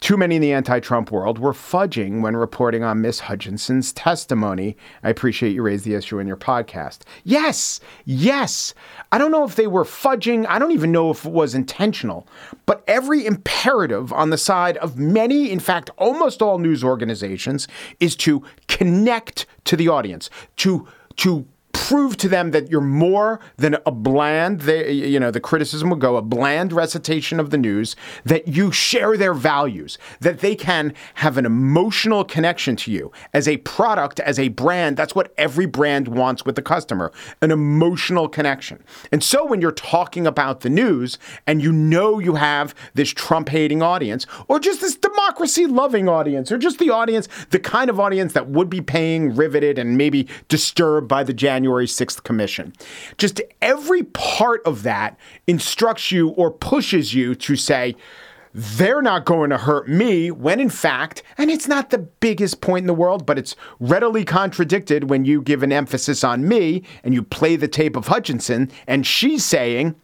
Too 0.00 0.16
many 0.16 0.36
in 0.36 0.42
the 0.42 0.52
anti 0.52 0.78
Trump 0.78 1.10
world 1.10 1.38
were 1.38 1.52
fudging 1.52 2.22
when 2.22 2.36
reporting 2.36 2.84
on 2.84 3.00
Miss 3.00 3.20
Hutchinson's 3.20 3.92
testimony. 3.92 4.76
I 5.02 5.10
appreciate 5.10 5.54
you 5.54 5.62
raised 5.62 5.84
the 5.84 5.94
issue 5.94 6.20
in 6.20 6.28
your 6.28 6.36
podcast. 6.36 7.00
Yes, 7.24 7.80
yes. 8.04 8.74
I 9.10 9.18
don't 9.18 9.32
know 9.32 9.44
if 9.44 9.56
they 9.56 9.66
were 9.66 9.84
fudging. 9.84 10.46
I 10.48 10.60
don't 10.60 10.70
even 10.70 10.92
know 10.92 11.10
if 11.10 11.24
it 11.24 11.32
was 11.32 11.54
intentional. 11.54 12.28
But 12.64 12.84
every 12.86 13.26
imperative 13.26 14.12
on 14.12 14.30
the 14.30 14.38
side 14.38 14.76
of 14.76 14.98
many, 14.98 15.50
in 15.50 15.58
fact, 15.58 15.90
almost 15.96 16.42
all 16.42 16.58
news 16.58 16.84
organizations, 16.84 17.66
is 17.98 18.14
to 18.16 18.44
connect 18.68 19.46
to 19.64 19.76
the 19.76 19.88
audience, 19.88 20.30
to 20.58 20.86
to 21.16 21.44
prove 21.88 22.18
to 22.18 22.28
them 22.28 22.50
that 22.50 22.70
you're 22.70 22.82
more 22.82 23.40
than 23.56 23.74
a 23.86 23.90
bland, 23.90 24.60
they, 24.60 24.92
you 24.92 25.18
know, 25.18 25.30
the 25.30 25.40
criticism 25.40 25.88
would 25.88 26.00
go 26.00 26.16
a 26.16 26.22
bland 26.22 26.70
recitation 26.70 27.40
of 27.40 27.48
the 27.48 27.56
news, 27.56 27.96
that 28.26 28.46
you 28.46 28.70
share 28.70 29.16
their 29.16 29.32
values, 29.32 29.96
that 30.20 30.40
they 30.40 30.54
can 30.54 30.92
have 31.14 31.38
an 31.38 31.46
emotional 31.46 32.24
connection 32.24 32.76
to 32.76 32.92
you 32.92 33.10
as 33.32 33.48
a 33.48 33.56
product, 33.58 34.20
as 34.20 34.38
a 34.38 34.48
brand. 34.48 34.98
That's 34.98 35.14
what 35.14 35.32
every 35.38 35.64
brand 35.64 36.08
wants 36.08 36.44
with 36.44 36.56
the 36.56 36.62
customer 36.62 37.10
an 37.40 37.50
emotional 37.50 38.28
connection. 38.28 38.84
And 39.10 39.24
so 39.24 39.46
when 39.46 39.62
you're 39.62 39.72
talking 39.72 40.26
about 40.26 40.60
the 40.60 40.68
news 40.68 41.18
and 41.46 41.62
you 41.62 41.72
know 41.72 42.18
you 42.18 42.34
have 42.34 42.74
this 42.92 43.08
Trump 43.10 43.48
hating 43.48 43.80
audience, 43.80 44.26
or 44.46 44.60
just 44.60 44.82
this 44.82 44.94
democracy 44.94 45.64
loving 45.64 46.06
audience, 46.06 46.52
or 46.52 46.58
just 46.58 46.78
the 46.78 46.90
audience, 46.90 47.28
the 47.48 47.58
kind 47.58 47.88
of 47.88 47.98
audience 47.98 48.34
that 48.34 48.50
would 48.50 48.68
be 48.68 48.82
paying 48.82 49.34
riveted 49.34 49.78
and 49.78 49.96
maybe 49.96 50.28
disturbed 50.48 51.08
by 51.08 51.24
the 51.24 51.32
January 51.32 51.77
January 51.78 51.86
6th 51.86 52.22
Commission. 52.24 52.72
Just 53.18 53.40
every 53.62 54.02
part 54.02 54.62
of 54.66 54.82
that 54.82 55.16
instructs 55.46 56.10
you 56.10 56.30
or 56.30 56.50
pushes 56.50 57.14
you 57.14 57.34
to 57.36 57.54
say, 57.54 57.94
they're 58.54 59.02
not 59.02 59.24
going 59.24 59.50
to 59.50 59.58
hurt 59.58 59.88
me 59.88 60.30
when 60.30 60.58
in 60.58 60.70
fact, 60.70 61.22
and 61.36 61.50
it's 61.50 61.68
not 61.68 61.90
the 61.90 61.98
biggest 61.98 62.60
point 62.60 62.82
in 62.82 62.86
the 62.88 62.94
world, 62.94 63.26
but 63.26 63.38
it's 63.38 63.54
readily 63.78 64.24
contradicted 64.24 65.08
when 65.08 65.24
you 65.24 65.40
give 65.40 65.62
an 65.62 65.70
emphasis 65.70 66.24
on 66.24 66.48
me 66.48 66.82
and 67.04 67.14
you 67.14 67.22
play 67.22 67.54
the 67.54 67.68
tape 67.68 67.94
of 67.94 68.08
Hutchinson 68.08 68.70
and 68.88 69.06
she's 69.06 69.44
saying, 69.44 69.94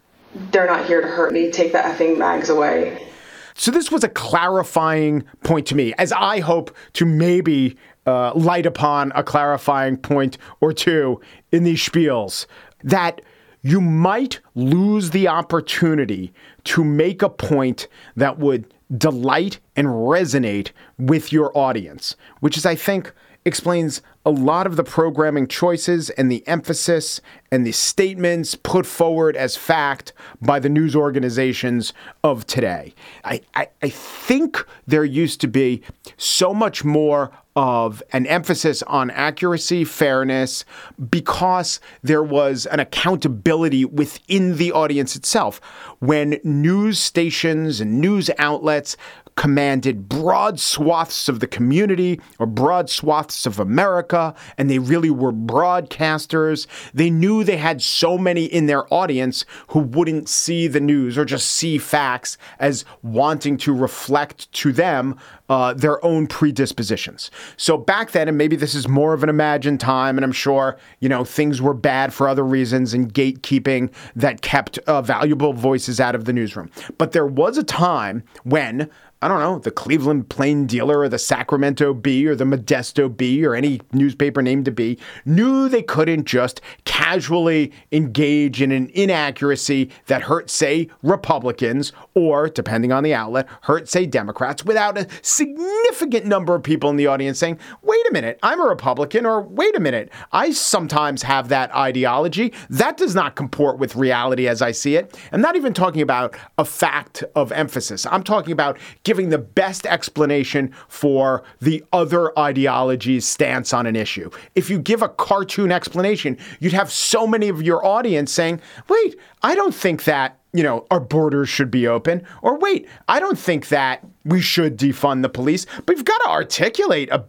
They're 0.53 0.67
not 0.67 0.87
here 0.87 1.01
to 1.01 1.09
hurt 1.09 1.33
me. 1.33 1.51
Take 1.51 1.73
the 1.73 1.79
effing 1.79 2.19
mags 2.19 2.51
away. 2.51 3.09
So 3.57 3.71
this 3.71 3.91
was 3.91 4.05
a 4.05 4.09
clarifying 4.09 5.25
point 5.45 5.67
to 5.69 5.75
me, 5.77 5.95
as 5.97 6.13
I 6.13 6.41
hope 6.41 6.75
to 6.95 7.07
maybe 7.07 7.77
uh, 8.07 8.33
light 8.35 8.67
upon 8.67 9.13
a 9.15 9.23
clarifying 9.23 9.97
point 9.97 10.39
or 10.61 10.73
two 10.73 11.21
in 11.53 11.65
these 11.65 11.81
spiels 11.81 12.47
that 12.83 13.21
you 13.63 13.81
might 13.81 14.41
lose 14.55 15.11
the 15.11 15.27
opportunity 15.27 16.33
to 16.65 16.85
make 16.85 17.23
a 17.23 17.31
point 17.31 17.89
that 18.15 18.39
would 18.39 18.73
delight 18.97 19.59
and 19.75 19.89
resonate 19.89 20.71
with 20.99 21.33
your 21.33 21.57
audience, 21.57 22.15
which 22.41 22.59
is, 22.59 22.67
I 22.67 22.75
think, 22.75 23.13
explains 23.47 24.03
a 24.25 24.31
lot 24.31 24.67
of 24.67 24.77
the 24.77 24.85
programming 24.85 25.47
choices 25.47 26.11
and 26.11 26.31
the 26.31 26.47
emphasis 26.49 27.21
and 27.51 27.67
the 27.67 27.73
statements 27.73 28.55
put 28.55 28.87
forward 28.87 29.37
as 29.37 29.57
fact 29.57 30.13
by 30.41 30.59
the 30.59 30.69
news 30.69 30.97
organizations 30.97 31.93
of 32.23 32.47
today. 32.47 32.95
I, 33.25 33.41
I, 33.55 33.69
I 33.83 33.89
think 33.91 34.65
there 34.87 35.05
used 35.05 35.41
to 35.43 35.49
be 35.49 35.83
so 36.17 36.55
much 36.55 36.85
more 36.85 37.31
of 37.57 38.03
an 38.13 38.27
emphasis 38.27 38.83
on 38.83 39.11
accuracy, 39.11 39.85
fairness, 39.85 40.65
because 41.11 41.81
there 42.03 42.23
was 42.23 42.67
an 42.67 42.81
accountability 42.81 43.85
within 43.85 44.57
the 44.57 44.73
audience 44.73 45.15
itself. 45.15 45.61
When 46.01 46.41
news 46.43 46.99
stations 46.99 47.81
and 47.81 48.01
news 48.01 48.31
outlets 48.39 48.97
commanded 49.37 50.09
broad 50.09 50.61
swaths 50.61 51.29
of 51.29 51.41
the 51.41 51.47
community 51.47 52.21
or 52.39 52.47
broad 52.47 52.89
swaths 52.89 53.47
of 53.47 53.59
America, 53.59 54.35
and 54.57 54.71
they 54.71 54.79
really 54.79 55.11
were 55.11 55.33
broadcasters. 55.33 56.67
They 56.93 57.11
knew 57.11 57.45
they 57.45 57.57
had 57.57 57.83
so 57.83 58.17
many 58.17 58.45
in 58.45 58.67
their 58.67 58.93
audience 58.93 59.45
who 59.69 59.81
wouldn't 59.81 60.29
see 60.29 60.69
the 60.69 60.81
news 60.81 61.19
or 61.19 61.25
just 61.25 61.49
see 61.49 61.79
facts 61.79 62.39
as 62.59 62.85
wanting 63.03 63.57
to 63.59 63.75
reflect 63.75 64.51
to 64.53 64.73
them 64.73 65.19
uh, 65.49 65.75
their 65.75 66.03
own 66.05 66.27
predispositions. 66.27 67.31
So 67.57 67.77
back 67.77 68.13
then, 68.13 68.29
and 68.29 68.39
maybe 68.39 68.57
this 68.57 68.75
is 68.75 68.89
more 68.89 69.13
of 69.13 69.23
an 69.23 69.29
imagined 69.29 69.81
time, 69.81 70.17
and 70.17 70.25
I'm 70.25 70.33
sure, 70.33 70.79
you 71.01 71.09
know, 71.09 71.25
things 71.25 71.61
were 71.61 71.75
bad 71.75 72.15
for 72.15 72.29
other 72.29 72.45
reasons 72.45 72.95
and 72.95 73.13
gatekeeping 73.13 73.93
that 74.17 74.41
kept 74.41 74.79
uh, 74.79 75.03
valuable 75.03 75.53
voices 75.53 76.01
out 76.01 76.15
of 76.15 76.25
the 76.25 76.33
newsroom. 76.33 76.71
But 76.97 77.13
there 77.13 77.27
was 77.27 77.59
a 77.59 77.63
time 77.63 78.23
when 78.45 78.91
I 79.25 79.29
don't 79.29 79.41
know, 79.41 79.59
the 79.59 79.71
Cleveland 79.71 80.29
Plain 80.29 80.67
Dealer 80.67 80.99
or 80.99 81.09
the 81.09 81.19
Sacramento 81.19 81.95
Bee 81.95 82.27
or 82.27 82.35
the 82.35 82.45
Modesto 82.45 83.09
Bee 83.09 83.43
or 83.43 83.55
any 83.55 83.81
newspaper 83.91 84.43
named 84.43 84.67
to 84.67 84.71
be 84.71 84.99
knew 85.25 85.67
they 85.67 85.81
couldn't 85.81 86.27
just 86.27 86.61
casually 86.85 87.73
engage 87.91 88.61
in 88.61 88.71
an 88.71 88.91
inaccuracy 88.93 89.91
that 90.09 90.21
hurt, 90.21 90.51
say, 90.51 90.89
Republicans 91.03 91.91
or, 92.13 92.51
depending 92.51 92.93
on 92.93 93.03
the 93.03 93.15
outlet, 93.15 93.49
hurt, 93.63 93.89
say, 93.89 94.05
Democrats 94.05 94.63
without 94.63 94.99
a 94.99 95.09
significant 95.23 96.27
number 96.27 96.55
of 96.55 96.63
people 96.63 96.91
in 96.91 96.97
the 96.97 97.07
audience 97.07 97.39
saying, 97.39 97.59
wait 97.81 98.07
a 98.07 98.13
minute, 98.13 98.39
I'm 98.43 98.61
a 98.61 98.65
Republican, 98.65 99.25
or 99.25 99.41
wait 99.41 99.75
a 99.75 99.81
minute, 99.81 100.11
I 100.33 100.51
sometimes 100.51 101.23
have 101.23 101.49
that 101.49 101.75
ideology. 101.75 102.53
That 102.69 102.99
does 102.99 103.15
not 103.15 103.37
comport 103.37 103.79
with 103.79 103.97
reality 103.97 104.49
as 104.49 104.61
I 104.61 104.73
see 104.73 104.97
it. 104.97 105.19
I'm 105.33 105.41
not 105.41 105.57
even 105.57 105.73
talking 105.73 106.03
about 106.03 106.37
a 106.59 106.67
fact 106.67 107.25
of 107.35 107.53
emphasis. 107.53 108.05
I'm 108.05 108.23
talking 108.23 108.53
about 108.53 108.79
giving 109.03 109.14
the 109.23 109.39
best 109.39 109.87
explanation 109.87 110.73
for 110.89 111.45
the 111.61 111.85
other 111.93 112.37
ideology's 112.39 113.27
stance 113.27 113.73
on 113.73 113.87
an 113.87 113.97
issue. 113.97 114.31
If 114.55 114.71
you 114.71 114.79
give 114.79 115.03
a 115.03 115.09
cartoon 115.09 115.73
explanation, 115.73 116.37
you'd 116.61 116.73
have 116.73 116.91
so 116.91 117.27
many 117.27 117.49
of 117.49 117.63
your 117.63 117.85
audience 117.85 118.33
saying, 118.33 118.61
wait, 118.89 119.17
I 119.43 119.55
don't 119.55 119.75
think 119.75 120.05
that 120.05 120.39
you 120.55 120.63
know, 120.63 120.87
our 120.93 121.01
borders 121.01 121.49
should 121.49 121.71
be 121.71 121.89
open. 121.89 122.25
Or 122.41 122.57
wait, 122.59 122.89
I 123.09 123.19
don't 123.19 123.39
think 123.39 123.69
that 123.69 124.07
we 124.25 124.41
should 124.41 124.79
defund 124.79 125.23
the 125.23 125.29
police, 125.29 125.67
but 125.85 125.97
you've 125.97 126.05
got 126.05 126.19
to 126.19 126.31
articulate 126.31 127.11
a, 127.11 127.25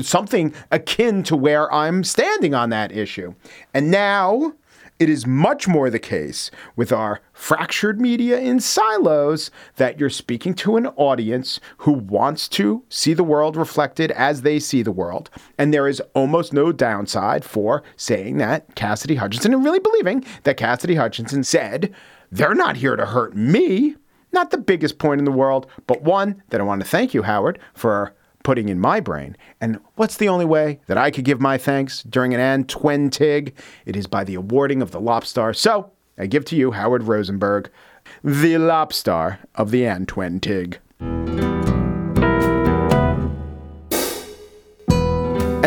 something 0.00 0.54
akin 0.70 1.24
to 1.24 1.36
where 1.36 1.70
I'm 1.72 2.04
standing 2.04 2.54
on 2.54 2.70
that 2.70 2.92
issue. 2.92 3.34
And 3.74 3.90
now 3.90 4.54
it 5.02 5.08
is 5.08 5.26
much 5.26 5.66
more 5.66 5.90
the 5.90 5.98
case 5.98 6.48
with 6.76 6.92
our 6.92 7.20
fractured 7.32 8.00
media 8.00 8.38
in 8.38 8.60
silos 8.60 9.50
that 9.74 9.98
you're 9.98 10.08
speaking 10.08 10.54
to 10.54 10.76
an 10.76 10.86
audience 10.94 11.58
who 11.78 11.90
wants 11.90 12.48
to 12.48 12.84
see 12.88 13.12
the 13.12 13.24
world 13.24 13.56
reflected 13.56 14.12
as 14.12 14.42
they 14.42 14.60
see 14.60 14.80
the 14.80 14.92
world. 14.92 15.28
And 15.58 15.74
there 15.74 15.88
is 15.88 16.00
almost 16.14 16.52
no 16.52 16.70
downside 16.70 17.44
for 17.44 17.82
saying 17.96 18.36
that 18.36 18.76
Cassidy 18.76 19.16
Hutchinson 19.16 19.52
and 19.52 19.64
really 19.64 19.80
believing 19.80 20.24
that 20.44 20.56
Cassidy 20.56 20.94
Hutchinson 20.94 21.42
said, 21.42 21.92
they're 22.30 22.54
not 22.54 22.76
here 22.76 22.94
to 22.94 23.04
hurt 23.04 23.34
me. 23.34 23.96
Not 24.30 24.52
the 24.52 24.58
biggest 24.58 24.98
point 24.98 25.18
in 25.18 25.24
the 25.24 25.32
world, 25.32 25.66
but 25.88 26.02
one 26.02 26.40
that 26.50 26.60
I 26.60 26.64
want 26.64 26.80
to 26.80 26.88
thank 26.88 27.12
you, 27.12 27.22
Howard, 27.22 27.58
for 27.74 28.14
putting 28.42 28.68
in 28.68 28.78
my 28.78 29.00
brain. 29.00 29.36
And 29.60 29.78
what's 29.96 30.16
the 30.16 30.28
only 30.28 30.44
way 30.44 30.80
that 30.86 30.98
I 30.98 31.10
could 31.10 31.24
give 31.24 31.40
my 31.40 31.58
thanks 31.58 32.02
during 32.02 32.34
an 32.34 32.40
Antwentig? 32.40 33.52
It 33.86 33.96
is 33.96 34.06
by 34.06 34.24
the 34.24 34.34
awarding 34.34 34.82
of 34.82 34.90
the 34.90 35.00
Lobstar. 35.00 35.54
So 35.54 35.90
I 36.18 36.26
give 36.26 36.44
to 36.46 36.56
you, 36.56 36.72
Howard 36.72 37.04
Rosenberg, 37.04 37.70
the 38.22 38.54
Lobstar 38.54 39.38
of 39.54 39.70
the 39.70 39.82
Antwentig. 39.82 40.78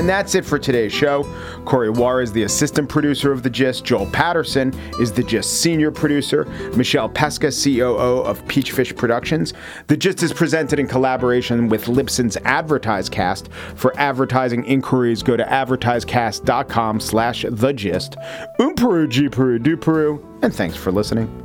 And 0.06 0.10
that's 0.12 0.36
it 0.36 0.46
for 0.46 0.60
today's 0.60 0.94
show. 0.94 1.24
Corey 1.66 1.90
Wara 1.90 2.22
is 2.22 2.32
the 2.32 2.44
assistant 2.44 2.88
producer 2.88 3.32
of 3.32 3.42
The 3.42 3.50
Gist. 3.50 3.86
Joel 3.86 4.06
Patterson 4.12 4.72
is 5.00 5.12
The 5.12 5.24
Gist 5.24 5.62
senior 5.64 5.90
producer. 5.90 6.46
Michelle 6.78 7.10
Pesca, 7.10 7.50
COO 7.50 8.22
of 8.22 8.46
Peachfish 8.46 8.96
Productions. 8.96 9.56
The 9.88 9.98
Gist 9.98 10.22
is 10.22 10.32
presented 10.32 10.78
in 10.78 10.88
collaboration 10.88 11.70
with 11.70 11.86
Libsyn's 11.86 12.38
AdvertiseCast. 12.38 13.52
For 13.78 14.00
advertising 14.00 14.64
inquiries, 14.66 15.24
go 15.24 15.36
to 15.36 15.44
advertisecast.com 15.44 17.00
slash 17.00 17.44
The 17.50 17.74
Gist. 17.74 18.16
Um 18.60 18.76
Peru, 18.76 19.08
Peru, 19.32 19.58
do 19.58 19.76
Peru, 19.76 20.24
and 20.44 20.54
thanks 20.54 20.78
for 20.78 20.92
listening. 20.92 21.45